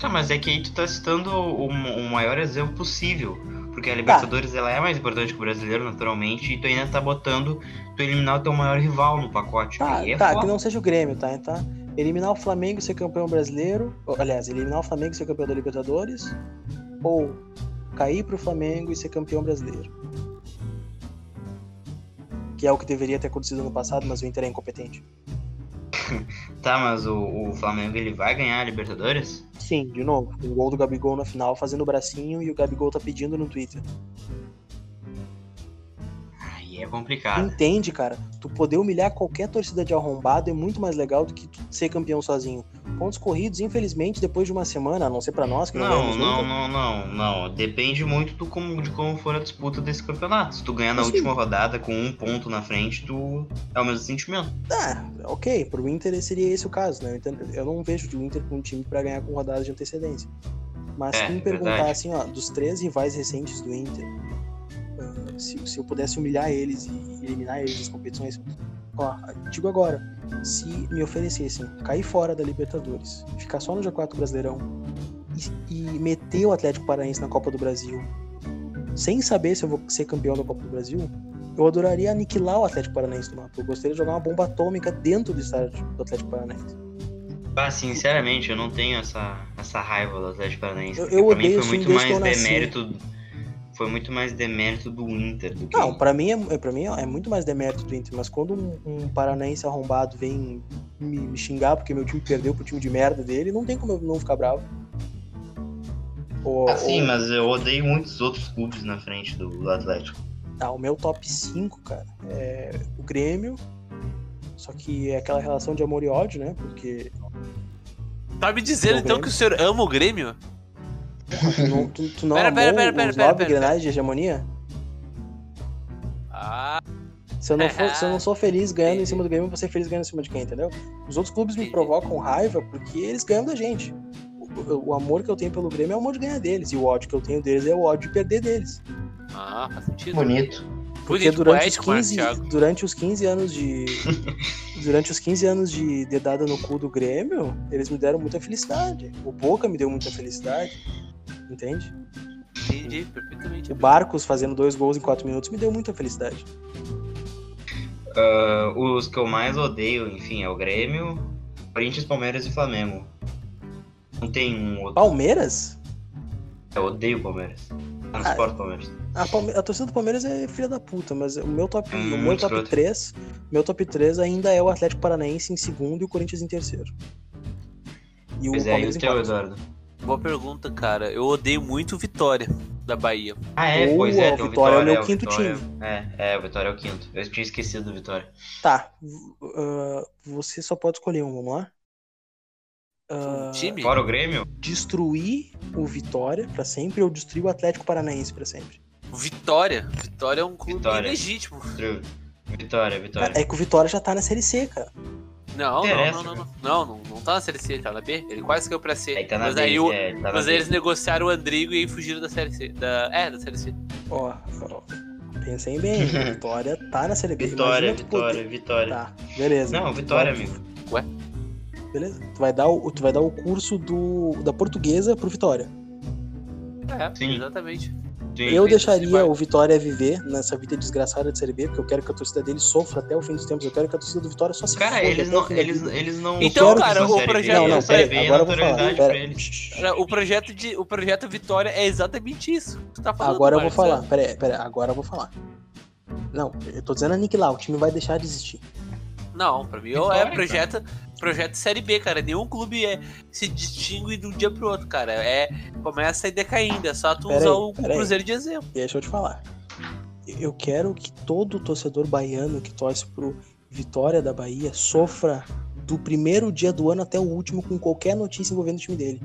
Tá, 0.00 0.08
mas 0.08 0.30
é 0.30 0.38
que 0.38 0.50
aí 0.50 0.62
tu 0.62 0.72
tá 0.72 0.86
citando 0.86 1.30
o, 1.30 1.66
o 1.66 2.10
maior 2.10 2.38
exemplo 2.38 2.74
possível. 2.74 3.36
Porque 3.74 3.90
a 3.90 3.94
Libertadores 3.94 4.54
ela 4.54 4.70
é 4.70 4.80
mais 4.80 4.96
importante 4.96 5.32
que 5.32 5.38
o 5.38 5.40
brasileiro, 5.40 5.84
naturalmente, 5.84 6.54
e 6.54 6.58
tu 6.58 6.66
ainda 6.66 6.86
tá 6.86 7.00
botando 7.00 7.60
tu 7.96 8.02
eliminar 8.02 8.38
o 8.38 8.42
teu 8.42 8.52
maior 8.52 8.78
rival 8.78 9.20
no 9.20 9.28
pacote. 9.30 9.78
Tá, 9.78 10.08
é 10.08 10.16
tá, 10.16 10.28
foda. 10.28 10.40
que 10.40 10.46
não 10.46 10.58
seja 10.58 10.78
o 10.78 10.82
Grêmio, 10.82 11.16
tá? 11.16 11.36
tá? 11.38 11.62
Eliminar 11.96 12.30
o 12.30 12.36
Flamengo 12.36 12.78
e 12.78 12.82
ser 12.82 12.94
campeão 12.94 13.26
brasileiro, 13.26 13.94
ou, 14.06 14.16
aliás, 14.18 14.48
eliminar 14.48 14.78
o 14.78 14.82
Flamengo 14.82 15.12
e 15.12 15.16
ser 15.16 15.26
campeão 15.26 15.46
da 15.46 15.54
Libertadores, 15.54 16.34
ou 17.02 17.34
cair 17.96 18.22
pro 18.24 18.38
Flamengo 18.38 18.92
e 18.92 18.96
ser 18.96 19.08
campeão 19.08 19.42
brasileiro. 19.42 19.92
Que 22.56 22.66
é 22.66 22.72
o 22.72 22.78
que 22.78 22.86
deveria 22.86 23.18
ter 23.18 23.26
acontecido 23.26 23.62
no 23.62 23.72
passado, 23.72 24.06
mas 24.06 24.22
o 24.22 24.26
Inter 24.26 24.44
é 24.44 24.46
incompetente. 24.46 25.04
Tá, 26.62 26.78
mas 26.78 27.06
o, 27.06 27.48
o 27.48 27.52
Flamengo 27.54 27.96
ele 27.96 28.14
vai 28.14 28.34
ganhar 28.34 28.60
a 28.60 28.64
Libertadores? 28.64 29.46
Sim, 29.58 29.86
de 29.88 30.02
novo, 30.02 30.32
um 30.42 30.54
gol 30.54 30.70
do 30.70 30.76
Gabigol 30.76 31.16
na 31.16 31.24
final 31.24 31.54
fazendo 31.54 31.82
o 31.82 31.86
bracinho 31.86 32.42
e 32.42 32.50
o 32.50 32.54
Gabigol 32.54 32.90
tá 32.90 32.98
pedindo 32.98 33.36
no 33.36 33.46
Twitter. 33.46 33.82
Aí 36.40 36.82
é 36.82 36.86
complicado. 36.86 37.46
Entende, 37.46 37.92
cara? 37.92 38.16
Tu 38.40 38.48
poder 38.48 38.78
humilhar 38.78 39.12
qualquer 39.12 39.48
torcida 39.48 39.84
de 39.84 39.92
arrombado 39.92 40.48
é 40.48 40.52
muito 40.54 40.80
mais 40.80 40.96
legal 40.96 41.26
do 41.26 41.34
que 41.34 41.48
ser 41.70 41.88
campeão 41.88 42.22
sozinho. 42.22 42.64
Pontos 42.98 43.18
corridos, 43.18 43.60
infelizmente, 43.60 44.20
depois 44.20 44.46
de 44.46 44.52
uma 44.52 44.64
semana, 44.64 45.06
a 45.06 45.10
não 45.10 45.20
ser 45.20 45.32
pra 45.32 45.46
nós 45.46 45.70
que 45.70 45.78
não, 45.78 45.88
Não, 45.88 46.16
não, 46.16 46.46
não, 46.46 46.68
não, 46.68 47.08
não. 47.08 47.54
Depende 47.54 48.04
muito 48.04 48.34
do 48.34 48.46
como, 48.46 48.80
de 48.80 48.90
como 48.90 49.18
for 49.18 49.34
a 49.34 49.40
disputa 49.40 49.80
desse 49.80 50.02
campeonato. 50.02 50.56
Se 50.56 50.62
tu 50.64 50.72
ganhar 50.72 50.94
na 50.94 51.02
Sim. 51.02 51.10
última 51.10 51.32
rodada 51.32 51.78
com 51.78 51.92
um 51.92 52.12
ponto 52.12 52.48
na 52.48 52.62
frente, 52.62 53.04
tu 53.04 53.46
é 53.74 53.80
o 53.80 53.84
mesmo 53.84 54.00
sentimento. 54.00 54.52
Ah, 54.70 55.04
ok, 55.24 55.64
pro 55.66 55.88
Inter 55.88 56.22
seria 56.22 56.52
esse 56.52 56.66
o 56.66 56.70
caso, 56.70 57.02
né? 57.02 57.20
Eu 57.52 57.64
não 57.64 57.82
vejo 57.82 58.08
o 58.16 58.22
Inter 58.22 58.42
com 58.44 58.56
um 58.56 58.62
time 58.62 58.84
pra 58.84 59.02
ganhar 59.02 59.20
com 59.22 59.32
rodadas 59.32 59.64
de 59.64 59.72
antecedência. 59.72 60.28
Mas 60.96 61.16
É, 61.16 61.26
se 61.26 61.32
me 61.32 61.40
perguntar 61.40 61.90
assim, 61.90 62.14
ó, 62.14 62.24
dos 62.24 62.48
três 62.50 62.80
rivais 62.80 63.16
recentes 63.16 63.60
do 63.60 63.74
Inter, 63.74 64.04
ah, 65.00 65.38
se, 65.38 65.58
se 65.66 65.78
eu 65.78 65.84
pudesse 65.84 66.18
humilhar 66.18 66.50
eles 66.50 66.86
e 66.86 67.24
eliminar 67.24 67.58
eles 67.60 67.78
das 67.78 67.88
competições, 67.88 68.40
ó, 68.96 69.16
digo 69.50 69.68
agora, 69.68 70.00
se 70.42 70.66
me 70.90 71.02
oferecessem 71.02 71.66
cair 71.84 72.02
fora 72.02 72.34
da 72.34 72.42
Libertadores, 72.44 73.24
ficar 73.38 73.60
só 73.60 73.74
no 73.74 73.80
G4 73.82 74.16
Brasileirão 74.16 74.58
e, 75.70 75.74
e 75.74 75.98
meter 75.98 76.46
o 76.46 76.52
Atlético 76.52 76.86
Paranaense 76.86 77.20
na 77.20 77.28
Copa 77.28 77.50
do 77.50 77.58
Brasil, 77.58 78.02
sem 78.94 79.20
saber 79.20 79.54
se 79.56 79.64
eu 79.64 79.68
vou 79.68 79.80
ser 79.88 80.04
campeão 80.04 80.34
da 80.36 80.44
Copa 80.44 80.62
do 80.62 80.68
Brasil, 80.70 81.10
eu 81.56 81.66
adoraria 81.66 82.10
aniquilar 82.10 82.58
o 82.58 82.64
Atlético 82.64 82.94
Paranaense 82.94 83.30
do 83.30 83.36
mapa. 83.36 83.50
Eu 83.56 83.64
gostaria 83.64 83.92
de 83.92 83.98
jogar 83.98 84.12
uma 84.12 84.20
bomba 84.20 84.44
atômica 84.44 84.90
dentro 84.90 85.32
do 85.32 85.40
estádio 85.40 85.84
do 85.96 86.02
Atlético 86.02 86.30
Paranaense. 86.30 86.76
Ah, 87.56 87.70
sinceramente, 87.70 88.50
eu 88.50 88.56
não 88.56 88.68
tenho 88.68 88.98
essa, 88.98 89.36
essa 89.56 89.80
raiva 89.80 90.18
do 90.18 90.26
Atlético 90.28 90.60
Paranaense. 90.62 90.98
Eu- 90.98 91.08
eu 91.08 91.26
pra 91.26 91.36
mim 91.36 91.44
odeio 91.44 91.62
foi 91.62 91.76
muito 91.78 91.90
mais 91.92 92.10
eu 92.10 92.18
nasci. 92.20 92.42
Foi 93.76 93.88
muito 93.90 94.12
mais 94.12 94.32
demérito 94.32 94.90
do 94.90 95.08
Inter 95.10 95.52
do 95.54 95.66
que. 95.66 95.76
Não, 95.76 95.94
pra 95.94 96.12
mim, 96.14 96.30
é, 96.50 96.58
pra 96.58 96.70
mim 96.70 96.84
é 96.84 97.04
muito 97.06 97.28
mais 97.28 97.44
demérito 97.44 97.84
do 97.84 97.94
Inter, 97.94 98.14
mas 98.16 98.28
quando 98.28 98.54
um, 98.54 98.78
um 99.04 99.08
paranaense 99.08 99.66
arrombado 99.66 100.16
vem 100.16 100.62
me, 101.00 101.18
me 101.18 101.36
xingar 101.36 101.76
porque 101.76 101.92
meu 101.92 102.04
time 102.04 102.20
perdeu 102.20 102.54
pro 102.54 102.64
time 102.64 102.80
de 102.80 102.88
merda 102.88 103.22
dele, 103.22 103.50
não 103.50 103.64
tem 103.64 103.76
como 103.76 103.92
eu 103.94 104.00
não 104.00 104.18
ficar 104.18 104.36
bravo. 104.36 104.62
Ou, 106.44 106.68
Ah, 106.68 106.76
sim, 106.76 107.00
ou- 107.00 107.06
mas 107.06 107.28
eu 107.30 107.48
odeio 107.48 107.84
muitos 107.84 108.20
outros 108.20 108.48
clubes 108.48 108.82
na 108.84 108.98
frente 109.00 109.36
do, 109.36 109.48
do 109.48 109.70
Atlético. 109.70 110.20
Ah, 110.60 110.70
o 110.70 110.78
meu 110.78 110.94
top 110.94 111.28
5, 111.28 111.80
cara, 111.80 112.06
é 112.30 112.78
o 112.98 113.02
Grêmio. 113.02 113.56
Só 114.56 114.72
que 114.72 115.10
é 115.10 115.16
aquela 115.16 115.40
relação 115.40 115.74
de 115.74 115.82
amor 115.82 116.02
e 116.04 116.08
ódio, 116.08 116.40
né? 116.40 116.54
Porque 116.56 117.10
Tá 118.40 118.52
me 118.52 118.62
dizendo 118.62 118.98
então 118.98 119.20
que 119.20 119.28
o 119.28 119.30
senhor 119.30 119.60
ama 119.60 119.82
o 119.82 119.88
Grêmio? 119.88 120.34
Tu 121.28 121.66
não, 121.68 121.88
tu, 121.88 122.08
tu 122.10 122.26
não 122.26 122.36
Pera, 122.36 122.48
amou 122.48 122.60
pera, 122.60 122.74
pera, 122.74 122.92
pera, 122.92 123.10
os 123.10 123.16
pera, 123.16 123.28
nove 123.28 123.44
pera, 123.46 123.78
de 123.78 123.88
hegemonia? 123.88 124.44
Ah, 126.30 126.78
Se 127.40 127.52
eu, 127.52 127.56
não 127.56 127.68
for- 127.68 127.90
se 127.94 128.04
eu 128.04 128.10
não 128.10 128.18
sou 128.20 128.34
feliz 128.34 128.72
ganhando 128.72 129.00
em 129.02 129.06
cima 129.06 129.22
do 129.22 129.28
Grêmio, 129.28 129.46
eu 129.46 129.50
vou 129.50 129.56
ser 129.56 129.68
feliz 129.68 129.88
ganhando 129.88 130.04
em 130.04 130.08
cima 130.08 130.22
de 130.22 130.30
quem, 130.30 130.42
entendeu? 130.42 130.70
Os 131.08 131.16
outros 131.16 131.34
clubes 131.34 131.56
me 131.56 131.70
provocam 131.70 132.18
raiva 132.18 132.60
porque 132.70 132.98
eles 132.98 133.24
ganham 133.24 133.44
da 133.44 133.54
gente. 133.54 133.94
O, 134.40 134.90
o 134.90 134.94
amor 134.94 135.22
que 135.22 135.30
eu 135.30 135.36
tenho 135.36 135.50
pelo 135.50 135.68
Grêmio 135.68 135.92
é 135.92 135.96
o 135.96 136.00
amor 136.00 136.12
de 136.12 136.18
ganhar 136.20 136.38
deles, 136.38 136.70
e 136.72 136.76
o 136.76 136.84
ódio 136.84 137.08
que 137.08 137.14
eu 137.14 137.20
tenho 137.20 137.42
deles 137.42 137.66
é 137.66 137.74
o 137.74 137.82
ódio 137.82 138.08
de 138.08 138.14
perder 138.14 138.40
deles. 138.40 138.82
ah, 139.34 139.68
faz 139.72 139.86
sentido. 139.86 140.14
Bonito. 140.16 140.64
Porque 141.06 141.24
Bonito, 141.24 141.44
durante 141.44 141.68
os, 141.68 141.76
poético, 141.76 141.86
Marcos 141.86 142.08
15, 142.08 142.14
Thiago. 142.14 142.48
durante 142.48 142.84
os 142.84 142.94
15 142.94 143.26
anos 143.26 143.52
de. 143.52 143.84
durante 144.82 145.10
os 145.10 145.18
15 145.18 145.46
anos 145.46 145.70
de 145.70 146.04
dedada 146.06 146.46
no 146.46 146.56
cu 146.58 146.78
do 146.78 146.88
Grêmio, 146.88 147.56
eles 147.70 147.90
me 147.90 147.98
deram 147.98 148.18
muita 148.18 148.40
felicidade. 148.40 149.12
O 149.24 149.30
Boca 149.30 149.68
me 149.68 149.76
deu 149.76 149.90
muita 149.90 150.10
felicidade. 150.10 150.72
Entende? 151.50 151.92
Entendi, 152.64 153.06
perfeitamente. 153.12 153.72
O 153.72 153.74
Barcos 153.74 154.24
fazendo 154.24 154.54
dois 154.54 154.74
gols 154.74 154.96
em 154.96 155.00
quatro 155.00 155.26
minutos 155.26 155.50
me 155.50 155.58
deu 155.58 155.70
muita 155.70 155.92
felicidade. 155.92 156.44
Ah, 158.16 158.72
os 158.76 159.08
que 159.08 159.18
eu 159.18 159.26
mais 159.26 159.56
odeio, 159.56 160.08
enfim, 160.08 160.42
é 160.42 160.48
o 160.48 160.56
Grêmio, 160.56 161.18
Corinthians, 161.72 162.04
Palmeiras 162.04 162.46
e 162.46 162.52
Flamengo. 162.52 163.06
Não 164.20 164.30
tem 164.30 164.54
um 164.54 164.78
outro. 164.78 164.94
Palmeiras? 164.94 165.78
Eu 166.74 166.84
odeio 166.86 167.18
o 167.18 167.22
Palmeiras. 167.22 167.68
Ah, 168.14 168.32
o 168.46 168.54
Palmeiras. 168.56 168.90
A, 169.14 169.26
Palme- 169.26 169.52
a 169.52 169.62
torcida 169.62 169.86
do 169.86 169.92
Palmeiras 169.92 170.24
é 170.24 170.46
filha 170.46 170.68
da 170.68 170.78
puta, 170.78 171.14
mas 171.14 171.36
o 171.36 171.46
meu 171.46 171.66
top, 171.68 171.90
É 171.92 171.96
o 171.96 171.98
meu 172.18 172.36
top 172.36 172.54
escroto. 172.54 172.70
3, 172.70 173.12
meu 173.50 173.64
top 173.64 173.84
3 173.84 174.18
ainda 174.20 174.52
é 174.52 174.62
o 174.62 174.68
Atlético 174.68 175.00
Paranaense 175.00 175.52
em 175.52 175.56
segundo 175.56 176.02
e 176.02 176.04
o 176.04 176.08
Corinthians 176.08 176.40
em 176.42 176.46
terceiro. 176.48 176.92
E 178.40 178.48
o 178.48 178.52
Pois 178.52 178.66
é, 178.66 178.68
e 178.68 178.70
Palmeiras 178.72 178.94
o 178.94 178.98
em 178.98 179.00
teu, 179.00 179.10
quarto. 179.12 179.26
Eduardo? 179.26 179.56
Boa 180.04 180.18
pergunta, 180.18 180.70
cara. 180.70 181.10
Eu 181.10 181.24
odeio 181.24 181.62
muito 181.62 181.96
o 181.96 181.98
Vitória 181.98 182.46
da 182.84 182.94
Bahia. 182.94 183.34
Ah, 183.56 183.68
é, 183.70 183.88
Ou 183.88 183.96
pois 183.96 184.16
é, 184.16 184.30
o 184.32 184.34
o 184.34 184.50
Vitória 184.50 184.76
é 184.76 184.78
o 184.78 184.84
Vitória. 184.84 184.92
meu 184.92 185.02
o 185.02 185.06
quinto 185.06 185.20
Vitória- 185.30 185.56
time. 185.56 185.78
É, 185.82 186.32
é, 186.34 186.38
o 186.38 186.42
Vitória 186.42 186.68
é 186.68 186.72
o 186.72 186.76
quinto. 186.76 187.08
Eu 187.14 187.30
tinha 187.30 187.42
esquecido 187.42 187.84
do 187.86 187.94
Vitória. 187.94 188.28
Tá, 188.62 188.92
ah, 189.56 190.02
você 190.24 190.60
só 190.62 190.76
pode 190.76 190.98
escolher 190.98 191.22
um, 191.24 191.34
vamos 191.34 191.52
lá? 191.54 191.70
Um 193.10 193.50
time? 193.52 193.82
Fora 193.82 194.00
o 194.00 194.04
Grêmio? 194.04 194.46
destruir 194.58 195.50
o 195.76 195.84
Vitória 195.86 196.48
pra 196.54 196.64
sempre 196.64 197.02
ou 197.02 197.10
destruir 197.10 197.44
o 197.44 197.48
Atlético 197.48 197.84
Paranaense 197.84 198.32
pra 198.32 198.46
sempre? 198.46 198.80
Vitória. 199.12 199.86
Vitória 200.02 200.40
é 200.40 200.44
um 200.44 200.56
clube 200.56 200.74
Vitória. 200.78 201.10
legítimo. 201.10 201.60
Vitória, 202.46 202.98
Vitória. 202.98 203.32
É 203.38 203.44
que 203.44 203.54
o 203.54 203.56
Vitória 203.56 203.88
já 203.88 204.00
tá 204.00 204.14
na 204.14 204.22
Série 204.22 204.40
C, 204.42 204.66
cara. 204.68 204.90
Não, 205.56 205.84
não, 205.86 206.12
não, 206.12 206.22
não, 206.24 206.34
não, 206.34 206.46
não, 206.62 206.86
não, 206.86 207.00
não 207.10 207.20
tá 207.20 207.34
na 207.34 207.40
Série 207.40 207.58
C, 207.58 207.74
ele 207.74 207.82
tá 207.82 207.92
na 207.92 208.00
B. 208.00 208.24
Ele 208.28 208.42
quase 208.42 208.68
caiu 208.68 208.80
pra 208.80 208.96
C. 208.96 209.12
Aí 209.16 209.24
tá 209.26 209.38
na 209.38 209.44
mas 209.46 209.54
B, 209.54 209.60
aí 209.60 209.78
o, 209.78 209.92
é, 209.92 210.14
tá 210.14 210.18
na 210.20 210.32
mas 210.32 210.46
B. 210.46 210.50
aí 210.50 210.56
eles 210.56 210.68
negociaram 210.68 211.26
o 211.26 211.28
Andrigo 211.28 211.72
e 211.74 211.78
aí 211.80 211.88
fugiram 211.88 212.20
da 212.20 212.28
Série 212.28 212.52
C. 212.52 212.68
Da, 212.70 213.10
é, 213.12 213.30
da 213.30 213.38
Série 213.38 213.58
C. 213.58 213.74
Ó, 214.10 214.32
ó, 214.62 214.82
pensem 215.44 215.78
bem, 215.78 216.04
Vitória 216.32 216.76
tá 216.90 217.06
na 217.06 217.14
Série 217.14 217.36
B. 217.36 217.46
Vitória, 217.48 217.88
Imagina 217.90 217.94
tu 218.08 218.10
poder- 218.10 218.48
Vitória, 218.48 218.48
Vitória. 218.48 218.94
Tá, 218.94 219.12
beleza. 219.36 219.78
Não, 219.80 219.92
Vitória, 219.92 220.32
amigo. 220.32 220.54
Beleza. 221.94 222.20
Tu 222.34 222.40
vai 222.40 222.52
dar 222.52 222.66
o, 222.68 222.90
tu 222.90 223.02
vai 223.02 223.12
dar 223.12 223.20
o 223.20 223.30
curso 223.30 223.78
do, 223.78 224.32
da 224.42 224.52
portuguesa 224.52 225.14
pro 225.14 225.28
Vitória. 225.30 225.68
É, 226.88 227.14
Sim. 227.14 227.36
exatamente. 227.36 227.94
Sim, 228.36 228.42
Eu 228.46 228.64
sim. 228.64 228.70
deixaria 228.70 229.24
o 229.24 229.32
Vitória 229.32 229.78
viver 229.78 230.18
nessa 230.24 230.56
vida 230.56 230.76
desgraçada 230.76 231.30
de 231.30 231.38
Série 231.38 231.52
B, 231.52 231.68
porque 231.68 231.80
eu 231.80 231.86
quero 231.86 232.02
que 232.02 232.10
a 232.10 232.14
torcida 232.14 232.42
dele 232.42 232.58
sofra 232.58 232.98
até 232.98 233.16
o 233.16 233.22
fim 233.22 233.34
dos 233.36 233.46
tempos. 233.46 233.64
Eu 233.64 233.70
quero 233.70 233.88
que 233.88 233.94
a 233.94 233.98
torcida 234.00 234.20
do 234.20 234.28
Vitória 234.28 234.52
só 234.52 234.66
se 234.66 234.76
Cara, 234.76 234.96
foda 234.96 235.06
eles 235.06 235.28
até 235.28 235.36
o 235.36 235.40
não, 235.40 235.50
eles, 235.56 235.82
eles 235.84 236.20
não. 236.20 236.42
Então, 236.42 236.74
cara, 236.74 237.06
o 237.06 237.22
projeto- 237.22 237.60
Não, 237.60 237.68
não, 237.68 237.80
peraí, 237.82 238.08
B 238.08 238.16
é 238.16 238.26
agora 238.26 238.42
eu 238.42 238.46
vou 238.46 238.56
falar. 238.56 238.94
Pera. 238.96 239.94
O 240.00 240.06
projeto, 240.06 240.52
de, 240.52 240.76
o 240.76 240.84
projeto 240.84 241.28
Vitória 241.28 241.70
é 241.70 241.86
exatamente 241.86 242.52
isso. 242.52 242.80
Tu 242.92 243.00
tá 243.02 243.14
falando, 243.14 243.36
Agora 243.36 243.54
eu 243.54 243.60
vou 243.60 243.68
Marcos, 243.70 243.76
falar. 243.76 244.04
é. 244.04 244.08
Pera 244.08 244.22
aí, 244.32 244.36
pera 244.36 244.56
aí, 244.56 244.66
agora 244.66 244.90
eu 244.90 244.94
vou 244.96 245.04
falar. 245.04 245.30
Não, 246.32 246.52
eu 246.74 246.82
tô 246.82 246.92
dizendo 246.92 247.14
aniquilar, 247.14 247.52
o 247.52 247.56
time 247.56 247.78
vai 247.78 247.92
deixar 247.92 248.18
de 248.18 248.24
existir. 248.24 248.58
Não, 249.32 249.64
pra 249.64 249.80
mim 249.80 249.90
Vitória, 249.90 250.18
é 250.20 250.26
projeto, 250.30 250.82
projeto 251.18 251.54
Série 251.54 251.80
B, 251.80 252.00
cara. 252.00 252.20
Nenhum 252.20 252.46
clube 252.46 252.84
é, 252.84 253.00
se 253.30 253.48
distingue 253.48 254.16
de 254.16 254.26
um 254.26 254.30
dia 254.30 254.50
pro 254.50 254.68
outro, 254.68 254.86
cara. 254.86 255.12
É, 255.12 255.48
começa 255.82 256.26
a 256.26 256.28
ir 256.28 256.32
decaindo. 256.32 256.86
É 256.86 256.94
só 256.94 257.14
tu 257.14 257.28
Pera 257.28 257.40
usar 257.40 257.50
aí, 257.50 257.56
o 257.56 257.72
pera 257.72 257.88
aí. 257.88 257.96
Cruzeiro 257.96 258.24
de 258.24 258.32
exemplo. 258.32 258.68
Deixa 258.72 258.98
eu 258.98 259.02
te 259.02 259.08
falar. 259.08 259.42
Eu 260.26 260.52
quero 260.52 260.94
que 260.94 261.12
todo 261.12 261.60
torcedor 261.60 262.06
baiano 262.06 262.60
que 262.60 262.72
torce 262.72 263.06
pro 263.06 263.36
Vitória 263.70 264.22
da 264.22 264.32
Bahia 264.32 264.72
sofra 264.72 265.44
do 265.84 265.98
primeiro 265.98 266.50
dia 266.50 266.72
do 266.72 266.90
ano 266.90 267.02
até 267.02 267.18
o 267.18 267.24
último 267.24 267.62
com 267.62 267.78
qualquer 267.78 268.16
notícia 268.16 268.52
envolvendo 268.52 268.76
o 268.76 268.80
time 268.80 268.96
dele. 268.96 269.20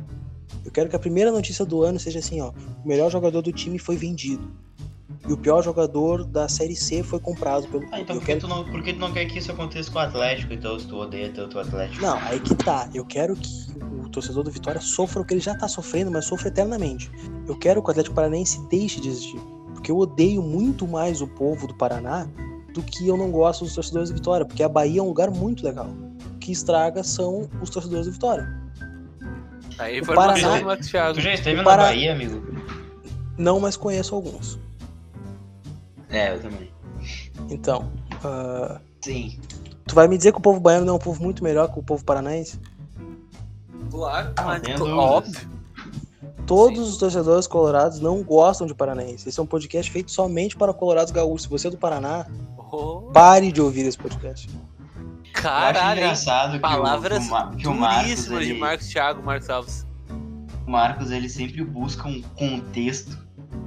Eu 0.66 0.72
quero 0.72 0.90
que 0.90 0.96
a 0.96 1.00
primeira 1.00 1.32
notícia 1.32 1.64
do 1.64 1.84
ano 1.84 2.00
seja 2.00 2.20
assim, 2.20 2.42
ó, 2.42 2.52
o 2.84 2.88
melhor 2.88 3.10
jogador 3.10 3.42
do 3.42 3.52
time 3.52 3.80
foi 3.80 3.96
vendido. 3.96 4.52
E 5.28 5.34
o 5.34 5.38
pior 5.38 5.62
jogador 5.62 6.24
da 6.24 6.48
Série 6.48 6.76
C 6.76 7.04
foi 7.04 7.20
comprado 7.20 7.68
pelo 7.68 7.86
Ah, 7.92 8.00
então 8.00 8.16
eu 8.16 8.22
por 8.22 8.26
que, 8.26 8.26
quero 8.26 8.40
tu 8.40 8.48
não, 8.48 8.64
por 8.64 8.82
que 8.82 8.94
tu 8.94 9.00
não 9.00 9.12
quer 9.12 9.26
que 9.26 9.38
isso 9.38 9.52
aconteça 9.52 9.92
com 9.92 10.00
o 10.00 10.02
Atlético, 10.02 10.54
então, 10.54 10.80
se 10.80 10.88
tu 10.88 10.98
odeia 10.98 11.30
tanto 11.30 11.58
o 11.58 11.60
Atlético? 11.60 12.02
Não, 12.02 12.18
aí 12.20 12.40
que 12.40 12.56
tá. 12.56 12.90
Eu 12.94 13.06
quero 13.06 13.36
que 13.36 13.50
o 14.04 14.10
torcedor 14.10 14.44
do 14.44 14.52
Vitória 14.52 14.80
sofra 14.80 15.22
o 15.22 15.26
que 15.26 15.34
ele 15.34 15.42
já 15.42 15.56
tá 15.56 15.68
sofrendo, 15.68 16.10
mas 16.10 16.26
sofra 16.26 16.48
eternamente. 16.48 17.12
Eu 17.48 17.58
quero 17.58 17.82
que 17.82 17.90
o 17.90 17.92
Atlético 17.92 18.16
Paranaense 18.16 18.66
deixe 18.70 19.00
de 19.02 19.10
existir. 19.10 19.40
Porque 19.74 19.92
eu 19.92 19.98
odeio 19.98 20.42
muito 20.42 20.88
mais 20.88 21.22
o 21.22 21.28
povo 21.28 21.68
do 21.68 21.74
Paraná 21.74 22.28
do 22.74 22.82
que 22.82 23.08
eu 23.08 23.18
não 23.18 23.30
gosto 23.30 23.66
dos 23.66 23.76
torcedores 23.76 24.10
do 24.10 24.16
Vitória. 24.16 24.46
Porque 24.46 24.64
a 24.64 24.70
Bahia 24.70 25.00
é 25.00 25.04
um 25.04 25.08
lugar 25.08 25.30
muito 25.30 25.64
legal. 25.66 25.88
O 26.36 26.38
que 26.40 26.52
estraga 26.52 27.04
são 27.04 27.50
os 27.62 27.70
torcedores 27.70 28.06
do 28.06 28.14
Vitória. 28.14 28.48
Aí 29.78 30.02
O 30.02 30.06
foi 30.06 30.16
Paraná-. 30.16 30.78
Tu 30.78 31.22
já 31.22 31.34
esteve 31.34 31.60
O 31.60 31.64
na 31.64 31.78
Bahia, 31.78 32.14
amigo? 32.14 32.42
Não, 33.38 33.60
mas 33.60 33.78
conheço 33.78 34.16
alguns. 34.16 34.60
É, 36.10 36.34
eu 36.34 36.40
também. 36.42 36.72
Então, 37.50 37.92
ah, 38.24 38.80
Sim. 39.02 39.40
tu 39.86 39.96
vai 39.96 40.08
me 40.08 40.18
dizer 40.18 40.32
que 40.32 40.38
o 40.40 40.42
povo 40.42 40.60
baiano 40.60 40.86
não 40.86 40.94
é 40.94 40.96
um 40.98 41.00
povo 41.00 41.24
muito 41.24 41.44
melhor 41.44 41.72
que 41.72 41.80
o 41.80 41.84
povo 41.84 42.04
paranaense? 42.04 42.60
Claro, 43.92 44.34
Não 44.38 44.46
mas 44.46 44.82
óbvio. 44.82 45.50
Todos 46.46 46.78
Sim. 46.80 46.92
os 46.92 46.98
torcedores 46.98 47.48
colorados 47.48 48.00
não 48.00 48.24
gostam 48.24 48.66
de 48.66 48.74
paranaense. 48.74 49.30
Esse 49.30 49.40
é 49.40 49.44
um 49.44 49.46
podcast 49.46 49.92
feito 49.92 50.12
somente 50.12 50.56
para 50.58 50.74
colorados 50.74 51.12
gaúchos. 51.12 51.44
Se 51.44 51.50
você 51.50 51.68
é 51.68 51.72
do 51.72 51.78
Paraná, 51.78 52.26
Oh, 52.72 53.10
pare 53.12 53.52
de 53.52 53.60
ouvir 53.62 53.86
esse 53.88 53.98
podcast. 53.98 54.48
caralho, 55.34 56.02
engraçado 56.02 56.52
que, 56.54 56.60
Palavras 56.60 57.28
o, 57.28 57.58
que 57.58 57.68
o 57.68 57.74
Marcos, 57.74 58.04
duríssimas 58.04 58.46
de 58.46 58.54
Marcos 58.54 58.88
Thiago, 58.90 59.24
Marcos 59.24 59.50
Alves. 59.50 59.88
o 60.68 60.70
Marcos, 60.72 61.10
ele 61.10 61.28
sempre 61.30 61.64
busca 61.64 62.08
um 62.08 62.22
contexto 62.36 63.18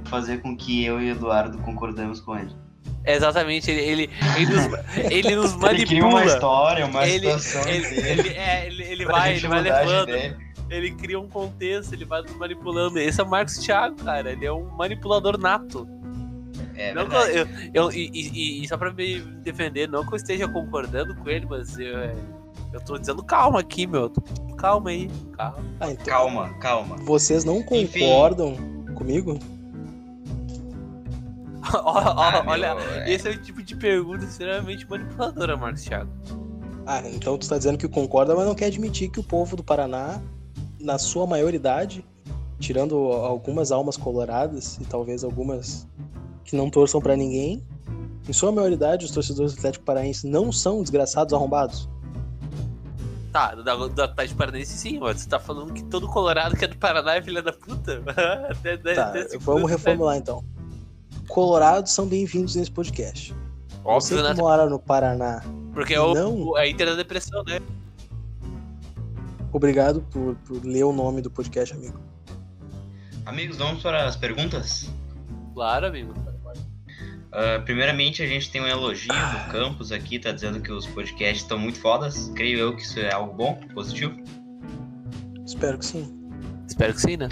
fazer 0.05 0.41
com 0.41 0.55
que 0.55 0.83
eu 0.85 1.01
e 1.01 1.09
o 1.09 1.11
Eduardo 1.11 1.57
concordamos 1.59 2.19
com 2.21 2.37
ele. 2.37 2.51
Exatamente, 3.05 3.69
ele, 3.69 3.81
ele, 3.81 4.09
ele 4.37 4.45
nos, 4.45 4.65
ele 5.11 5.35
nos 5.35 5.53
Ele 5.63 5.85
cria 5.85 6.01
uma 6.03 6.11
manipula. 6.13 6.25
história, 6.35 6.85
uma 6.85 7.05
Ele, 7.07 7.37
situação 7.37 7.61
ele, 7.69 7.89
dele 7.89 8.09
ele, 8.09 8.29
é, 8.29 8.65
ele, 8.67 8.83
ele 8.83 9.05
vai, 9.07 9.35
ele 9.35 9.47
vai 9.47 9.61
levando. 9.61 10.09
Ele 10.69 10.91
cria 10.91 11.19
um 11.19 11.27
contexto, 11.27 11.93
ele 11.93 12.05
vai 12.05 12.21
nos 12.21 12.35
manipulando. 12.35 12.97
Esse 12.97 13.19
é 13.19 13.23
o 13.23 13.29
Marcos 13.29 13.57
Thiago, 13.57 13.95
cara. 14.03 14.31
Ele 14.31 14.45
é 14.45 14.51
um 14.51 14.65
manipulador 14.75 15.37
nato. 15.37 15.87
É 16.75 16.93
Não 16.93 17.07
que 17.07 17.15
eu, 17.15 17.21
eu, 17.27 17.47
eu- 17.73 17.91
e, 17.91 18.09
e- 18.13 18.63
e 18.63 18.67
só 18.67 18.77
pra 18.77 18.91
me 18.91 19.19
defender, 19.43 19.87
não 19.87 20.03
que 20.05 20.13
eu 20.13 20.17
esteja 20.17 20.47
concordando 20.47 21.13
com 21.15 21.29
ele, 21.29 21.45
mas 21.47 21.77
eu, 21.77 21.99
é, 21.99 22.15
eu 22.71 22.81
tô 22.83 22.97
dizendo 22.97 23.21
calma 23.23 23.59
aqui, 23.59 23.85
meu. 23.85 24.09
Calma 24.57 24.89
aí, 24.89 25.09
calma. 25.37 25.57
Ah, 25.79 25.91
então, 25.91 26.05
Calma, 26.05 26.49
calma. 26.59 26.95
Vocês 27.03 27.43
não 27.43 27.57
Enfim. 27.71 27.99
concordam 27.99 28.55
comigo? 28.95 29.37
Ah, 31.73 32.43
olha, 32.45 32.75
meu, 32.75 32.83
é. 32.95 33.11
esse 33.11 33.27
é 33.27 33.31
o 33.31 33.37
tipo 33.41 33.61
de 33.63 33.75
pergunta 33.75 34.25
extremamente 34.25 34.87
manipuladora, 34.89 35.55
Marcos 35.57 35.83
Thiago. 35.83 36.09
Ah, 36.85 37.01
então 37.07 37.37
tu 37.37 37.47
tá 37.47 37.57
dizendo 37.57 37.77
que 37.77 37.87
concorda, 37.87 38.35
mas 38.35 38.45
não 38.45 38.53
quer 38.55 38.65
admitir 38.65 39.09
que 39.09 39.19
o 39.19 39.23
povo 39.23 39.55
do 39.55 39.63
Paraná, 39.63 40.21
na 40.79 40.97
sua 40.97 41.25
maioridade, 41.25 42.05
tirando 42.59 42.95
algumas 42.95 43.71
almas 43.71 43.95
coloradas 43.95 44.77
e 44.81 44.85
talvez 44.85 45.23
algumas 45.23 45.87
que 46.43 46.55
não 46.57 46.69
torçam 46.69 46.99
pra 47.01 47.15
ninguém, 47.15 47.63
em 48.27 48.33
sua 48.33 48.51
maioridade 48.51 49.05
os 49.05 49.11
torcedores 49.11 49.53
do 49.53 49.59
Atlético 49.59 49.85
Paraense 49.85 50.27
não 50.27 50.51
são 50.51 50.81
desgraçados 50.81 51.33
arrombados. 51.33 51.89
Tá, 53.31 53.55
da 53.55 53.73
Atlético 54.03 54.37
Paranaense 54.37 54.77
sim, 54.77 54.99
mas 54.99 55.21
você 55.21 55.27
tá 55.29 55.39
falando 55.39 55.73
que 55.73 55.83
todo 55.85 56.07
colorado 56.07 56.55
que 56.55 56.65
é 56.65 56.67
do 56.67 56.77
Paraná 56.77 57.15
é 57.15 57.21
filha 57.21 57.41
da 57.41 57.51
puta? 57.51 58.03
Até- 58.51 58.73
até- 58.73 58.93
Tá, 58.93 59.07
até 59.07 59.37
vamos 59.39 59.69
reformular 59.71 60.15
então. 60.17 60.43
Colorados 61.27 61.91
são 61.91 62.05
bem-vindos 62.05 62.55
nesse 62.55 62.71
podcast. 62.71 63.33
Você 63.83 64.15
Óbvio, 64.15 64.17
que 64.17 64.23
né? 64.23 64.33
mora 64.41 64.69
no 64.69 64.79
Paraná, 64.79 65.43
Porque 65.73 65.93
é 65.93 65.99
o, 66.01 66.13
não- 66.13 66.35
o- 66.49 66.55
a 66.55 66.67
Inter 66.67 66.87
da 66.87 66.95
Depressão, 66.95 67.43
né? 67.43 67.59
obrigado 69.51 70.01
por, 70.09 70.35
por 70.47 70.65
ler 70.65 70.83
o 70.83 70.91
nome 70.91 71.21
do 71.21 71.29
podcast, 71.29 71.73
amigo. 71.75 71.99
Amigos, 73.25 73.57
vamos 73.57 73.81
para 73.83 74.05
as 74.05 74.15
perguntas? 74.15 74.89
Claro, 75.53 75.87
amigo. 75.87 76.13
Ah, 77.31 77.61
primeiramente, 77.63 78.21
a 78.21 78.27
gente 78.27 78.49
tem 78.51 78.61
um 78.61 78.67
elogio 78.67 79.07
do 79.13 79.51
Campos 79.51 79.91
aqui, 79.91 80.19
tá 80.19 80.31
dizendo 80.31 80.59
que 80.61 80.71
os 80.71 80.85
podcasts 80.87 81.41
estão 81.43 81.57
muito 81.59 81.79
fodas. 81.79 82.31
Creio 82.35 82.59
eu 82.59 82.75
que 82.75 82.81
isso 82.83 82.99
é 82.99 83.11
algo 83.13 83.33
bom, 83.33 83.59
positivo. 83.73 84.15
Espero 85.45 85.77
que 85.79 85.85
sim. 85.85 86.13
Espero 86.67 86.93
que 86.93 87.01
sim, 87.01 87.17
né? 87.17 87.29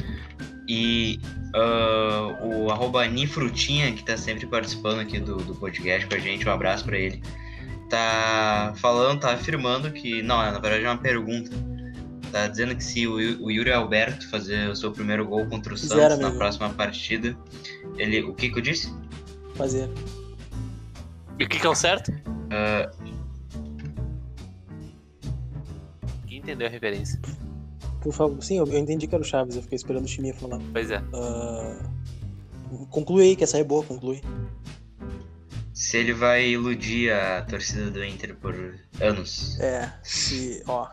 E 0.73 1.19
ah, 1.53 2.37
o 2.41 2.71
arroba 2.71 3.05
Nifrutinha, 3.05 3.91
que 3.91 4.05
tá 4.05 4.15
sempre 4.15 4.47
participando 4.47 5.01
aqui 5.01 5.19
do, 5.19 5.35
do 5.35 5.53
podcast 5.53 6.07
com 6.07 6.15
a 6.15 6.17
gente, 6.17 6.47
um 6.47 6.51
abraço 6.51 6.85
pra 6.85 6.97
ele. 6.97 7.21
Tá 7.89 8.73
falando, 8.77 9.19
tá 9.19 9.33
afirmando 9.33 9.91
que. 9.91 10.21
Não, 10.21 10.37
na 10.37 10.59
verdade 10.59 10.85
é 10.85 10.89
uma 10.89 10.97
pergunta. 10.97 11.51
Tá 12.31 12.47
dizendo 12.47 12.73
que 12.73 12.83
se 12.85 13.05
o, 13.05 13.15
o 13.43 13.51
Yuri 13.51 13.69
Alberto 13.69 14.29
fazer 14.29 14.69
o 14.69 14.75
seu 14.75 14.93
primeiro 14.93 15.27
gol 15.27 15.45
contra 15.47 15.73
o 15.73 15.77
Zero, 15.77 16.15
Santos 16.15 16.19
na 16.19 16.31
próxima 16.31 16.69
partida, 16.69 17.35
ele. 17.97 18.21
O 18.21 18.33
que 18.33 18.49
que 18.49 18.57
eu 18.57 18.63
disse? 18.63 18.93
Fazer. 19.55 19.89
E 21.37 21.43
o 21.43 21.49
que, 21.49 21.59
que 21.59 21.67
é 21.67 21.69
o 21.69 21.75
certo? 21.75 22.13
Ah, 22.49 22.89
Quem 26.25 26.37
entendeu 26.37 26.65
a 26.65 26.69
referência? 26.69 27.19
Por 28.01 28.11
favor. 28.13 28.41
Sim, 28.43 28.57
eu, 28.57 28.65
eu 28.67 28.77
entendi 28.79 29.07
que 29.07 29.13
era 29.15 29.21
o 29.21 29.25
Chaves, 29.25 29.55
eu 29.55 29.61
fiquei 29.61 29.75
esperando 29.75 30.05
o 30.05 30.07
Chiminha 30.07 30.33
falar. 30.33 30.59
Pois 30.73 30.89
é. 30.91 31.01
Ah, 31.13 31.77
conclui 32.89 33.23
aí, 33.23 33.35
que 33.35 33.43
essa 33.43 33.57
é 33.57 33.63
boa, 33.63 33.83
conclui. 33.83 34.21
se 35.73 35.97
ele 35.97 36.13
vai 36.13 36.47
iludir 36.47 37.11
a 37.11 37.41
torcida 37.43 37.89
do 37.89 38.03
Inter 38.03 38.35
por 38.35 38.53
anos. 38.99 39.59
É, 39.59 39.91
se, 40.03 40.61
ó, 40.67 40.87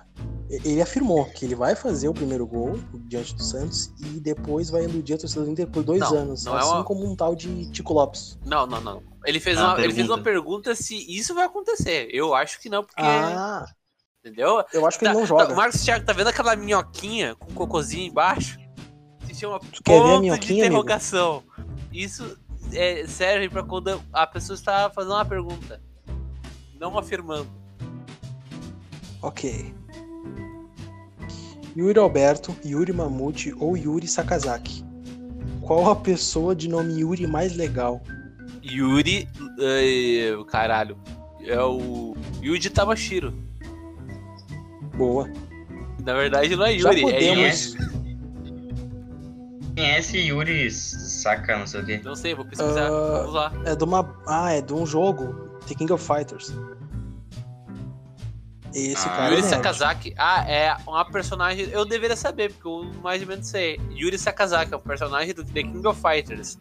ele 0.49 0.81
afirmou 0.81 1.25
que 1.27 1.45
ele 1.45 1.55
vai 1.55 1.75
fazer 1.77 2.09
o 2.09 2.15
primeiro 2.15 2.47
gol 2.47 2.79
diante 3.07 3.35
do 3.35 3.43
Santos 3.43 3.93
e 4.01 4.19
depois 4.21 4.71
vai 4.71 4.85
iludir 4.85 5.15
a 5.15 5.19
torcida 5.19 5.45
do 5.45 5.51
Inter 5.51 5.67
por 5.67 5.83
dois 5.83 6.01
Não, 6.01 6.15
anos, 6.17 6.45
não 6.45 6.57
é 6.57 6.61
assim 6.61 6.71
uma- 6.71 6.85
como 6.85 7.05
um 7.11 7.15
tal 7.15 7.35
de 7.35 7.71
Tico 7.71 7.93
Lopes. 7.93 8.39
Não, 8.47 8.67
não, 8.67 8.81
não. 8.81 9.03
Ele 9.27 9.41
fez, 9.41 9.59
Ah, 9.59 9.69
uma, 9.73 9.75
ele 9.75 9.83
fez 9.93 9.97
pergunta. 9.97 10.15
uma 10.15 10.23
pergunta 10.25 10.75
se 10.75 10.95
isso 11.15 11.35
vai 11.35 11.45
acontecer. 11.45 12.09
Eu 12.11 12.35
acho 12.35 12.59
que 12.61 12.69
não, 12.71 12.83
porque. 12.83 13.03
Ah, 13.03 13.67
Entendeu? 14.29 14.63
eu 14.73 14.87
acho 14.87 14.99
que 14.99 15.05
Tá, 15.05 15.11
ele 15.11 15.15
não 15.21 15.27
tá, 15.27 15.27
joga. 15.27 15.53
o 15.53 15.57
Marcos 15.57 15.83
Thiago, 15.83 16.05
tá 16.05 16.13
vendo 16.13 16.29
aquela 16.29 16.55
minhoquinha 16.57 17.35
com 17.35 17.53
cocôzinho 17.55 18.07
embaixo? 18.11 18.59
Se 19.27 19.35
chama 19.35 19.59
Tu 19.61 19.83
quer 19.83 19.93
ver 19.93 19.99
a 19.99 20.03
ponto 20.03 20.15
de 20.17 20.21
minhoquinha, 20.23 20.65
amigo? 20.65 20.67
interrogação. 20.67 21.43
Isso 21.93 22.39
é, 22.73 23.07
serve 23.07 23.49
pra 23.49 23.63
quando 23.63 24.01
a 24.13 24.27
pessoa 24.27 24.55
está 24.55 24.91
fazendo 24.91 25.15
uma 25.15 25.25
pergunta. 25.25 25.81
Não 26.79 26.97
afirmando. 26.99 27.49
Ok. 29.23 29.75
Yuri 31.77 31.99
Alberto, 31.99 32.55
Yuri 32.65 32.93
Mamute 32.93 33.55
ou 33.59 33.77
Yuri 33.77 34.07
Sakazaki? 34.09 34.85
Qual 35.63 35.91
a 35.91 35.97
pessoa 35.97 36.55
de 36.55 36.69
nome 36.69 37.01
Yuri 37.01 37.27
mais 37.27 37.55
legal? 37.57 38.01
Yuri. 38.63 39.29
eh, 39.61 40.33
caralho. 40.49 40.97
É 41.41 41.61
o. 41.63 42.17
Yuji 42.43 42.71
Tamashiro. 42.71 43.33
Boa. 44.99 45.31
Na 46.05 46.13
verdade 46.15 46.55
não 46.57 46.67
é 46.67 46.73
Yuri, 46.75 47.03
é. 47.11 47.35
Yuri. 47.35 47.89
Quem 49.77 49.85
é 49.93 49.99
esse 50.01 50.19
Yuri 50.19 50.71
saca, 50.71 51.57
não 51.59 51.67
sei 51.67 51.81
o 51.81 51.87
quê? 51.87 52.01
Não 52.05 52.17
sei, 52.17 52.35
vou 52.35 52.45
pesquisar. 52.45 52.89
Ah, 52.89 53.19
Vamos 53.21 53.35
lá. 53.35 53.53
É 53.65 53.77
de 53.77 53.85
uma. 53.85 54.17
Ah, 54.27 54.53
é 54.53 54.61
de 54.61 54.75
um 54.75 54.85
jogo. 54.85 55.33
The 55.69 55.75
King 55.75 55.93
of 55.93 56.05
Fighters. 56.05 56.53
Esse 58.75 59.07
Ah, 59.09 59.11
cara 59.11 59.31
Yuri 59.31 59.41
é. 59.41 59.49
Sakazaki. 59.49 60.15
Ah, 60.19 60.45
é 60.51 60.77
uma 60.87 61.05
personagem. 61.05 61.69
Eu 61.71 61.85
deveria 61.85 62.17
saber, 62.17 62.53
porque 62.53 62.67
eu 62.69 62.91
mais 63.03 63.23
ou 63.23 63.29
menos 63.29 63.47
sei. 63.47 63.81
Yuri 63.91 64.19
Sakazaki 64.19 64.75
é 64.75 64.77
um 64.77 64.81
personagem 64.81 65.33
do 65.33 65.45
The 65.45 65.63
King 65.63 65.87
of 65.87 66.01
Fighters. 66.01 66.59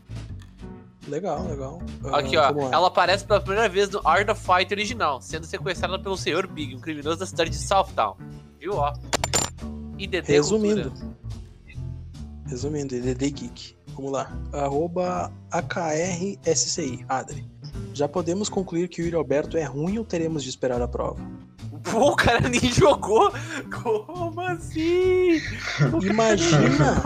Legal, 1.08 1.48
legal. 1.48 1.82
Ah, 2.06 2.20
Aqui, 2.20 2.36
ó. 2.38 2.48
vamos 2.52 2.66
lá. 2.66 2.72
Ela 2.78 2.88
aparece 2.88 3.26
pela 3.26 3.40
primeira 3.40 3.70
vez 3.70 3.90
no 3.90 4.02
Art 4.06 4.28
of 4.30 4.42
Fight 4.42 4.74
original, 4.74 5.22
sendo 5.22 5.46
sequestrada 5.46 5.98
pelo 5.98 6.18
Sr. 6.18 6.48
Big, 6.48 6.76
um 6.76 6.80
criminoso 6.82 7.20
da 7.20 7.26
cidade 7.26 7.50
de 7.52 7.58
Southtown. 7.58 8.16
Viu, 8.60 8.74
ó? 8.74 8.94
IDD 9.98 10.26
Resumindo. 10.28 10.92
Cultura. 10.92 11.18
Resumindo, 12.46 12.96
EDD 12.96 13.32
Geek. 13.32 13.77
Vamos 13.98 14.12
lá. 14.12 14.32
Arroba 14.54 15.32
AKRSCI, 15.52 17.04
Adri. 17.10 17.44
Já 17.94 18.08
podemos 18.08 18.48
concluir 18.48 18.88
que 18.88 19.02
o 19.02 19.06
Yuri 19.06 19.16
Alberto 19.18 19.58
é 19.58 19.64
ruim 19.64 19.98
ou 19.98 20.06
teremos 20.06 20.44
de 20.44 20.50
esperar 20.50 20.80
a 20.82 20.88
prova? 20.88 21.20
Pô, 21.84 22.12
o 22.12 22.16
cara 22.16 22.48
nem 22.48 22.60
jogou. 22.72 23.32
Como 23.84 24.40
assim? 24.42 25.42
Imagina! 26.04 27.02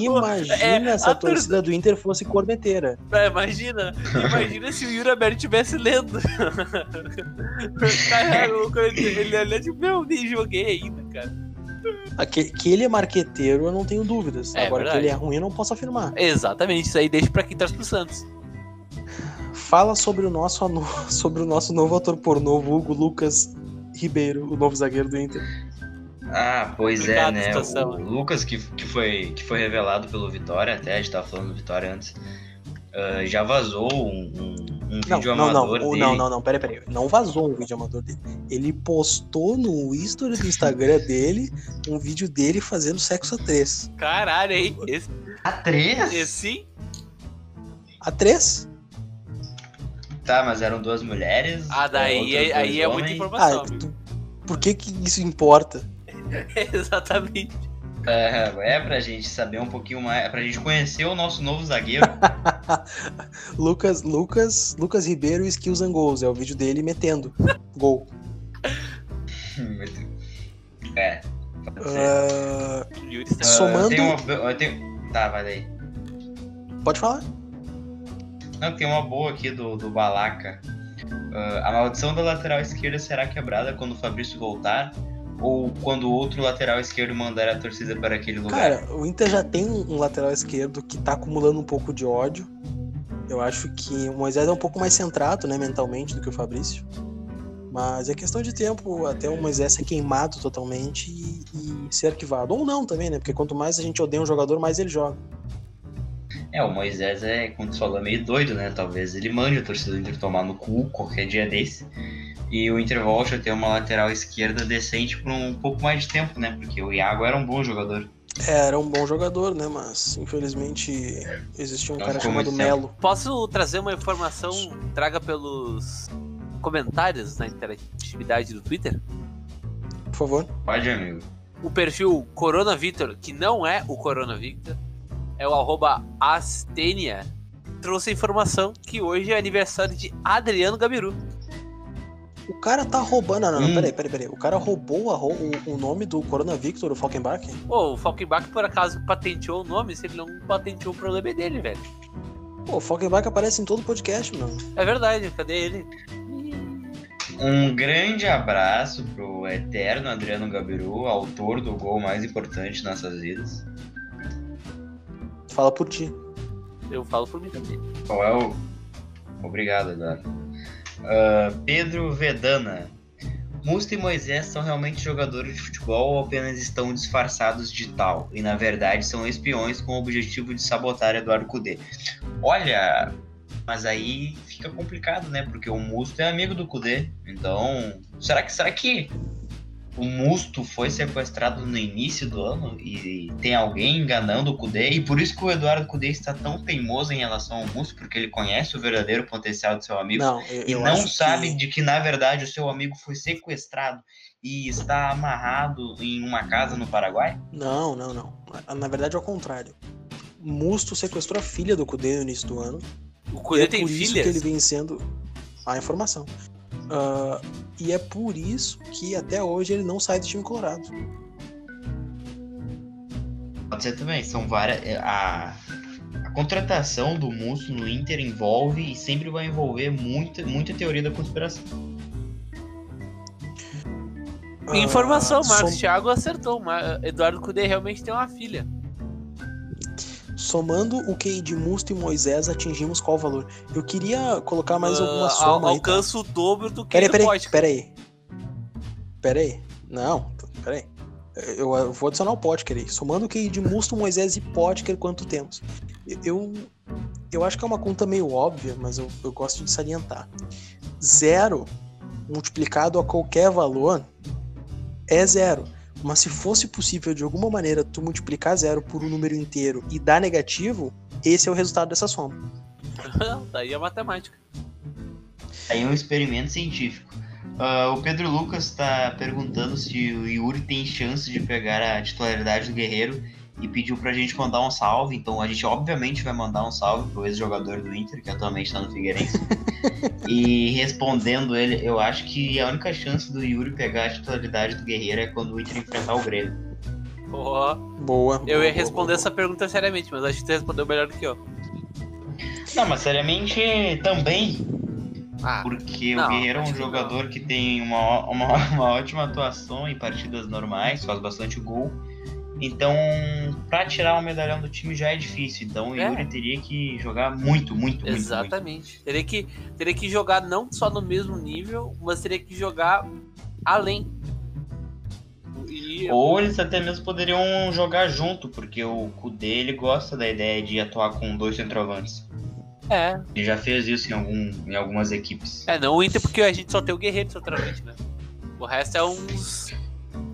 Imagina 0.00 0.90
É, 0.90 0.98
se 0.98 1.08
a, 1.08 1.12
a 1.12 1.14
tor- 1.14 1.30
torcida 1.30 1.60
do 1.62 1.72
Inter 1.72 1.96
fosse 1.96 2.24
corneteira. 2.24 2.98
É, 3.12 3.26
imagina, 3.28 3.92
imagina 4.14 4.70
se 4.72 4.84
o 4.86 4.90
Yuri 4.90 5.10
Alberto 5.10 5.36
estivesse 5.36 5.76
lendo. 5.78 6.18
Caralho, 8.08 8.72
ele 8.96 9.36
olha 9.36 9.60
tipo, 9.60 9.78
meu, 9.78 10.04
nem 10.04 10.28
joguei 10.28 10.80
ainda, 10.82 11.02
cara. 11.12 11.45
Ah, 12.18 12.24
Que, 12.26 12.44
que 12.44 12.72
ele 12.72 12.84
é 12.84 12.88
marqueteiro, 12.88 13.66
eu 13.66 13.72
não 13.72 13.84
tenho 13.84 14.04
dúvidas. 14.04 14.54
É 14.54 14.66
Agora 14.66 14.84
verdade. 14.84 15.00
que 15.00 15.06
ele 15.06 15.12
é 15.12 15.16
ruim, 15.16 15.34
eu 15.36 15.40
não 15.40 15.50
posso 15.50 15.72
afirmar. 15.74 16.12
Exatamente, 16.16 16.86
isso 16.88 16.98
aí 16.98 17.08
deixa 17.08 17.30
pra 17.30 17.42
quem 17.42 17.56
torce 17.56 17.74
pro 17.74 17.84
Santos. 17.84 18.24
Fala 19.52 19.94
sobre 19.94 20.26
o 20.26 20.30
nosso, 20.30 20.64
anu- 20.64 20.86
sobre 21.10 21.42
o 21.42 21.46
nosso 21.46 21.72
novo 21.72 21.96
ator 21.96 22.16
pornô, 22.16 22.58
Hugo 22.58 22.92
Lucas 22.92 23.54
Ribeiro, 23.94 24.52
o 24.52 24.56
novo 24.56 24.76
zagueiro 24.76 25.08
do 25.08 25.18
Inter. 25.18 25.42
Ah, 26.28 26.74
pois 26.76 27.08
é, 27.08 27.30
né? 27.30 27.42
situação, 27.44 27.90
o 27.90 27.98
né? 27.98 28.04
Lucas, 28.04 28.44
que, 28.44 28.58
que, 28.58 28.84
foi, 28.84 29.32
que 29.36 29.44
foi 29.44 29.58
revelado 29.60 30.08
pelo 30.08 30.28
Vitória, 30.28 30.74
até 30.74 30.94
a 30.94 30.96
gente 30.98 31.10
tava 31.10 31.26
falando 31.26 31.48
do 31.48 31.54
Vitória 31.54 31.92
antes, 31.94 32.14
ah, 32.94 33.24
já 33.24 33.42
vazou 33.44 33.88
um, 33.92 34.32
um, 34.36 34.75
um 34.88 35.00
Não, 35.08 35.18
vídeo 35.18 35.34
não, 35.34 35.52
não, 35.52 35.62
amador 35.64 35.82
o- 35.82 35.90
dele. 35.90 36.00
não, 36.00 36.16
não, 36.16 36.30
não, 36.30 36.42
peraí, 36.42 36.60
peraí. 36.60 36.82
Não 36.88 37.08
vazou 37.08 37.50
um 37.50 37.54
vídeo 37.54 37.74
amador 37.76 38.02
dele. 38.02 38.18
Ele 38.50 38.72
postou 38.72 39.56
no 39.58 39.94
history 39.94 40.36
do 40.36 40.46
Instagram 40.46 40.98
dele 41.06 41.52
um 41.88 41.98
vídeo 41.98 42.28
dele 42.28 42.60
fazendo 42.60 42.98
sexo 42.98 43.34
a 43.34 43.38
três. 43.38 43.90
Caralho, 43.96 44.52
hein? 44.52 44.76
Esse, 44.86 45.08
A 45.42 45.52
três? 45.52 46.12
esse 46.12 46.32
sim? 46.32 46.66
A 48.00 48.10
três? 48.10 48.68
Tá, 50.24 50.42
mas 50.44 50.62
eram 50.62 50.80
duas 50.82 51.02
mulheres. 51.02 51.66
Ah, 51.70 51.86
daí 51.88 52.36
aí, 52.36 52.52
aí 52.52 52.80
é 52.80 52.88
muita 52.88 53.10
informação. 53.10 53.58
Ah, 53.58 53.66
amigo. 53.66 53.78
tu- 53.78 53.94
por 54.46 54.58
que 54.58 54.74
que 54.74 54.90
isso 55.06 55.20
importa? 55.22 55.82
Exatamente. 56.72 57.56
É, 58.06 58.52
é 58.76 58.80
pra 58.80 59.00
gente 59.00 59.28
saber 59.28 59.60
um 59.60 59.66
pouquinho 59.66 60.00
mais, 60.00 60.26
é 60.26 60.28
pra 60.28 60.42
gente 60.42 60.60
conhecer 60.60 61.04
o 61.04 61.14
nosso 61.14 61.42
novo 61.42 61.64
zagueiro. 61.64 62.06
Lucas, 63.58 64.02
Lucas, 64.02 64.76
Lucas 64.78 65.06
Ribeiro 65.06 65.44
Skills 65.46 65.82
and 65.82 65.92
Goals. 65.92 66.22
É 66.22 66.28
o 66.28 66.34
vídeo 66.34 66.56
dele 66.56 66.82
metendo 66.82 67.34
gol. 67.76 68.06
é. 70.96 71.20
Ah, 71.84 72.86
somando- 73.42 73.88
tem 73.88 74.00
uma, 74.00 74.16
eu 74.32 74.56
tenho- 74.56 74.96
Tá, 75.12 75.28
vai 75.28 75.44
daí. 75.44 75.66
pode 76.84 77.00
falar? 77.00 77.22
Não, 78.60 78.74
tem 78.76 78.86
uma 78.86 79.02
boa 79.02 79.30
aqui 79.30 79.50
do, 79.50 79.76
do 79.76 79.90
Balaca. 79.90 80.60
Ah, 81.34 81.68
a 81.68 81.72
maldição 81.72 82.14
da 82.14 82.22
lateral 82.22 82.60
esquerda 82.60 82.98
será 82.98 83.26
quebrada 83.26 83.72
quando 83.72 83.92
o 83.92 83.96
Fabrício 83.96 84.38
voltar? 84.38 84.92
Ou 85.40 85.70
quando 85.82 86.08
o 86.08 86.12
outro 86.12 86.42
lateral 86.42 86.80
esquerdo 86.80 87.14
mandar 87.14 87.48
a 87.48 87.58
torcida 87.58 87.94
para 87.94 88.14
aquele 88.14 88.40
lugar? 88.40 88.58
Cara, 88.58 88.94
o 88.94 89.04
Inter 89.04 89.28
já 89.28 89.44
tem 89.44 89.68
um 89.68 89.96
lateral 89.96 90.32
esquerdo 90.32 90.82
que 90.82 90.96
tá 90.98 91.12
acumulando 91.12 91.60
um 91.60 91.64
pouco 91.64 91.92
de 91.92 92.06
ódio. 92.06 92.48
Eu 93.28 93.40
acho 93.40 93.70
que 93.74 94.08
o 94.08 94.14
Moisés 94.14 94.48
é 94.48 94.52
um 94.52 94.56
pouco 94.56 94.78
mais 94.78 94.92
centrado, 94.94 95.46
né, 95.46 95.58
mentalmente, 95.58 96.14
do 96.14 96.20
que 96.20 96.28
o 96.28 96.32
Fabrício. 96.32 96.86
Mas 97.72 98.08
é 98.08 98.14
questão 98.14 98.40
de 98.40 98.54
tempo 98.54 99.04
até 99.06 99.28
o 99.28 99.36
Moisés 99.36 99.74
ser 99.74 99.84
queimado 99.84 100.38
totalmente 100.38 101.10
e, 101.10 101.44
e 101.54 101.94
ser 101.94 102.06
arquivado. 102.06 102.54
Ou 102.54 102.64
não 102.64 102.86
também, 102.86 103.10
né? 103.10 103.18
Porque 103.18 103.34
quanto 103.34 103.54
mais 103.54 103.78
a 103.78 103.82
gente 103.82 104.00
odeia 104.00 104.22
um 104.22 104.26
jogador, 104.26 104.58
mais 104.58 104.78
ele 104.78 104.88
joga. 104.88 105.18
É, 106.52 106.62
o 106.62 106.72
Moisés 106.72 107.22
é, 107.22 107.48
como 107.48 107.70
tu 107.70 107.78
falou, 107.78 108.00
meio 108.00 108.24
doido, 108.24 108.54
né? 108.54 108.70
Talvez 108.74 109.14
ele 109.14 109.28
mande 109.28 109.58
a 109.58 109.62
torcida 109.62 109.92
do 109.92 109.98
Inter 109.98 110.18
tomar 110.18 110.42
no 110.42 110.54
cu 110.54 110.88
qualquer 110.90 111.26
dia 111.26 111.46
desse. 111.46 111.86
E 112.50 112.70
o 112.70 112.78
Inter 112.78 113.02
volte 113.02 113.34
a 113.34 113.38
ter 113.38 113.50
uma 113.50 113.68
lateral 113.68 114.10
esquerda 114.10 114.64
decente 114.64 115.16
por 115.16 115.32
um 115.32 115.54
pouco 115.54 115.82
mais 115.82 116.02
de 116.02 116.08
tempo, 116.08 116.38
né? 116.38 116.56
Porque 116.60 116.80
o 116.80 116.92
Iago 116.92 117.24
era 117.24 117.36
um 117.36 117.44
bom 117.44 117.62
jogador. 117.64 118.08
É, 118.46 118.66
Era 118.66 118.78
um 118.78 118.88
bom 118.88 119.06
jogador, 119.06 119.54
né? 119.54 119.66
Mas 119.66 120.16
infelizmente 120.18 120.92
existia 121.58 121.94
um 121.94 121.98
Não 121.98 122.06
cara 122.06 122.20
chamado. 122.20 122.52
Melo. 122.52 122.94
Posso 123.00 123.48
trazer 123.48 123.78
uma 123.78 123.94
informação 123.94 124.52
traga 124.94 125.18
pelos 125.20 126.08
comentários 126.60 127.38
na 127.38 127.46
interatividade 127.46 128.52
do 128.52 128.60
Twitter? 128.60 129.00
Por 130.04 130.14
favor. 130.14 130.44
Pode, 130.64 130.90
amigo. 130.90 131.20
O 131.62 131.70
perfil 131.70 132.26
Corona 132.34 132.76
Victor, 132.76 133.16
que 133.20 133.32
não 133.32 133.66
é 133.66 133.82
o 133.88 133.96
Corona 133.96 134.36
Victor, 134.36 134.76
é 135.38 135.48
o 135.48 135.54
arroba 135.54 136.04
Astenia, 136.20 137.24
trouxe 137.80 138.10
a 138.10 138.12
informação 138.12 138.72
que 138.86 139.00
hoje 139.00 139.32
é 139.32 139.38
aniversário 139.38 139.96
de 139.96 140.12
Adriano 140.22 140.76
Gabiru. 140.76 141.14
O 142.48 142.54
cara 142.60 142.84
tá 142.84 143.00
roubando. 143.00 143.42
Não, 143.42 143.52
não, 143.52 143.60
não, 143.60 143.68
Hum. 143.68 143.74
peraí, 143.74 143.92
peraí, 143.92 144.10
peraí. 144.10 144.28
O 144.28 144.36
cara 144.36 144.56
roubou 144.56 145.10
a 145.10 145.18
o, 145.18 145.34
o 145.66 145.76
nome 145.76 146.06
do 146.06 146.22
Corona 146.22 146.54
Victor, 146.56 146.92
o 146.92 146.94
Falkenbach? 146.94 147.46
Pô, 147.66 147.94
o 147.94 147.96
Falkenbach 147.96 148.48
por 148.48 148.64
acaso 148.64 149.00
patenteou 149.06 149.62
o 149.62 149.64
nome, 149.64 149.96
se 149.96 150.06
ele 150.06 150.16
não 150.16 150.26
patenteou 150.46 150.94
o 150.94 150.96
problema 150.96 151.28
é 151.30 151.34
dele, 151.34 151.60
velho. 151.60 151.78
Pô, 152.64 152.76
o 152.76 152.80
Falkenbach 152.80 153.26
aparece 153.26 153.60
em 153.62 153.64
todo 153.64 153.82
podcast, 153.82 154.36
meu. 154.36 154.48
É 154.76 154.84
verdade, 154.84 155.30
cadê 155.36 155.54
ele? 155.56 155.86
Um 157.38 157.74
grande 157.74 158.26
abraço 158.26 159.04
pro 159.14 159.46
eterno 159.46 160.08
Adriano 160.08 160.48
Gabiru, 160.50 161.06
autor 161.06 161.60
do 161.60 161.74
gol 161.74 162.00
mais 162.00 162.24
importante 162.24 162.78
de 162.78 162.84
nossas 162.84 163.20
vidas. 163.20 163.66
Fala 165.48 165.70
por 165.72 165.88
ti. 165.88 166.12
Eu 166.90 167.04
falo 167.04 167.26
por 167.26 167.40
mim 167.40 167.50
também. 167.50 167.78
Qual 168.06 168.22
é 168.24 168.32
o. 168.34 168.54
Obrigado, 169.42 169.90
Eduardo. 169.92 170.45
Ah, 171.04 171.52
Pedro 171.64 172.12
Vedana. 172.12 172.90
Musto 173.64 173.94
e 173.94 173.96
Moisés 173.96 174.46
são 174.46 174.62
realmente 174.62 175.02
jogadores 175.02 175.56
de 175.56 175.60
futebol 175.60 176.14
ou 176.14 176.24
apenas 176.24 176.56
estão 176.56 176.94
disfarçados 176.94 177.72
de 177.72 177.88
tal? 177.88 178.30
E 178.32 178.40
na 178.40 178.54
verdade 178.54 179.04
são 179.04 179.26
espiões 179.26 179.80
com 179.80 179.92
o 179.92 179.98
objetivo 179.98 180.54
de 180.54 180.62
sabotar 180.62 181.16
Eduardo 181.16 181.46
Cudê. 181.46 181.76
Olha, 182.40 183.12
mas 183.66 183.84
aí 183.84 184.36
fica 184.46 184.70
complicado, 184.70 185.28
né? 185.28 185.42
Porque 185.42 185.68
o 185.68 185.80
Musto 185.80 186.20
é 186.20 186.28
amigo 186.28 186.54
do 186.54 186.64
Cudê. 186.64 187.10
Então, 187.26 188.00
será 188.20 188.40
que 188.40 188.52
será 188.52 188.70
que 188.70 189.10
o 189.96 190.04
Musto 190.04 190.62
foi 190.62 190.90
sequestrado 190.90 191.64
no 191.64 191.76
início 191.76 192.28
do 192.28 192.42
ano 192.42 192.78
e 192.78 193.32
tem 193.40 193.54
alguém 193.54 193.98
enganando 193.98 194.50
o 194.50 194.56
Cudê? 194.56 194.90
E 194.90 195.00
por 195.00 195.20
isso 195.20 195.34
que 195.34 195.44
o 195.44 195.50
Eduardo 195.50 195.86
Cudê 195.86 196.08
está 196.08 196.34
tão 196.34 196.62
teimoso 196.62 197.12
em 197.12 197.18
relação 197.18 197.58
ao 197.58 197.66
Musto, 197.68 197.96
porque 197.96 198.18
ele 198.18 198.28
conhece 198.28 198.76
o 198.76 198.80
verdadeiro 198.80 199.26
potencial 199.26 199.76
do 199.76 199.84
seu 199.84 199.98
amigo 199.98 200.22
Não, 200.22 200.42
eu, 200.42 200.68
e 200.68 200.72
eu 200.72 200.80
não 200.80 201.06
sabe 201.06 201.50
que... 201.50 201.56
de 201.56 201.66
que 201.68 201.82
na 201.82 201.98
verdade 201.98 202.44
o 202.44 202.46
seu 202.46 202.68
amigo 202.68 202.94
foi 202.96 203.14
sequestrado 203.14 204.02
e 204.42 204.68
está 204.68 205.10
amarrado 205.10 205.96
em 206.00 206.22
uma 206.22 206.44
casa 206.44 206.76
no 206.76 206.86
Paraguai? 206.86 207.40
Não, 207.52 207.96
não, 207.96 208.12
não. 208.12 208.32
Na- 208.76 208.88
verdade, 208.88 209.16
é 209.16 209.18
o 209.18 209.22
contrário. 209.22 209.74
Musto 210.38 210.94
sequestrou 210.94 211.40
a 211.40 211.42
filha 211.42 211.74
do 211.74 211.86
Cudê 211.86 212.16
no 212.16 212.22
início 212.22 212.46
do 212.46 212.60
ano. 212.60 212.78
O 213.32 213.38
e 213.38 213.42
Cudê 213.42 213.62
é 213.62 213.66
tem 213.66 213.80
por 213.80 213.90
isso 213.90 214.12
filhas? 214.12 214.24
que 214.24 214.30
ele 214.30 214.40
vem 214.40 214.60
sendo 214.60 215.02
a 215.64 215.76
informação. 215.76 216.24
Ah, 216.90 217.40
e 217.80 217.92
é 217.92 217.98
por 217.98 218.36
isso 218.36 218.78
que 218.92 219.14
até 219.16 219.42
hoje 219.42 219.72
ele 219.74 219.82
não 219.84 219.98
sai 220.00 220.20
do 220.20 220.26
time 220.26 220.42
colorado. 220.42 220.82
Pode 223.68 223.82
ser 223.82 223.96
também, 223.96 224.22
são 224.22 224.46
várias. 224.46 224.82
é, 224.84 224.96
A, 224.98 225.54
a 226.24 226.30
contratação 226.30 227.18
do 227.18 227.30
Musso 227.30 227.72
no 227.72 227.88
Inter 227.88 228.20
envolve 228.20 228.92
e 228.92 228.94
sempre 228.94 229.28
vai 229.28 229.46
envolver 229.46 229.90
muita, 229.90 230.44
muita 230.46 230.72
teoria 230.72 231.02
da 231.02 231.10
conspiração. 231.10 231.62
Ah, 234.68 234.76
Informação, 234.76 235.42
Marcos 235.46 235.72
som- 235.72 235.78
Thiago 235.78 236.08
acertou. 236.08 236.62
Eduardo 237.02 237.40
Cudê 237.40 237.66
realmente 237.66 238.02
tem 238.02 238.12
uma 238.12 238.28
filha. 238.28 238.66
Somando 240.36 240.98
o 241.10 241.16
QI 241.16 241.40
de 241.40 241.56
Musto 241.56 241.92
e 241.92 241.94
Moisés, 241.94 242.48
atingimos 242.48 243.00
qual 243.00 243.16
valor? 243.16 243.46
Eu 243.74 243.82
queria 243.82 244.40
colocar 244.42 244.78
mais 244.78 245.00
Ah, 245.00 245.04
alguma 245.04 245.24
al- 245.24 245.30
soma 245.30 245.70
aí. 245.70 245.80
tá? 245.80 245.90
alcança 245.92 246.18
o 246.18 246.22
dobro 246.22 246.70
do 246.70 246.84
que 246.84 246.92
Peraí, 246.92 247.08
peraí, 247.10 247.26
pode. 247.26 247.48
peraí. 247.50 247.92
Peraí. 249.20 249.60
Não, 249.88 250.30
peraí. 250.62 250.84
Eu, 251.56 251.74
eu 251.74 251.92
vou 251.92 252.08
adicionar 252.08 252.32
o 252.32 252.36
Potker 252.36 252.76
aí. 252.76 252.88
Somando 252.88 253.26
o 253.26 253.28
QI 253.28 253.48
de 253.48 253.60
Musto, 253.60 253.96
Moisés 253.96 254.36
e 254.36 254.40
Potker, 254.40 254.96
quanto 254.96 255.24
temos? 255.26 255.62
Eu, 256.24 256.52
eu 257.32 257.44
acho 257.44 257.58
que 257.58 257.64
é 257.64 257.66
uma 257.66 257.78
conta 257.78 258.06
meio 258.06 258.32
óbvia, 258.32 258.74
mas 258.78 258.98
eu, 258.98 259.08
eu 259.24 259.32
gosto 259.32 259.64
de 259.64 259.70
salientar. 259.70 260.28
Zero 261.02 261.64
multiplicado 262.28 262.98
a 262.98 263.04
qualquer 263.04 263.50
valor 263.50 264.02
é 265.08 265.26
zero. 265.26 265.64
Mas 266.02 266.18
se 266.18 266.28
fosse 266.28 266.68
possível 266.68 267.14
de 267.14 267.22
alguma 267.22 267.50
maneira 267.50 267.82
tu 267.82 268.02
multiplicar 268.02 268.56
zero 268.56 268.82
por 268.82 269.02
um 269.02 269.08
número 269.08 269.34
inteiro 269.34 269.84
e 269.90 269.98
dar 269.98 270.20
negativo, 270.20 270.92
esse 271.24 271.48
é 271.48 271.52
o 271.52 271.54
resultado 271.54 271.88
dessa 271.88 272.06
soma. 272.06 272.50
Daí 273.50 273.72
é 273.72 273.78
matemática. 273.78 274.38
Aí 275.68 275.82
é 275.82 275.86
um 275.86 275.92
experimento 275.92 276.52
científico. 276.52 277.12
Uh, 277.56 277.94
o 277.94 278.02
Pedro 278.02 278.28
Lucas 278.30 278.64
está 278.64 279.10
perguntando 279.12 279.76
se 279.76 280.12
o 280.12 280.28
Yuri 280.28 280.60
tem 280.60 280.84
chance 280.84 281.30
de 281.30 281.40
pegar 281.40 281.80
a 281.80 282.02
titularidade 282.02 282.68
do 282.68 282.74
Guerreiro 282.74 283.22
e 283.60 283.66
pediu 283.66 283.96
pra 283.96 284.12
gente 284.12 284.36
mandar 284.36 284.60
um 284.66 284.70
salve. 284.70 285.16
Então 285.16 285.40
a 285.40 285.46
gente 285.46 285.64
obviamente 285.64 286.22
vai 286.22 286.32
mandar 286.32 286.66
um 286.66 286.70
salve 286.70 287.10
pro 287.10 287.26
ex-jogador 287.26 287.80
do 287.80 287.94
Inter, 287.94 288.22
que 288.22 288.30
atualmente 288.30 288.66
está 288.66 288.80
no 288.80 288.90
Figueirense. 288.90 289.40
e 290.28 290.70
respondendo 290.72 291.56
ele, 291.56 291.86
eu 291.86 291.98
acho 291.98 292.24
que 292.24 292.60
a 292.60 292.68
única 292.68 292.92
chance 292.92 293.32
do 293.32 293.42
Yuri 293.42 293.72
pegar 293.72 294.06
a 294.06 294.10
titularidade 294.10 294.76
do 294.76 294.84
Guerreiro 294.84 295.20
é 295.20 295.26
quando 295.28 295.54
o 295.54 295.60
Inter 295.60 295.78
enfrentar 295.78 296.14
o 296.14 296.22
Grêmio. 296.22 296.76
Boa. 297.28 297.74
Boa. 297.74 298.36
Eu 298.46 298.58
boa, 298.58 298.64
ia 298.64 298.72
responder 298.72 299.06
boa, 299.06 299.14
essa 299.14 299.30
pergunta 299.30 299.68
seriamente, 299.68 300.08
mas 300.12 300.22
acho 300.24 300.38
que 300.38 300.44
tu 300.44 300.52
respondeu 300.52 300.86
melhor 300.86 301.08
do 301.08 301.14
que 301.14 301.26
eu. 301.26 301.36
Não, 302.74 302.86
mas 302.86 303.00
seriamente 303.00 303.60
também, 304.02 304.58
Ah, 305.42 305.62
porque 305.62 306.14
Não, 306.14 306.26
o 306.26 306.28
Guerreiro 306.28 306.58
é 306.58 306.60
um 306.60 306.64
acho 306.64 306.72
que 306.74 306.78
jogador 306.78 307.28
que 307.28 307.40
tem 307.40 307.80
uma, 307.80 308.28
uma, 308.28 308.54
uma 308.72 308.84
ótima 308.84 309.24
atuação 309.24 309.88
em 309.88 309.98
partidas 309.98 310.46
normais, 310.46 311.04
faz 311.04 311.18
bastante 311.20 311.58
gol. 311.58 311.90
Então, 312.60 312.94
pra 313.68 313.84
tirar 313.86 314.18
o 314.18 314.22
medalhão 314.22 314.60
do 314.60 314.68
time 314.68 314.94
já 314.94 315.10
é 315.12 315.16
difícil. 315.16 315.66
Então, 315.66 315.90
o 315.90 315.94
É. 316.00 316.08
Yuri 316.08 316.26
teria 316.26 316.60
que 316.60 316.98
jogar 316.98 317.30
muito, 317.36 317.74
muito, 317.74 317.74
muito. 317.74 318.00
muito. 318.04 318.08
exatamente. 318.16 319.02
Teria 319.02 319.22
que, 319.22 319.46
teria 319.76 319.92
que 319.92 320.08
jogar 320.08 320.40
não 320.40 320.72
só 320.72 320.88
no 320.88 321.02
mesmo 321.02 321.36
nível, 321.36 321.92
mas 322.00 322.20
teria 322.20 322.38
que 322.38 322.54
jogar 322.56 323.06
além. 323.64 324.10
E 325.68 326.10
Ou 326.10 326.40
eles 326.40 326.58
até 326.58 326.80
mesmo 326.80 327.04
poderiam 327.04 327.38
jogar 327.72 328.08
junto, 328.08 328.48
porque 328.48 328.82
o 328.84 329.08
Kudê 329.16 329.46
ele 329.58 329.72
gosta 329.72 330.16
da 330.16 330.28
ideia 330.28 330.62
de 330.62 330.78
atuar 330.80 331.10
com 331.18 331.36
dois 331.36 331.56
centroavantes. 331.56 332.26
é, 332.88 333.20
Ele 333.34 333.44
já 333.44 333.56
fez 333.58 333.86
isso 333.88 334.08
em, 334.08 334.12
algum, 334.12 334.50
em 334.66 334.76
algumas 334.76 335.10
equipes. 335.12 335.66
é, 335.66 335.78
não 335.78 335.94
o 335.96 336.02
Inter 336.02 336.20
porque 336.22 336.40
a 336.40 336.52
gente 336.52 336.70
só 336.70 336.80
tem 336.80 336.94
o 336.94 336.98
Guerreiro 336.98 337.30
centralmente, 337.30 337.82
né? 337.82 337.94
O 338.58 338.64
resto 338.64 338.96
é 338.96 339.04
uns 339.04 339.74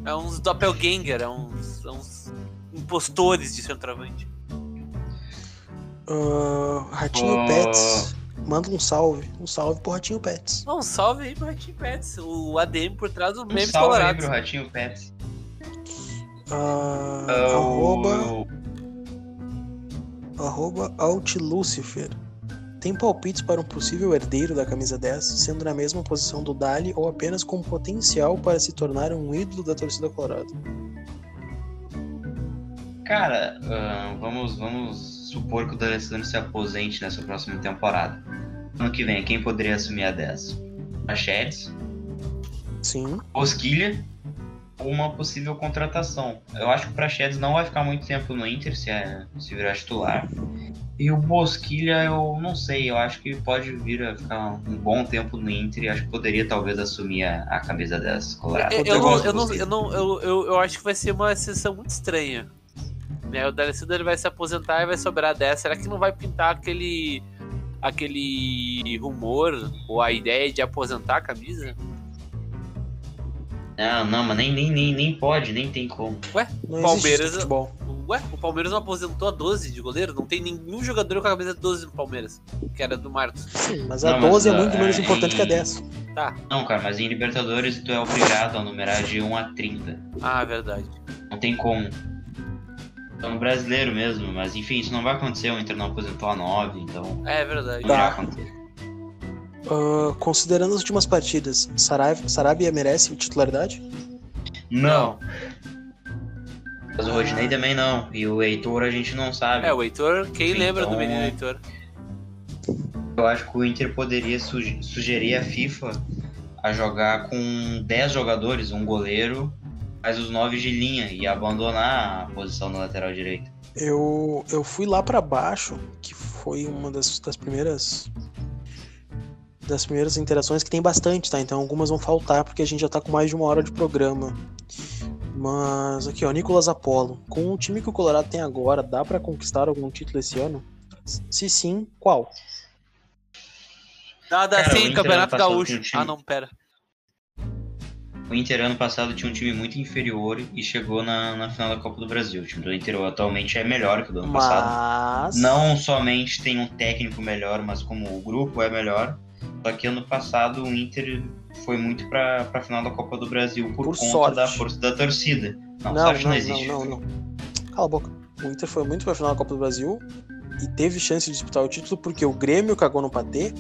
é 0.05 0.15
uns 0.15 0.39
doppelganger, 0.41 1.21
é 1.23 1.29
uns, 1.29 1.85
é 1.85 1.91
uns 1.91 2.33
impostores 2.73 3.55
de 3.55 3.63
centroavante. 3.63 4.27
Ah, 6.09 6.87
Ratinho 6.91 7.35
Oh. 7.45 7.47
Pets. 7.47 8.15
Manda 8.47 8.69
um 8.71 8.79
salve. 8.79 9.31
Um 9.41 9.47
salve 9.47 9.81
pro 9.81 9.93
Ratinho 9.93 10.19
Pets. 10.19 10.65
Um 10.67 10.83
salve 10.83 11.23
aí 11.29 11.35
pro 11.35 11.47
Ratinho 11.47 11.77
Pets, 11.77 12.19
o 12.19 12.59
ADM 12.59 12.97
por 12.97 13.09
trás 13.09 13.35
do 13.35 13.43
Um 13.43 13.47
Memes 13.47 13.71
salve 13.71 13.95
aí 13.97 14.01
Colorados. 14.01 14.25
pro 14.25 14.35
Ratinho 14.35 14.71
Pets. 14.71 15.13
Ah, 16.51 17.25
Ah, 17.29 17.53
arroba, 17.55 18.47
arroba 20.39 20.95
Altlucifer. 20.99 22.11
Tem 22.83 22.93
palpites 22.93 23.41
para 23.41 23.61
um 23.61 23.65
possível 23.65 24.13
herdeiro 24.13 24.57
da 24.57 24.67
camisa 24.67 24.99
10, 24.99 25.25
sendo 25.25 25.65
na 25.65 25.73
mesma 25.73 26.03
posição 26.03 26.43
do 26.43 26.53
Dali 26.53 26.93
ou 26.97 27.09
apenas 27.09 27.45
com 27.45 27.63
potencial 27.63 28.37
para 28.37 28.59
se 28.59 28.73
tornar 28.73 29.13
um 29.13 29.33
ídolo 29.33 29.63
da 29.63 29.73
torcida 29.73 30.11
colorada? 30.11 30.49
Cara, 33.05 33.57
ah, 33.71 34.17
vamos, 34.19 34.59
vamos 34.59 35.31
supor 35.31 35.69
que 35.69 35.77
o 35.77 35.79
D'Alessandro 35.79 36.27
se 36.27 36.37
aposente 36.37 37.01
nessa 37.01 37.23
próxima 37.23 37.57
temporada. 37.61 38.21
Ano 38.77 38.91
que 38.91 39.05
vem, 39.05 39.23
quem 39.23 39.41
poderia 39.41 39.77
assumir 39.77 40.03
a 40.03 40.11
10? 40.11 40.61
Praxedes, 41.07 41.73
Sim. 42.83 43.21
Bosquilha 43.33 44.05
ou 44.79 44.91
uma 44.91 45.11
possível 45.11 45.55
contratação. 45.55 46.43
Eu 46.55 46.69
acho 46.69 46.87
que 46.87 46.93
o 46.93 46.95
Praxedes 46.97 47.39
não 47.39 47.53
vai 47.53 47.65
ficar 47.65 47.85
muito 47.85 48.05
tempo 48.05 48.35
no 48.35 48.45
Inter 48.45 48.77
se, 48.77 48.91
é, 48.91 49.25
se 49.39 49.55
virar 49.55 49.75
titular. 49.75 50.29
E 51.03 51.11
o 51.11 51.17
Bosquilha, 51.17 52.05
eu 52.05 52.39
não 52.41 52.55
sei, 52.55 52.89
eu 52.89 52.97
acho 52.97 53.21
que 53.21 53.35
pode 53.35 53.73
vir 53.73 54.05
a 54.05 54.15
ficar 54.15 54.53
um 54.53 54.77
bom 54.77 55.05
tempo 55.05 55.37
no 55.37 55.51
Inter 55.51 55.83
e 55.83 55.89
acho 55.89 56.03
que 56.05 56.09
poderia 56.09 56.47
talvez 56.47 56.79
assumir 56.79 57.25
a, 57.25 57.43
a 57.43 57.59
camisa 57.59 57.99
10 57.99 58.37
colorada. 58.37 58.73
Eu, 58.73 58.85
eu, 58.85 59.01
não, 59.01 59.25
eu, 59.25 59.33
não, 59.33 59.53
eu, 59.53 59.67
não, 59.67 59.93
eu, 59.93 60.21
eu, 60.23 60.47
eu 60.47 60.59
acho 60.61 60.79
que 60.79 60.85
vai 60.85 60.95
ser 60.95 61.11
uma 61.11 61.35
sessão 61.35 61.75
muito 61.75 61.91
estranha. 61.91 62.49
Né? 63.33 63.45
O 63.49 63.51
D'Alessandro 63.51 63.97
ele 63.97 64.05
vai 64.05 64.17
se 64.17 64.29
aposentar 64.29 64.81
e 64.81 64.87
vai 64.87 64.97
sobrar 64.97 65.37
10. 65.37 65.59
Será 65.59 65.75
que 65.75 65.89
não 65.89 65.99
vai 65.99 66.13
pintar 66.13 66.55
aquele 66.55 67.21
aquele 67.81 68.97
rumor 68.99 69.73
ou 69.89 70.01
a 70.01 70.13
ideia 70.13 70.53
de 70.53 70.63
aposentar 70.63 71.17
a 71.17 71.21
camisa? 71.21 71.75
Não, 73.77 74.05
não, 74.05 74.23
mas 74.23 74.37
nem, 74.37 74.53
nem, 74.53 74.71
nem, 74.71 74.95
nem 74.95 75.15
pode, 75.17 75.53
nem 75.53 75.69
tem 75.69 75.89
como. 75.89 76.17
Não 76.69 76.79
existe 76.79 77.03
Palmeiras- 77.03 77.35
futebol. 77.35 77.73
Ué, 78.09 78.21
o 78.33 78.37
Palmeiras 78.39 78.73
não 78.73 78.79
aposentou 78.79 79.29
a 79.29 79.31
12 79.31 79.71
de 79.71 79.81
goleiro? 79.81 80.13
Não 80.13 80.27
tem 80.27 80.43
nenhum 80.43 80.83
jogador 80.83 81.21
com 81.23 81.29
a 81.29 81.31
camisa 81.31 81.55
12 81.55 81.87
no 81.87 81.93
Palmeiras, 81.93 82.43
que 82.75 82.83
era 82.83 82.97
do 82.97 83.09
Marcos. 83.11 83.43
Sim, 83.51 83.87
mas 83.89 84.05
a 84.05 84.13
Não, 84.13 84.21
mas, 84.21 84.31
12 84.31 84.49
é 84.49 84.53
ah, 84.53 84.57
muito 84.57 84.77
menos 84.79 84.99
é, 84.99 85.03
importante 85.03 85.33
em- 85.33 85.37
que 85.37 85.43
a 85.43 85.45
10. 85.45 85.83
Tá. 86.15 86.37
Não, 86.51 86.65
cara, 86.65 86.83
mas 86.83 86.99
em 86.99 87.07
Libertadores 87.09 87.81
tu 87.83 87.93
é 87.93 87.99
obrigado 88.01 88.59
a 88.59 88.65
numerar 88.65 89.03
de 89.05 89.21
1 89.21 89.37
a 89.37 89.45
30. 89.55 89.99
Ah, 90.21 90.45
verdade. 90.45 90.85
Não 91.31 91.39
tem 91.39 91.57
como. 91.57 91.89
É 93.23 93.29
no 93.29 93.39
brasileiro 93.39 93.95
mesmo, 93.95 94.33
mas 94.33 94.57
enfim, 94.57 94.81
isso 94.81 94.93
não 94.93 95.03
vai 95.03 95.15
acontecer, 95.15 95.51
o 95.53 95.59
Inter 95.61 95.77
não 95.77 95.87
aposentou 95.87 96.29
a 96.29 96.35
9, 96.35 96.81
então 96.81 97.23
É 97.25 97.45
verdade. 97.45 97.83
não 97.83 97.89
Tá. 97.89 97.95
irá 97.95 98.09
acontecer. 98.09 98.53
Ah, 99.71 100.15
considerando 100.19 100.73
as 100.75 100.81
últimas 100.81 101.07
partidas, 101.07 101.71
Sarabia, 101.77 102.29
Sarabia 102.29 102.73
merece 102.73 103.15
titularidade? 103.15 103.81
Não. 104.71 105.19
Mas 106.97 107.07
o 107.09 107.13
Rodinei 107.13 107.49
também 107.49 107.75
não. 107.75 108.09
E 108.13 108.27
o 108.27 108.43
Heitor 108.43 108.83
a 108.83 108.91
gente 108.91 109.15
não 109.15 109.33
sabe. 109.33 109.67
É, 109.67 109.73
o 109.73 109.83
Heitor, 109.83 110.29
quem 110.31 110.51
Então- 110.51 110.61
lembra 110.61 110.87
do 110.87 110.97
menino 110.97 111.23
Heitor? 111.23 111.59
Eu 113.17 113.27
acho 113.27 113.51
que 113.51 113.57
o 113.59 113.65
Inter 113.65 113.95
poderia 113.95 114.39
suge- 114.41 114.79
sugerir 114.83 115.35
à 115.37 115.43
FIFA 115.43 115.93
a 116.63 116.73
jogar 116.73 117.29
com 117.29 117.83
10 117.85 118.13
jogadores, 118.13 118.73
um 118.73 118.85
goleiro, 118.85 119.53
mais 120.03 120.19
os 120.19 120.31
9 120.31 120.59
de 120.59 120.71
linha 120.71 121.11
e 121.13 121.27
abandonar 121.27 122.23
a 122.25 122.27
posição 122.35 122.69
no 122.69 122.79
lateral 122.79 123.13
direito. 123.13 123.51
Eu, 123.77 124.45
eu 124.51 124.63
fui 124.63 124.87
lá 124.87 125.03
pra 125.03 125.21
baixo, 125.21 125.79
que 126.01 126.15
foi 126.15 126.67
uma 126.67 126.91
das, 126.91 127.19
das 127.21 127.37
primeiras 127.37 128.11
das 129.67 129.87
primeiras 129.87 130.17
interações 130.17 130.63
que 130.63 130.69
tem 130.71 130.83
bastante, 130.83 131.31
tá? 131.31 131.41
Então 131.41 131.61
algumas 131.61 131.89
vão 131.89 131.99
faltar 131.99 132.45
porque 132.45 132.63
a 132.63 132.67
gente 132.67 132.81
já 132.81 132.89
tá 132.89 133.01
com 133.01 133.13
mais 133.13 133.29
de 133.31 133.37
uma 133.37 133.45
hora 133.45 133.63
de 133.63 133.71
programa. 133.71 134.37
Mas 135.43 136.07
aqui, 136.07 136.25
ó, 136.25 136.31
Nicolas 136.31 136.69
Apollo. 136.69 137.21
Com 137.29 137.53
o 137.53 137.59
time 137.59 137.83
que 137.83 137.89
o 137.89 137.93
Colorado 137.93 138.29
tem 138.29 138.41
agora, 138.41 138.81
dá 138.81 139.05
pra 139.05 139.19
conquistar 139.19 139.67
algum 139.69 139.91
título 139.91 140.21
esse 140.21 140.39
ano? 140.39 140.63
Se 141.05 141.51
sim, 141.51 141.85
qual? 141.99 142.31
Cara, 144.31 144.53
o 144.53 144.55
assim, 144.61 144.79
Inter 144.85 144.95
Campeonato 144.95 145.23
ano 145.23 145.31
passado 145.31 145.49
Gaúcho. 145.51 145.67
tinha 145.67 145.79
um 145.81 145.83
time- 145.83 146.03
Ah, 146.03 146.05
não, 146.05 146.21
pera. 146.21 146.49
O 148.31 148.35
Inter 148.35 148.61
ano 148.61 148.77
passado 148.77 149.15
tinha 149.15 149.29
um 149.29 149.35
time 149.35 149.53
muito 149.53 149.81
inferior 149.81 150.41
e 150.55 150.63
chegou 150.63 151.03
na, 151.03 151.35
na 151.35 151.51
final 151.51 151.71
da 151.75 151.83
Copa 151.83 152.01
do 152.01 152.07
Brasil. 152.07 152.41
O 152.41 152.47
time 152.47 152.63
do 152.63 152.73
Inter 152.73 153.03
atualmente 153.03 153.59
é 153.59 153.65
melhor 153.65 154.05
que 154.05 154.11
o 154.11 154.13
do 154.15 154.21
ano 154.21 154.33
passado. 154.33 155.25
Mas. 155.25 155.37
Não 155.37 155.77
somente 155.77 156.41
tem 156.41 156.61
um 156.61 156.69
técnico 156.69 157.21
melhor, 157.21 157.61
mas 157.63 157.83
como 157.83 158.17
o 158.17 158.21
grupo 158.23 158.63
é 158.63 158.71
melhor. 158.71 159.19
Só 159.65 159.73
que 159.73 159.87
ano 159.87 160.03
passado 160.07 160.65
o 160.65 160.75
Inter 160.75 161.23
foi 161.65 161.77
muito 161.77 162.09
pra, 162.09 162.45
pra 162.45 162.61
final 162.63 162.83
da 162.83 162.91
Copa 162.91 163.17
do 163.17 163.29
Brasil 163.29 163.67
por, 163.75 163.85
Por 163.87 163.97
conta 163.97 164.11
sorte. 164.11 164.37
da 164.37 164.47
força 164.49 164.79
da 164.81 164.93
torcida. 164.97 165.57
Não, 165.83 165.93
Não, 165.95 166.13
não, 166.13 166.21
não, 166.23 166.35
existe. 166.35 166.67
não, 166.67 166.85
não. 166.85 167.03
Cala 167.73 167.87
a 167.87 167.89
boca. 167.89 168.11
O 168.43 168.47
Inter 168.47 168.69
foi 168.69 168.85
muito 168.85 169.05
pra 169.05 169.15
final 169.15 169.31
da 169.33 169.37
Copa 169.39 169.51
do 169.55 169.59
Brasil 169.59 169.99
e 170.63 170.69
teve 170.77 170.99
chance 170.99 171.27
de 171.27 171.33
disputar 171.33 171.63
o 171.63 171.69
título 171.69 171.97
porque 172.01 172.25
o 172.27 172.33
Grêmio 172.33 172.75
cagou 172.77 173.01
no 173.01 173.11
patê 173.11 173.53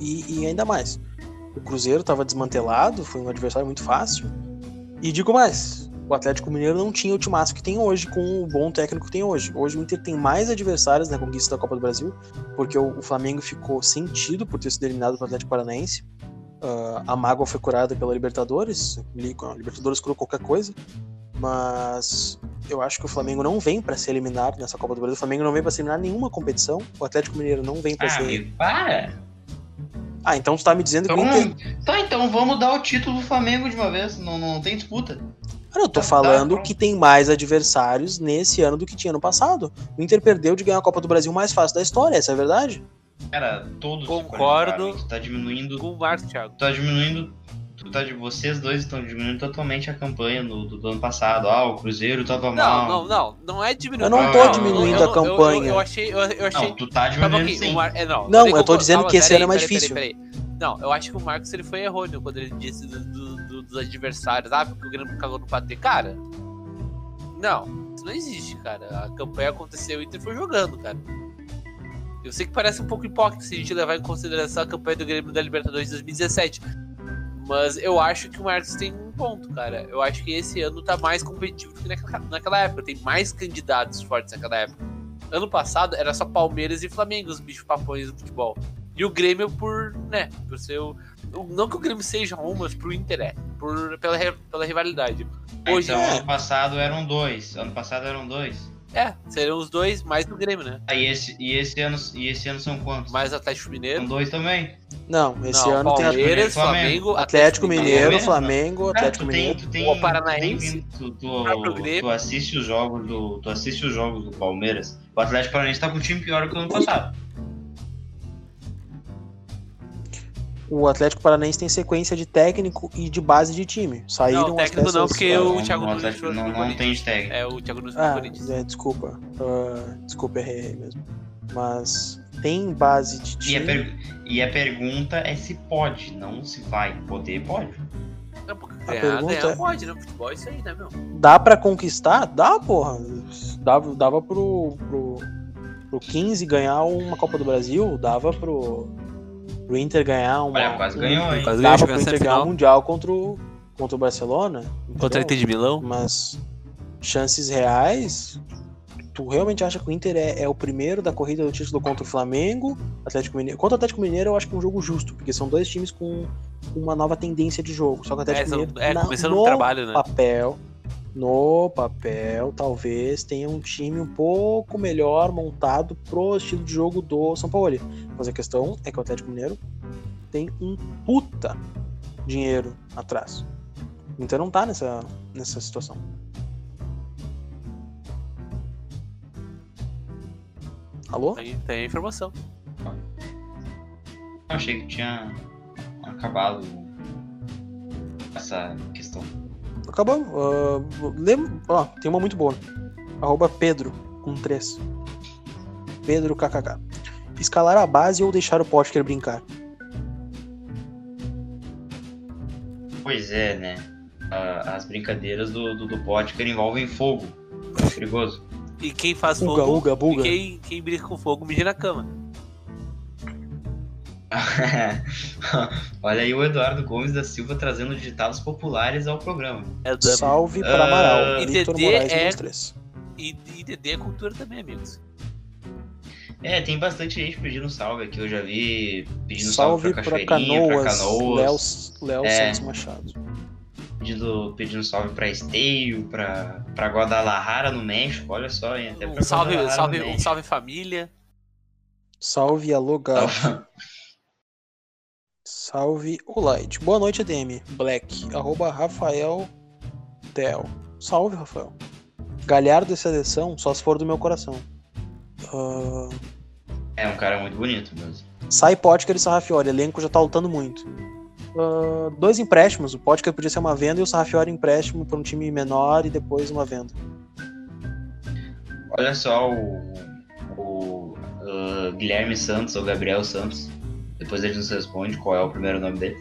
e, 0.00 0.24
e 0.42 0.46
ainda 0.46 0.64
mais. 0.64 1.00
O 1.56 1.60
Cruzeiro 1.60 2.04
tava 2.04 2.24
desmantelado, 2.24 3.04
foi 3.04 3.20
um 3.20 3.28
adversário 3.28 3.66
muito 3.66 3.82
fácil. 3.82 4.26
E 5.02 5.10
digo 5.10 5.32
mais, 5.32 5.87
o 6.08 6.14
Atlético 6.14 6.50
Mineiro 6.50 6.78
não 6.78 6.90
tinha 6.90 7.14
o 7.14 7.18
timaço 7.18 7.54
que 7.54 7.62
tem 7.62 7.78
hoje 7.78 8.06
com 8.06 8.42
o 8.42 8.46
bom 8.46 8.70
técnico 8.70 9.06
que 9.06 9.12
tem 9.12 9.22
hoje. 9.22 9.52
Hoje 9.54 9.76
o 9.76 9.82
Inter 9.82 10.02
tem 10.02 10.16
mais 10.16 10.48
adversários 10.48 11.08
na 11.08 11.18
conquista 11.18 11.54
da 11.54 11.60
Copa 11.60 11.74
do 11.74 11.80
Brasil, 11.80 12.14
porque 12.56 12.78
o, 12.78 12.98
o 12.98 13.02
Flamengo 13.02 13.42
ficou 13.42 13.82
sentido 13.82 14.46
por 14.46 14.58
ter 14.58 14.70
sido 14.70 14.84
eliminado 14.84 15.14
pelo 15.14 15.24
Atlético 15.26 15.50
Paranaense. 15.50 16.02
Ah, 16.62 17.02
a 17.08 17.16
mágoa 17.16 17.46
foi 17.46 17.60
curada 17.60 17.94
pela 17.94 18.12
Libertadores, 18.12 18.98
Libertadores 19.14 20.00
curou 20.00 20.16
qualquer 20.16 20.40
coisa, 20.40 20.72
mas 21.38 22.38
eu 22.68 22.82
acho 22.82 22.98
que 22.98 23.04
o 23.04 23.08
Flamengo 23.08 23.42
não 23.42 23.60
vem 23.60 23.80
pra 23.80 23.96
ser 23.96 24.10
eliminado 24.12 24.58
nessa 24.58 24.76
Copa 24.78 24.94
do 24.94 25.00
Brasil. 25.00 25.14
O 25.14 25.18
Flamengo 25.18 25.44
não 25.44 25.52
vem 25.52 25.62
pra 25.62 25.70
ser 25.70 25.82
eliminado 25.82 26.00
nenhuma 26.02 26.28
competição. 26.30 26.80
O 26.98 27.04
Atlético 27.04 27.36
Mineiro 27.38 27.62
não 27.62 27.76
vem 27.76 27.96
pra 27.96 28.06
Ah, 28.06 28.10
ser. 28.10 28.52
para! 28.56 29.12
Ah, 30.24 30.36
então 30.36 30.56
tu 30.56 30.64
tá 30.64 30.74
me 30.74 30.82
dizendo 30.82 31.06
que 31.08 31.14
Então, 31.14 31.38
Inter. 31.40 31.78
tá, 31.84 32.00
então 32.00 32.30
vamos 32.30 32.58
dar 32.58 32.74
o 32.74 32.82
título 32.82 33.20
do 33.20 33.22
Flamengo 33.26 33.70
de 33.70 33.76
uma 33.76 33.90
vez. 33.90 34.18
Não, 34.18 34.36
não 34.36 34.60
tem 34.60 34.76
disputa. 34.76 35.18
Cara, 35.70 35.84
eu 35.84 35.88
tô 35.88 36.00
Tá, 36.00 36.06
falando 36.06 36.56
tá. 36.56 36.62
que 36.62 36.74
tem 36.74 36.94
mais 36.96 37.28
adversários 37.28 38.18
nesse 38.18 38.62
ano 38.62 38.76
do 38.76 38.86
que 38.86 38.96
tinha 38.96 39.12
no 39.12 39.20
passado. 39.20 39.72
O 39.98 40.02
Inter 40.02 40.20
perdeu 40.20 40.56
de 40.56 40.64
ganhar 40.64 40.78
a 40.78 40.82
Copa 40.82 41.00
do 41.00 41.08
Brasil 41.08 41.32
mais 41.32 41.52
fácil 41.52 41.74
da 41.74 41.82
história, 41.82 42.16
essa 42.16 42.32
é 42.32 42.34
a 42.34 42.36
verdade? 42.36 42.82
Cara, 43.30 43.66
todos 43.80 44.06
Concordo. 44.06 44.92
Tu 44.96 45.08
tá 45.08 45.18
diminuindo. 45.18 45.78
Com 45.78 45.92
o 45.92 45.98
Marcos 45.98 46.26
Thiago. 46.26 46.54
Tu 46.54 46.58
tá 46.58 46.70
diminuindo. 46.70 47.34
Tu 47.76 47.88
tá 47.92 48.02
de, 48.02 48.12
vocês 48.12 48.58
dois 48.58 48.80
estão 48.82 49.04
diminuindo 49.04 49.38
totalmente 49.38 49.88
a 49.88 49.94
campanha 49.94 50.42
do, 50.42 50.64
do, 50.66 50.88
ano 50.88 50.98
passado. 51.00 51.48
Ah, 51.48 51.64
o 51.64 51.76
Cruzeiro 51.76 52.24
tava 52.24 52.48
Não, 52.50 52.56
mal. 52.56 52.88
não, 52.88 53.06
não. 53.06 53.36
Não 53.46 53.64
é 53.64 53.72
diminuir. 53.72 54.06
Eu 54.06 54.10
não 54.10 54.32
tô 54.32 54.48
diminuindo 54.48 54.98
a 55.00 55.06
eu- 55.06 55.12
campanha. 55.12 55.60
Eu, 55.62 55.74
eu 55.74 55.78
achei. 55.78 56.12
Eu, 56.12 56.18
eu 56.18 56.46
achei 56.46 56.68
Não, 56.68 56.74
tu 56.76 56.88
tá 56.88 57.02
Tá 57.02 57.08
diminuindo 57.08 57.46
bom, 57.52 57.56
sim. 57.64 57.70
o 57.70 57.74
Mar... 57.74 57.92
é, 57.94 58.04
não, 58.04 58.28
Não, 58.28 58.48
eu 58.48 58.64
tô 58.64 58.76
dizendo 58.76 58.98
calma, 58.98 59.10
que 59.10 59.16
esse 59.18 59.32
ano 59.34 59.44
é 59.44 59.46
mais 59.46 59.60
difícil. 59.60 59.94
peraí, 59.94 60.14
peraí. 60.14 60.27
Não, 60.60 60.80
eu 60.80 60.90
acho 60.92 61.10
que 61.10 61.16
o 61.16 61.20
Marcos 61.20 61.52
ele 61.52 61.62
foi 61.62 61.80
errôneo 61.84 62.20
quando 62.20 62.38
ele 62.38 62.50
disse 62.56 62.86
do- 62.86 62.98
do- 63.04 63.36
do- 63.48 63.62
dos 63.62 63.76
adversários. 63.78 64.50
Ah, 64.52 64.66
porque 64.66 64.86
o 64.86 64.90
Grêmio 64.90 65.16
cagou 65.18 65.38
no 65.38 65.46
patê. 65.46 65.76
Cara, 65.76 66.16
não. 67.40 67.94
Isso 67.94 68.04
não 68.04 68.12
existe, 68.12 68.56
cara. 68.56 68.86
A 69.04 69.10
campanha 69.16 69.50
aconteceu 69.50 70.00
e 70.00 70.04
o 70.04 70.06
Inter 70.06 70.20
foi 70.20 70.34
jogando, 70.34 70.78
cara. 70.78 70.96
Eu 72.24 72.32
sei 72.32 72.46
que 72.46 72.52
parece 72.52 72.82
um 72.82 72.86
pouco 72.86 73.06
hipócrita 73.06 73.44
se 73.44 73.54
a 73.54 73.58
gente 73.58 73.72
levar 73.72 73.96
em 73.96 74.02
consideração 74.02 74.62
a 74.62 74.66
campanha 74.66 74.96
do 74.96 75.06
Grêmio 75.06 75.32
da 75.32 75.40
Libertadores 75.40 75.86
de 75.88 75.94
2017. 75.94 76.60
Mas 77.46 77.76
eu 77.78 77.98
acho 77.98 78.28
que 78.28 78.40
o 78.40 78.44
Marcos 78.44 78.74
tem 78.74 78.92
um 78.92 79.10
ponto, 79.12 79.48
cara. 79.54 79.82
Eu 79.84 80.02
acho 80.02 80.22
que 80.22 80.32
esse 80.32 80.60
ano 80.60 80.82
tá 80.82 80.96
mais 80.96 81.22
competitivo 81.22 81.72
do 81.72 81.80
que 81.80 81.88
naquela, 81.88 82.18
naquela 82.28 82.58
época. 82.58 82.82
Tem 82.82 82.96
mais 82.96 83.32
candidatos 83.32 84.02
fortes 84.02 84.32
naquela 84.34 84.56
época. 84.56 84.84
Ano 85.30 85.48
passado 85.48 85.94
era 85.96 86.12
só 86.12 86.24
Palmeiras 86.24 86.82
e 86.82 86.88
Flamengo, 86.88 87.30
os 87.30 87.40
bichos 87.40 87.64
papões 87.64 88.10
do 88.12 88.18
futebol. 88.18 88.56
E 88.98 89.04
o 89.04 89.10
Grêmio 89.10 89.48
por, 89.48 89.94
né, 90.10 90.28
por 90.48 90.58
ser 90.58 90.78
o... 90.80 90.96
o- 91.32 91.44
Não 91.44 91.68
que 91.68 91.76
o 91.76 91.78
Grêmio 91.78 92.02
seja 92.02 92.36
um, 92.36 92.54
mas 92.54 92.74
pro 92.74 92.92
Inter 92.92 93.20
é. 93.20 93.34
Por, 93.58 93.96
pela, 93.98 94.18
pela 94.50 94.66
rivalidade. 94.66 95.26
Hoje, 95.68 95.90
Então, 95.92 96.00
é. 96.02 96.16
ano 96.16 96.26
passado 96.26 96.78
eram 96.78 97.04
dois. 97.06 97.56
Ano 97.56 97.70
passado 97.72 98.06
eram 98.06 98.26
dois. 98.26 98.70
é, 98.94 99.12
seriam 99.28 99.58
os 99.58 99.68
dois 99.70 100.02
mais 100.02 100.24
do 100.26 100.34
Grêmio, 100.36 100.64
né? 100.64 100.80
Ah, 100.88 100.94
e 100.94 101.06
esse, 101.06 101.36
e 101.38 101.52
esse 101.56 101.80
ano, 101.80 101.96
e 102.14 102.28
esse 102.28 102.48
ano 102.48 102.58
são 102.58 102.78
quantos? 102.80 103.12
Mais 103.12 103.32
Atlético 103.32 103.64
São 103.64 103.72
Mineiro. 103.72 104.06
dois 104.08 104.30
também. 104.30 104.76
Não, 105.08 105.36
esse 105.44 105.64
Não, 105.66 105.74
ano 105.76 105.94
tem 105.94 106.04
Palmeiras, 106.06 106.54
Flamengo. 106.54 106.80
Flamengo, 107.04 107.16
Atlético 107.16 107.68
Mineiro, 107.68 107.90
Palmeiras, 108.00 108.24
Flamengo, 108.24 108.88
Atlético 108.90 109.24
Mineiro. 109.26 109.58
tu 109.60 109.68
tem, 109.68 109.88
O 109.88 110.00
Paranaense, 110.00 110.82
tu, 110.82 110.98
tem 110.98 111.08
vindo- 111.10 111.16
tu, 111.18 111.42
próprio 111.44 111.74
tu, 111.74 111.82
Grêmio. 111.82 112.00
tu 112.02 112.10
assiste 112.10 112.58
os 112.58 112.66
jogos 112.66 113.06
do, 113.06 113.38
tu 113.40 113.50
assiste 113.50 113.86
os 113.86 113.92
jogos 113.94 114.24
do 114.24 114.30
Palmeiras. 114.32 114.98
O 115.14 115.20
Atlético 115.20 115.52
Paranaense 115.52 115.80
tá 115.80 115.88
com 115.90 115.96
um 115.98 116.00
time 116.00 116.20
pior 116.20 116.48
que 116.48 116.54
o 116.54 116.58
ano 116.58 116.68
passado. 116.68 117.16
O 120.70 120.86
Atlético 120.86 121.22
Paranaense 121.22 121.58
tem 121.58 121.68
sequência 121.68 122.14
de 122.16 122.26
técnico 122.26 122.90
e 122.94 123.08
de 123.08 123.20
base 123.20 123.54
de 123.54 123.64
time. 123.64 124.04
Saíram 124.06 124.48
Não, 124.48 124.58
as 124.58 124.70
técnico 124.70 124.92
não, 124.92 125.02
peças- 125.04 125.08
porque 125.08 125.34
Não, 125.34 125.56
o 125.56 125.62
Thiago 125.62 125.86
Nunes 125.86 126.02
não, 126.20 126.32
não 126.34 126.52
Corinthians. 126.52 126.76
tem 126.76 126.92
de 126.92 127.02
técnico. 127.04 127.34
É, 127.34 127.46
o 127.46 127.60
Thiago 127.62 127.80
Nunes 127.80 127.96
Ah, 127.96 128.12
Corinthians. 128.12 128.50
é, 128.50 128.62
desculpa. 128.64 129.18
Ah, 129.40 129.94
desculpa, 130.04 130.40
errei 130.40 130.60
aí 130.66 130.76
mesmo. 130.76 131.02
Mas 131.54 132.20
tem 132.42 132.72
base 132.74 133.18
de 133.22 133.50
E 133.52 133.56
a, 133.56 133.60
time. 133.60 133.66
per- 133.66 133.96
e 134.26 134.42
a 134.42 134.52
pergunta 134.52 135.16
é 135.16 135.34
se 135.34 135.54
pode, 135.54 136.14
não 136.14 136.44
se 136.44 136.60
vai. 136.62 136.94
Poder, 137.06 137.42
pode. 137.46 137.70
Não, 138.46 138.54
porque 138.56 138.74
A 138.82 138.86
ganhar, 138.86 139.00
pergunta 139.00 139.32
é- 139.34 139.56
pode, 139.56 139.86
né? 139.86 139.94
Futebol 139.98 140.30
é 140.30 140.34
isso 140.34 140.48
aí, 140.50 140.62
né, 140.62 140.74
meu? 140.74 140.88
Dá 141.18 141.38
pra 141.38 141.56
conquistar? 141.56 142.26
Dá, 142.26 142.60
porra. 142.60 142.98
Dava, 143.60 143.94
dava 143.94 144.20
pro, 144.22 144.76
pro, 144.88 145.16
pro 145.90 146.00
15 146.00 146.44
ganhar 146.44 146.82
uma 146.84 147.16
Copa 147.16 147.38
do 147.38 147.44
Brasil, 147.44 147.96
dava 147.98 148.32
pro, 148.32 148.88
pro 149.68 149.76
Inter 149.76 150.04
ganhar 150.04 150.42
uma. 150.44 150.58
Olha, 150.58 150.76
quase 150.76 150.96
um- 150.96 151.00
ganhou, 151.00 151.34
hein? 151.34 151.42
Quase 151.44 151.62
ganhou, 151.62 151.78
pro 151.78 152.00
Inter 152.00 152.18
ganhar 152.18 152.42
um 152.42 152.46
Mundial 152.46 152.82
contra 152.82 153.12
o, 153.12 153.38
contra 153.78 153.94
o 153.94 153.98
Barcelona. 153.98 154.64
Contra 154.98 155.20
a 155.20 155.22
entendeu? 155.22 155.22
Inter 155.22 155.36
de 155.36 155.46
Milão. 155.46 155.80
Mas 155.82 156.38
chances 157.00 157.48
reais, 157.48 158.40
tu 159.14 159.28
realmente 159.28 159.62
acha 159.62 159.78
que 159.78 159.86
o 159.88 159.92
Inter 159.92 160.16
é, 160.16 160.42
é 160.42 160.48
o 160.48 160.54
primeiro 160.54 161.00
da 161.02 161.12
corrida 161.12 161.44
do 161.44 161.52
título 161.52 161.80
contra 161.80 162.02
o 162.02 162.06
Flamengo, 162.06 162.76
Atlético 163.04 163.36
Mineiro? 163.36 163.58
Contra 163.58 163.74
o 163.74 163.76
Atlético 163.76 164.00
Mineiro 164.00 164.30
eu 164.30 164.36
acho 164.36 164.48
que 164.48 164.54
é 164.54 164.58
um 164.58 164.60
jogo 164.62 164.80
justo, 164.80 165.14
porque 165.14 165.32
são 165.32 165.48
dois 165.48 165.68
times 165.68 165.90
com 165.90 166.24
uma 166.74 166.96
nova 166.96 167.16
tendência 167.16 167.62
de 167.62 167.72
jogo. 167.72 168.06
Só 168.06 168.14
que 168.14 168.20
o 168.20 168.20
É, 168.20 168.22
Atlético 168.22 168.48
são- 168.48 168.58
Mineiro 168.60 168.80
é, 168.80 168.94
na- 168.94 169.02
começando 169.02 169.32
no 169.32 169.40
um 169.42 169.44
trabalho, 169.44 169.86
né? 169.86 169.92
papel, 169.92 170.58
no 171.18 171.68
papel, 171.70 172.52
talvez 172.54 173.24
tenha 173.24 173.50
um 173.50 173.58
time 173.58 174.00
um 174.00 174.06
pouco 174.06 174.78
melhor 174.78 175.32
montado 175.32 175.96
pro 176.08 176.36
estilo 176.36 176.62
de 176.62 176.72
jogo 176.72 177.02
do 177.02 177.34
São 177.34 177.50
Paulo. 177.50 177.76
Mas 178.16 178.28
a 178.28 178.32
questão 178.32 178.76
é 178.84 178.92
que 178.92 178.98
o 178.98 179.00
Atlético 179.00 179.28
Mineiro 179.28 179.58
tem 180.30 180.48
um 180.60 180.76
puta 181.04 181.56
dinheiro 182.24 182.72
atrás. 182.94 183.44
Então 184.16 184.38
não 184.38 184.48
tá 184.48 184.64
nessa, 184.64 185.00
nessa 185.34 185.60
situação. 185.60 185.96
Alô? 191.10 191.34
Tem, 191.34 191.58
tem 191.60 191.86
informação. 191.86 192.32
Eu 192.84 192.94
achei 194.48 194.82
que 194.82 194.86
tinha 194.86 195.34
acabado 196.04 196.64
essa 198.36 198.76
questão. 198.94 199.22
Acabamos. 199.88 200.28
Ah, 200.28 200.80
lem- 201.16 201.60
ó, 201.68 201.84
tem 202.00 202.08
uma 202.10 202.20
muito 202.20 202.36
boa. 202.36 202.54
Arroba 203.20 203.48
Pedro, 203.48 203.90
com 204.22 204.34
3. 204.34 204.78
Pedro 206.06 206.36
KKK. 206.36 206.78
Escalar 207.40 207.76
a 207.76 207.86
base 207.86 208.22
ou 208.22 208.30
deixar 208.32 208.60
o 208.60 208.64
Potker 208.64 209.02
brincar? 209.04 209.42
Pois 213.02 213.30
é, 213.30 213.56
né? 213.56 213.76
Ah, 214.30 214.74
as 214.76 214.84
brincadeiras 214.84 215.50
do, 215.50 215.74
do, 215.76 215.86
do 215.86 215.98
Potker 216.04 216.46
envolvem 216.46 216.86
fogo. 216.86 217.26
É 217.84 217.90
perigoso. 217.90 218.44
E 218.80 218.90
quem 218.92 219.14
faz 219.14 219.40
Uga, 219.42 219.62
fogo. 219.64 219.76
uga, 219.78 219.96
buga. 219.96 220.20
E 220.20 220.24
quem, 220.24 220.58
quem 220.60 220.82
brinca 220.82 221.06
com 221.06 221.16
fogo 221.16 221.44
mija 221.44 221.64
na 221.64 221.74
cama. 221.74 222.06
Olha 226.02 226.22
aí 226.22 226.34
o 226.34 226.44
Eduardo 226.44 226.82
Gomes 226.84 227.12
da 227.12 227.24
Silva 227.24 227.54
trazendo 227.54 227.96
ditados 227.96 228.40
populares 228.40 229.06
ao 229.06 229.18
programa. 229.18 229.64
É 229.84 229.96
da... 229.96 230.16
Salve 230.16 230.60
para 230.60 230.84
Ah, 230.84 230.86
Amaral. 230.86 231.42
e 231.42 231.46
Victor 231.46 231.74
DD 231.74 231.84
Moraes, 231.86 232.12
é- 232.12 232.16
menos 232.18 232.34
3. 232.34 232.74
E, 233.16 233.36
e 233.56 233.64
DD 233.64 233.90
é 233.92 233.96
cultura 233.98 234.34
também, 234.34 234.60
amigos. 234.60 235.00
É, 236.42 236.60
tem 236.60 236.78
bastante 236.78 237.16
gente 237.16 237.38
pedindo 237.40 237.68
salve 237.68 238.04
aqui. 238.04 238.18
Eu 238.20 238.28
já 238.28 238.40
vi 238.42 239.08
pedindo 239.26 239.50
salve, 239.52 239.92
Salve 239.92 239.94
pra 239.94 240.02
para 240.04 240.24
Cachoeirinha, 240.24 240.66
pra 240.68 240.84
Canoas. 240.84 240.98
Canoas, 240.98 241.94
Léo, 242.00 242.08
Léo 242.08 242.24
É. 242.24 242.44
Santos 242.54 242.60
Machado. 242.60 243.14
pedindo, 243.98 244.54
pedindo 244.56 244.84
salve 244.84 245.08
pra 245.14 245.28
Esteio, 245.28 246.04
pra, 246.04 246.64
pra 246.76 246.88
Guadalajara 246.88 247.72
no 247.72 247.82
México. 247.82 248.32
Olha 248.32 248.48
só, 248.48 248.76
hein? 248.76 248.90
Até 248.90 249.06
pra 249.08 249.20
Um 249.20 249.24
salve, 249.24 249.70
salve, 249.70 250.02
um 250.02 250.18
salve 250.18 250.42
família. 250.44 251.10
Salve 252.20 252.72
Alô 252.72 252.98
Gato. 253.00 253.64
Salve. 255.68 256.16
Salve 256.16 256.18
Olight. 256.26 256.80
Boa 256.80 256.98
noite, 256.98 257.20
ADM. 257.20 257.60
Black. 257.72 258.34
Arroba 258.34 258.70
Rafael 258.70 259.46
Tel. 260.32 260.64
Salve, 260.98 261.36
Rafael. 261.36 261.74
Galhardo 262.46 262.94
e 262.94 262.96
seleção, 262.96 263.58
só 263.58 263.74
se 263.74 263.82
for 263.82 263.98
do 263.98 264.06
meu 264.06 264.16
coração. 264.16 264.56
Ah, 265.52 266.08
É 266.96 267.06
um 267.06 267.16
cara 267.16 267.40
muito 267.40 267.56
bonito 267.56 267.92
mesmo. 267.98 268.26
sai 268.48 268.76
Potker 268.76 269.14
e 269.16 269.18
Sarrafiori. 269.18 269.68
Elenco 269.68 270.00
já 270.00 270.08
tá 270.08 270.18
lutando 270.18 270.48
muito. 270.48 270.86
Ah, 271.58 272.10
dois 272.18 272.38
empréstimos. 272.38 272.94
O 272.94 272.98
Potker 272.98 273.32
podia 273.34 273.50
ser 273.50 273.58
uma 273.58 273.76
venda 273.76 274.00
e 274.00 274.02
o 274.02 274.06
Sarrafiori 274.06 274.50
empréstimo 274.50 275.04
para 275.04 275.18
um 275.18 275.22
time 275.22 275.50
menor 275.50 276.06
e 276.06 276.10
depois 276.10 276.50
uma 276.50 276.64
venda. 276.64 276.94
Olha 278.98 279.14
só 279.14 279.50
o, 279.52 279.82
o 280.56 281.14
ah, 281.42 281.90
Guilherme 281.94 282.36
Santos, 282.38 282.74
ou 282.74 282.84
Gabriel 282.84 283.22
Santos. 283.22 283.68
Depois 284.18 284.42
ele 284.42 284.54
nos 284.54 284.70
responde 284.70 285.16
qual 285.16 285.36
é 285.36 285.40
o 285.40 285.50
primeiro 285.50 285.80
nome 285.80 285.98
dele. 285.98 286.16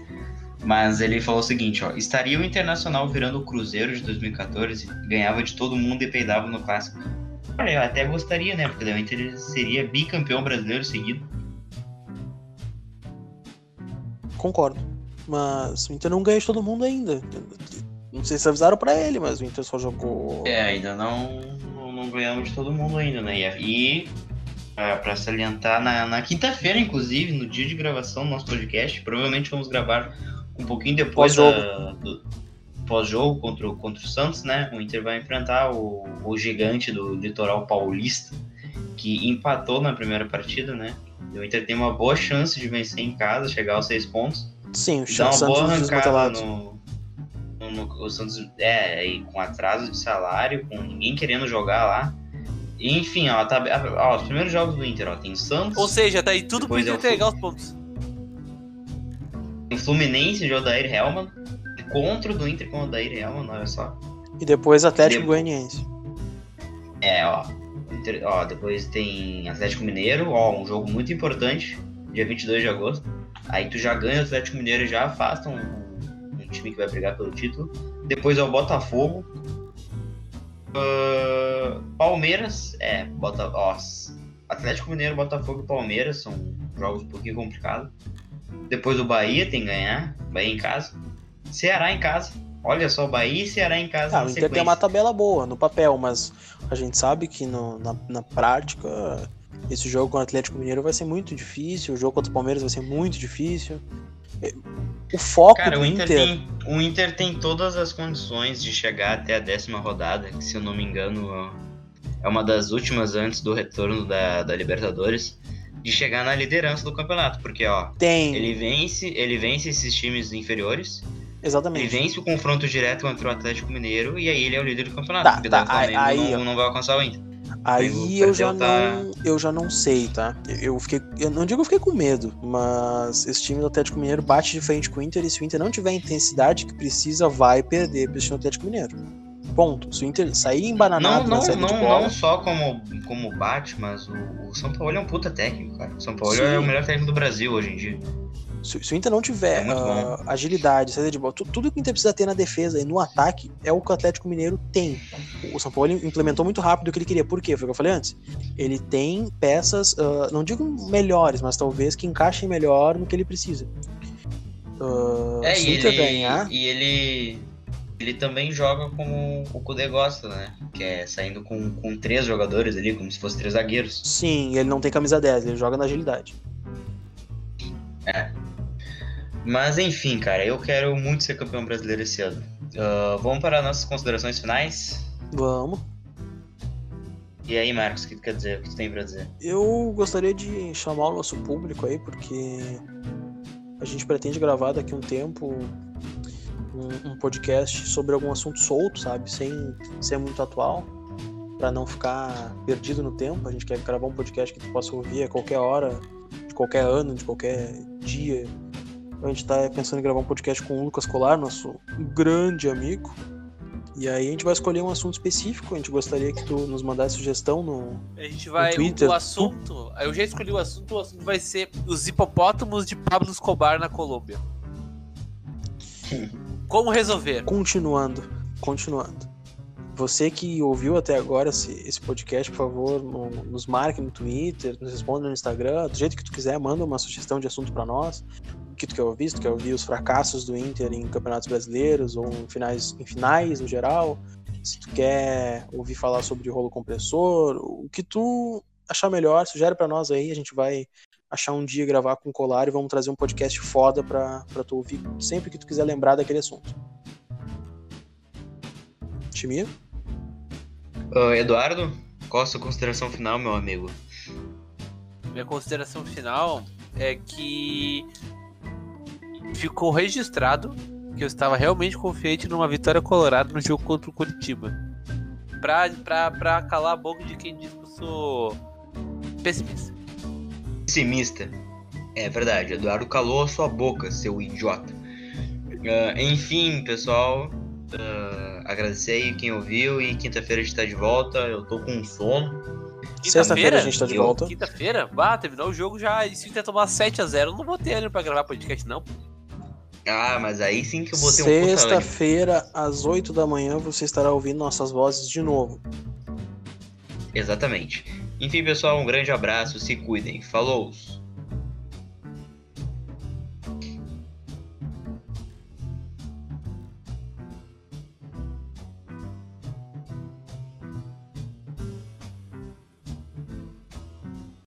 Mas 0.64 1.02
ele 1.02 1.22
falou 1.22 1.40
o 1.40 1.44
seguinte, 1.44 1.84
ó. 1.84 1.92
Estaria 1.92 2.40
o 2.40 2.44
Internacional 2.44 3.08
virando 3.10 3.40
o 3.40 3.46
Cruzeiro 3.46 3.96
de 3.96 4.02
2014, 4.02 4.88
ganhava 5.08 5.44
de 5.44 5.56
todo 5.56 5.76
mundo 5.76 6.04
e 6.04 6.08
peidava 6.08 6.48
no 6.48 6.62
clássico. 6.62 7.00
Olha, 7.60 7.72
eu 7.72 7.82
até 7.82 8.06
gostaria, 8.06 8.56
né? 8.56 8.68
Porque 8.68 8.86
daí 8.86 8.94
o 8.94 8.98
Inter 8.98 9.38
seria 9.38 9.88
bicampeão 9.88 10.44
brasileiro 10.44 10.84
seguido. 10.84 11.28
Concordo. 14.38 14.80
Mas 15.28 15.88
o 15.90 15.94
Inter 15.94 16.12
não 16.12 16.24
ganha 16.24 16.40
de 16.40 16.46
todo 16.46 16.62
mundo 16.62 16.84
ainda. 16.84 17.22
Não 18.14 18.24
sei 18.24 18.38
se 18.38 18.48
avisaram 18.48 18.78
pra 18.78 18.96
ele, 18.96 19.20
mas 19.20 19.42
o 19.42 19.46
Inter 19.46 19.64
só 19.64 19.78
jogou. 19.78 20.44
É, 20.46 20.62
ainda 20.62 20.96
não, 20.96 21.42
não, 21.76 21.92
não 21.92 22.10
ganhamos 22.10 22.50
de 22.50 22.56
todo 22.56 22.72
mundo 22.72 22.98
ainda, 22.98 23.22
né? 23.22 23.60
E, 23.60 24.08
pra 25.02 25.16
salientar, 25.16 25.82
na, 25.82 26.06
na 26.06 26.22
quinta-feira, 26.22 26.78
inclusive, 26.80 27.32
no 27.34 27.48
dia 27.48 27.68
de 27.68 27.74
gravação 27.76 28.24
do 28.24 28.30
nosso 28.30 28.46
podcast, 28.46 29.02
provavelmente 29.02 29.50
vamos 29.50 29.68
gravar 29.68 30.16
um 30.58 30.66
pouquinho 30.66 30.96
depois 30.96 31.36
da- 31.36 31.92
do 31.94 32.24
pós-jogo 32.86 33.40
contra, 33.42 33.68
o- 33.68 33.76
contra 33.76 34.04
o 34.04 34.08
Santos, 34.08 34.44
né? 34.44 34.70
O 34.74 34.80
Inter 34.80 35.02
vai 35.04 35.18
enfrentar 35.18 35.72
o, 35.72 36.06
o 36.24 36.38
gigante 36.38 36.92
do 36.92 37.16
litoral 37.16 37.66
paulista, 37.68 38.36
que 38.96 39.28
empatou 39.30 39.82
na 39.82 39.94
primeira 39.94 40.26
partida, 40.26 40.76
né? 40.76 40.94
E 41.34 41.38
o 41.40 41.44
Inter 41.44 41.66
tem 41.66 41.76
uma 41.76 41.92
boa 41.94 42.16
chance 42.16 42.60
de 42.60 42.68
vencer 42.68 43.00
em 43.04 43.12
casa, 43.18 43.50
chegar 43.50 43.76
aos 43.76 43.88
seis 43.88 44.06
pontos. 44.06 44.56
Sim, 44.74 45.04
o 45.04 45.06
Dá 45.18 45.30
uma 45.32 45.40
boa 45.40 45.68
Santos 45.68 45.90
arrancada 45.92 46.30
desmantelado. 46.30 46.46
no, 47.60 47.72
no, 47.72 47.84
o 48.04 48.10
Santos 48.10 48.48
é 48.60 49.20
com 49.32 49.42
atraso 49.42 49.92
de 49.92 49.98
salário, 49.98 50.66
com 50.70 50.82
ninguém 50.82 51.16
querendo 51.16 51.48
jogar 51.48 51.86
lá. 51.86 52.14
Enfim, 52.80 53.30
ó, 53.30 53.44
tá, 53.46 53.64
ó, 53.98 54.18
os 54.18 54.24
primeiros 54.24 54.52
jogos 54.52 54.76
do 54.76 54.86
Inter, 54.86 55.08
ó, 55.10 55.16
tem 55.16 55.36
Santos. 55.36 55.78
Ou 55.78 55.88
seja, 55.88 56.22
tá 56.22 56.32
aí 56.32 56.44
tudo 56.44 56.68
pro 56.68 56.78
Depois 56.78 56.88
é 56.88 56.98
entregar 56.98 57.30
os 57.34 57.40
pontos. 57.40 57.76
Tem 59.70 59.78
Fluminense 59.78 60.46
de 60.46 60.54
Odair 60.54 60.94
Helman. 60.94 61.28
Contra 61.92 62.32
o 62.34 62.38
do 62.38 62.48
Inter 62.48 62.70
com 62.70 62.82
o 62.82 62.84
Odair 62.84 63.12
Helman, 63.18 63.50
olha 63.50 63.66
só. 63.66 63.98
E 64.40 64.46
depois 64.46 64.84
Atlético 64.86 65.22
Depois- 65.22 65.42
Goianiense. 65.42 65.86
É, 67.02 67.26
ó. 67.26 67.46
Inter- 67.92 68.22
ó, 68.26 68.44
depois 68.44 68.86
tem 68.88 69.48
Atlético 69.50 69.84
Mineiro, 69.86 70.32
ó, 70.32 70.60
um 70.62 70.66
jogo 70.68 70.92
muito 70.92 71.12
importante, 71.14 71.80
dia 72.12 72.26
22 72.26 72.62
de 72.62 72.68
agosto. 72.68 73.08
Aí 73.50 73.70
tu 73.70 73.78
já 73.78 73.94
ganha 73.94 74.20
o 74.22 74.24
Atlético 74.26 74.58
Mineiro 74.58 74.84
e 74.84 74.88
já 74.88 75.06
afasta 75.06 75.48
um, 75.50 75.56
um 75.56 76.48
time 76.52 76.72
que 76.72 76.78
vai 76.78 76.88
brigar 76.90 77.16
pelo 77.16 77.32
título. 77.32 77.72
Depois 78.06 78.38
é 78.38 78.44
o 78.44 78.52
Botafogo. 78.52 79.26
Ah, 80.76 81.82
Palmeiras, 81.98 82.76
é, 82.80 83.06
Bota, 83.06 83.50
ó, 83.54 83.78
Atlético 84.50 84.92
Mineiro, 84.92 85.16
Botafogo 85.16 85.62
e 85.64 85.68
Palmeiras 85.68 86.22
são 86.22 86.34
jogos 86.78 87.04
um 87.04 87.08
pouquinho 87.08 87.36
complicados. 87.36 87.92
Depois 88.70 89.00
o 89.00 89.06
Bahia 89.06 89.50
tem 89.50 89.62
que 89.62 89.68
ganhar, 89.68 90.16
Bahia 90.32 90.54
em 90.54 90.58
casa. 90.58 90.94
Ceará 91.52 91.92
em 91.92 92.00
casa. 92.00 92.32
Olha 92.64 92.90
só, 92.90 93.08
Bahia 93.08 93.44
e 93.44 93.48
Ceará 93.48 93.80
em 93.80 93.88
casa. 93.88 94.18
Ah, 94.20 94.26
o 94.26 94.30
Inter 94.30 94.50
tem 94.50 94.62
uma 94.62 94.76
tabela 94.76 95.14
boa 95.14 95.46
no 95.46 95.56
papel, 95.56 95.98
mas 95.98 96.34
a 96.70 96.76
gente 96.76 96.98
sabe 96.98 97.28
que 97.28 97.46
no- 97.46 97.80
na, 97.80 97.96
na 98.10 98.22
prática 98.22 99.30
esse 99.70 99.88
jogo 99.90 100.10
com 100.12 100.18
o 100.18 100.22
Atlético 100.22 100.58
Mineiro 100.58 100.82
vai 100.84 100.94
ser 100.94 101.06
muito 101.06 101.34
difícil, 101.36 101.94
o 101.94 101.98
jogo 101.98 102.14
contra 102.14 102.30
o 102.30 102.34
Palmeiras 102.34 102.62
vai 102.62 102.70
ser 102.70 102.82
muito 102.82 103.18
difícil. 103.18 103.80
O 105.14 105.18
foco 105.18 105.56
Cara, 105.56 105.78
do 105.78 105.82
o 105.82 105.86
Inter, 105.86 106.06
Inter, 106.06 106.18
tem, 106.18 106.48
o 106.66 106.82
Inter 106.82 107.16
tem 107.16 107.34
todas 107.36 107.78
as 107.78 107.94
condições 107.94 108.62
de 108.62 108.72
chegar 108.74 109.14
até 109.14 109.36
a 109.36 109.40
décima 109.40 109.80
rodada, 109.80 110.30
que 110.30 110.44
se 110.44 110.56
eu 110.56 110.62
não 110.62 110.76
me 110.76 110.84
engano 110.84 111.52
é 112.24 112.28
uma 112.28 112.44
das 112.44 112.72
últimas 112.72 113.16
antes 113.16 113.42
do 113.42 113.54
retorno 113.54 114.06
da, 114.06 114.44
da 114.44 114.56
Libertadores, 114.56 115.40
de 115.82 115.92
chegar 115.92 116.26
na 116.26 116.36
liderança 116.36 116.84
do 116.84 116.94
campeonato, 116.94 117.40
porque 117.40 117.66
ó, 117.66 117.92
tem, 117.98 118.36
ele 118.36 118.54
vence, 118.54 119.08
ele 119.16 119.38
vence 119.38 119.70
esses 119.70 119.96
times 119.96 120.34
inferiores, 120.34 121.04
ele 121.42 121.48
exatamente. 121.48 121.88
vence 121.88 122.20
o 122.20 122.24
confronto 122.24 122.68
direto 122.68 123.04
contra 123.04 123.28
o 123.28 123.32
Atlético 123.32 123.72
Mineiro 123.72 124.18
e 124.18 124.28
aí 124.30 124.44
ele 124.44 124.56
é 124.56 124.60
o 124.60 124.64
líder 124.64 124.84
do 124.90 124.92
campeonato, 124.96 125.42
Tá, 125.50 125.50
tá, 125.50 125.66
Flamengo 125.66 126.00
aí- 126.00 126.32
não, 126.32 126.44
não 126.46 126.56
vai 126.56 126.66
alcançar 126.66 126.98
o 126.98 127.02
Inter. 127.02 127.22
Aí 127.64 128.20
eu 128.20 128.34
já 128.34 128.54
tá- 128.54 128.92
não, 129.04 129.12
eu 129.24 129.40
já 129.40 129.52
não 129.52 129.70
sei, 129.70 130.08
tá? 130.10 130.36
Eu 130.62 130.78
fiquei, 130.80 131.02
eu 131.20 131.30
não 131.30 131.46
digo 131.46 131.58
que 131.58 131.62
eu 131.62 131.80
fiquei 131.80 131.80
com 131.80 131.94
medo, 131.98 132.34
mas 132.44 133.26
esse 133.26 133.42
time 133.42 133.60
do 133.62 133.68
Atlético 133.68 134.00
Mineiro 134.00 134.22
bate 134.22 134.52
de 134.54 134.62
frente 134.62 134.90
com 134.90 135.00
o 135.00 135.04
Inter 135.04 135.24
e 135.26 135.30
se 135.30 135.42
o 135.42 135.46
Inter 135.46 135.60
não 135.60 135.72
tiver 135.72 135.92
a 135.92 135.94
intensidade 135.94 136.66
que 136.66 136.74
precisa, 136.74 137.30
vai 137.30 137.64
perder 137.64 138.10
para 138.10 138.18
esse 138.18 138.28
time 138.28 138.38
do 138.38 138.42
Atlético 138.42 138.66
Mineiro. 138.66 138.98
Ponto. 139.58 139.94
Se 139.94 140.06
o 140.06 140.08
Inter 140.08 140.34
sair 140.36 140.62
Não, 140.62 140.70
embananado 140.70 141.28
não, 141.30 141.40
de 141.40 141.56
não, 141.58 141.68
bola, 141.68 142.02
não 142.04 142.10
só 142.12 142.38
como, 142.38 142.80
como 143.08 143.36
bate, 143.36 143.76
mas 143.80 144.08
o, 144.08 144.14
o 144.50 144.54
São 144.56 144.72
Paulo 144.72 144.96
é 144.96 145.00
um 145.00 145.06
puta 145.06 145.30
técnico, 145.32 145.78
cara. 145.80 145.92
O 145.98 146.00
São 146.00 146.16
Paulo 146.16 146.36
Sim. 146.36 146.44
é 146.44 146.60
o 146.60 146.64
melhor 146.64 146.86
técnico 146.86 147.08
do 147.08 147.14
Brasil 147.14 147.52
hoje 147.52 147.72
em 147.74 147.76
dia. 147.76 148.00
Se, 148.64 148.84
se 148.84 148.94
o 148.94 148.96
Inter 148.96 149.12
não 149.12 149.22
tiver 149.22 149.66
É 149.66 149.72
ah, 149.72 150.24
agilidade, 150.28 150.92
saída 150.92 151.10
de 151.10 151.18
bola, 151.18 151.34
tu- 151.34 151.46
tudo 151.46 151.72
que 151.72 151.80
o 151.80 151.82
Inter 151.82 151.94
precisa 151.94 152.14
ter 152.14 152.26
na 152.28 152.34
defesa 152.34 152.80
e 152.80 152.86
no 152.86 153.00
ataque 153.00 153.50
é 153.64 153.72
o 153.72 153.82
que 153.82 153.90
o 153.92 153.94
Atlético 153.94 154.28
Mineiro 154.28 154.60
tem. 154.72 155.00
O 155.54 155.60
São 155.60 155.72
Paulo 155.72 155.92
implementou 155.92 156.44
muito 156.46 156.62
rápido 156.62 156.90
o 156.90 156.92
que 156.92 157.00
ele 157.00 157.06
queria. 157.06 157.26
Por 157.26 157.42
quê? 157.42 157.58
Foi 157.58 157.64
o 157.64 157.68
que 157.68 157.72
eu 157.72 157.76
falei 157.76 157.92
antes. 157.94 158.16
Ele 158.58 158.78
tem 158.78 159.28
peças, 159.40 159.96
ah, 159.98 160.30
não 160.32 160.44
digo 160.44 160.64
melhores, 160.90 161.42
mas 161.42 161.58
talvez 161.58 161.96
que 161.96 162.06
encaixem 162.06 162.48
melhor 162.48 162.96
no 162.98 163.06
que 163.08 163.16
ele 163.16 163.26
precisa. 163.26 163.66
Ah, 164.80 165.42
É, 165.44 165.56
se 165.56 165.68
o 165.70 165.74
Inter 165.74 165.88
ele, 165.94 165.98
ganhar, 165.98 166.52
e 166.52 166.66
ele, 166.66 167.40
ele 168.00 168.14
também 168.14 168.52
joga 168.52 168.90
como 168.96 169.44
o 169.54 169.60
Kudê 169.62 169.88
gosta, 169.88 170.30
né? 170.30 170.54
Que 170.74 170.84
é 170.84 171.08
saindo 171.08 171.42
com, 171.44 171.72
com 171.72 171.98
três 171.98 172.26
jogadores 172.26 172.78
ali, 172.78 172.94
como 172.94 173.12
se 173.12 173.20
fossem 173.20 173.40
três 173.40 173.54
zagueiros. 173.54 174.02
sim, 174.06 174.56
ele 174.58 174.70
não 174.70 174.80
tem 174.80 174.92
camisa 174.92 175.20
10, 175.20 175.48
ele 175.48 175.56
joga 175.56 175.78
na 175.78 175.86
agilidade. 175.86 176.36
Mas 179.46 179.78
enfim, 179.78 180.20
cara, 180.20 180.46
eu 180.46 180.60
quero 180.60 180.96
muito 180.96 181.24
ser 181.24 181.36
campeão 181.36 181.66
brasileiro 181.66 182.02
esse 182.02 182.22
ano. 182.22 182.44
Ah, 182.78 183.18
vamos 183.22 183.40
para 183.40 183.62
nossas 183.62 183.86
considerações 183.86 184.40
finais? 184.40 185.06
Vamos. 185.34 185.80
E 187.48 187.58
aí, 187.58 187.72
Marcos, 187.72 188.04
o 188.04 188.10
que 188.10 188.16
tu 188.16 188.22
quer 188.22 188.36
dizer? 188.36 188.60
O 188.60 188.64
que 188.64 188.70
tu 188.70 188.76
tem 188.76 188.92
pra 188.92 189.04
dizer? 189.04 189.28
Eu 189.40 189.94
gostaria 189.96 190.34
de 190.34 190.74
chamar 190.74 191.10
o 191.10 191.16
nosso 191.16 191.38
público 191.38 191.86
aí, 191.86 191.98
porque 191.98 192.60
a 193.80 193.86
gente 193.86 194.06
pretende 194.06 194.38
gravar 194.38 194.74
daqui 194.74 194.94
um 194.94 195.00
tempo 195.00 195.58
um, 196.78 197.12
um 197.12 197.18
podcast 197.18 197.88
sobre 197.88 198.14
algum 198.14 198.32
assunto 198.32 198.60
solto, 198.60 199.00
sabe? 199.00 199.30
Sem 199.30 199.52
ser 200.02 200.18
muito 200.18 200.42
atual, 200.42 200.86
para 201.58 201.72
não 201.72 201.86
ficar 201.86 202.56
perdido 202.66 203.02
no 203.04 203.12
tempo. 203.12 203.48
A 203.48 203.52
gente 203.52 203.66
quer 203.66 203.80
gravar 203.80 204.08
um 204.08 204.14
podcast 204.14 204.54
que 204.54 204.66
tu 204.66 204.72
possa 204.72 204.96
ouvir 204.96 205.24
a 205.24 205.28
qualquer 205.28 205.60
hora, 205.60 206.00
de 206.48 206.54
qualquer 206.54 206.84
ano, 206.84 207.16
de 207.16 207.24
qualquer 207.24 207.74
dia. 208.00 208.46
A 209.22 209.28
gente 209.28 209.46
tá 209.46 209.70
pensando 209.70 210.00
em 210.00 210.04
gravar 210.04 210.20
um 210.20 210.24
podcast 210.24 210.62
com 210.64 210.80
o 210.80 210.86
Lucas 210.86 211.06
Colar, 211.06 211.38
nosso 211.38 211.76
grande 212.14 212.70
amigo. 212.70 213.14
E 213.96 214.08
aí 214.08 214.28
a 214.28 214.32
gente 214.32 214.44
vai 214.44 214.54
escolher 214.54 214.82
um 214.82 214.90
assunto 214.92 215.14
específico. 215.14 215.74
A 215.74 215.78
gente 215.78 215.90
gostaria 215.90 216.32
que 216.32 216.46
tu 216.46 216.56
nos 216.68 216.84
mandasse 216.84 217.16
sugestão 217.16 217.64
no, 217.64 218.00
A 218.16 218.22
gente 218.22 218.48
vai. 218.48 218.74
Twitter, 218.74 219.10
o 219.10 219.14
assunto. 219.14 219.92
Eu 220.00 220.14
já 220.14 220.24
escolhi 220.24 220.52
o 220.52 220.58
assunto, 220.58 220.94
o 220.94 221.00
assunto 221.00 221.26
vai 221.26 221.40
ser 221.40 221.72
os 221.88 222.08
hipopótamos 222.08 222.86
de 222.86 222.96
Pablo 222.96 223.32
Escobar 223.32 223.80
na 223.80 223.90
Colômbia. 223.90 224.38
Como 226.68 226.90
resolver? 226.92 227.44
Continuando, 227.44 228.22
continuando. 228.60 229.28
Você 229.96 230.30
que 230.30 230.62
ouviu 230.62 230.96
até 230.98 231.16
agora 231.18 231.50
esse, 231.50 231.72
esse 231.88 232.00
podcast, 232.00 232.52
por 232.52 232.58
favor, 232.58 233.02
no- 233.02 233.30
nos 233.46 233.66
marque 233.66 234.00
no 234.02 234.12
Twitter, 234.12 234.78
nos 234.80 234.92
responda 234.92 235.28
no 235.28 235.34
Instagram, 235.34 235.88
do 235.88 235.98
jeito 235.98 236.16
que 236.16 236.24
tu 236.24 236.32
quiser, 236.32 236.60
manda 236.60 236.84
uma 236.84 237.00
sugestão 237.00 237.40
de 237.40 237.48
assunto 237.48 237.72
pra 237.72 237.86
nós. 237.86 238.24
O 238.72 238.76
que 238.76 238.86
tu 238.86 238.94
quer 238.94 239.02
ouvir? 239.02 239.30
Se 239.30 239.36
tu 239.36 239.42
quer 239.42 239.50
ouvir 239.50 239.74
os 239.74 239.84
fracassos 239.84 240.46
do 240.46 240.56
Inter 240.56 240.94
em 240.94 241.08
campeonatos 241.08 241.48
brasileiros 241.48 242.16
ou 242.16 242.28
em 242.30 242.48
finais, 242.48 242.96
em 243.00 243.06
finais 243.06 243.60
no 243.60 243.68
geral. 243.68 244.20
Se 244.64 244.80
tu 244.80 244.90
quer 244.90 245.66
ouvir 245.74 245.96
falar 245.96 246.22
sobre 246.22 246.50
rolo 246.50 246.70
compressor, 246.70 247.56
o 247.56 247.88
que 247.90 248.04
tu 248.04 248.62
achar 248.88 249.10
melhor, 249.10 249.48
sugere 249.48 249.74
pra 249.74 249.88
nós 249.88 250.12
aí, 250.12 250.30
a 250.32 250.36
gente 250.36 250.54
vai 250.54 250.86
achar 251.30 251.54
um 251.54 251.66
dia 251.66 251.86
gravar 251.86 252.16
com 252.16 252.30
o 252.30 252.34
Colar 252.34 252.68
e 252.68 252.72
vamos 252.72 252.88
trazer 252.88 253.10
um 253.10 253.16
podcast 253.16 253.60
foda 253.60 254.04
pra, 254.04 254.46
pra 254.54 254.64
tu 254.64 254.78
ouvir 254.78 255.00
sempre 255.20 255.50
que 255.50 255.58
tu 255.58 255.68
quiser 255.68 255.84
lembrar 255.84 256.16
daquele 256.16 256.40
assunto. 256.40 256.74
Timir? 259.32 259.68
Ah, 261.14 261.36
Eduardo, 261.36 261.92
qual 262.30 262.44
a 262.44 262.46
sua 262.46 262.60
consideração 262.60 263.10
final, 263.10 263.38
meu 263.38 263.54
amigo? 263.54 263.90
Minha 265.32 265.46
consideração 265.46 266.04
final 266.06 266.64
é 266.96 267.16
que 267.16 268.06
ficou 269.54 269.92
registrado 269.92 270.76
que 271.16 271.24
eu 271.24 271.28
estava 271.28 271.58
realmente 271.58 271.98
confiante 271.98 272.48
numa 272.48 272.68
vitória 272.68 273.02
colorada 273.02 273.54
no 273.54 273.60
jogo 273.60 273.84
contra 273.84 274.10
o 274.10 274.14
Curitiba. 274.14 274.72
Pra, 275.62 275.90
pra, 275.90 276.32
pra 276.32 276.62
calar 276.64 276.94
a 276.94 276.96
boca 276.96 277.24
de 277.24 277.36
quem 277.36 277.58
diz 277.58 277.72
que 277.72 277.80
eu 277.80 277.86
sou 277.88 278.58
pessimista. 279.42 279.97
Pessimista. 280.98 281.50
É 282.16 282.28
verdade, 282.30 282.74
Eduardo 282.74 283.06
calou 283.06 283.44
a 283.44 283.48
sua 283.48 283.68
boca, 283.68 284.10
seu 284.12 284.42
idiota. 284.42 284.92
Ah, 285.86 286.20
enfim, 286.20 286.84
pessoal, 286.84 287.52
ah, 287.98 288.64
agradecer 288.66 289.12
aí 289.12 289.36
quem 289.36 289.52
ouviu 289.52 290.02
e 290.02 290.16
quinta-feira 290.16 290.62
a 290.62 290.66
gente 290.66 290.76
tá 290.76 290.84
de 290.84 290.96
volta. 290.96 291.38
Eu 291.40 291.64
tô 291.66 291.80
com 291.80 292.04
sono. 292.04 292.52
Sexta-feira 293.24 293.78
a 293.78 293.82
gente 293.82 294.00
tá 294.00 294.06
de 294.08 294.16
eu- 294.16 294.24
volta. 294.24 294.48
Quinta-feira? 294.48 295.06
Bah, 295.08 295.38
terminou 295.38 295.70
o 295.70 295.74
jogo 295.74 296.00
já. 296.00 296.26
E 296.26 296.36
se 296.36 296.48
o 296.48 296.50
Inter 296.50 296.64
tomar 296.64 296.88
7x0, 296.88 297.52
eu 297.52 297.56
não 297.56 297.64
vou 297.64 297.78
ter 297.78 297.94
ânimo 297.94 298.12
pra 298.12 298.24
gravar 298.24 298.44
podcast, 298.44 298.88
não. 298.88 299.04
Ah, 300.08 300.40
mas 300.40 300.62
aí 300.62 300.84
sim 300.84 301.04
que 301.04 301.14
eu 301.14 301.20
botei 301.20 301.44
um 301.44 301.46
puta 301.46 301.52
ânimo. 301.52 301.78
Sexta-feira, 301.78 302.70
às 302.74 303.06
8 303.06 303.32
da 303.34 303.46
manhã, 303.46 303.78
você 303.78 304.06
estará 304.06 304.32
ouvindo 304.32 304.58
nossas 304.58 304.90
vozes 304.92 305.30
de 305.30 305.42
novo. 305.42 305.80
Exatamente. 307.36 308.04
Enfim, 308.40 308.64
pessoal, 308.64 309.00
um 309.00 309.06
grande 309.06 309.32
abraço, 309.32 309.80
se 309.80 309.96
cuidem. 309.96 310.42
Falou! 310.42 310.92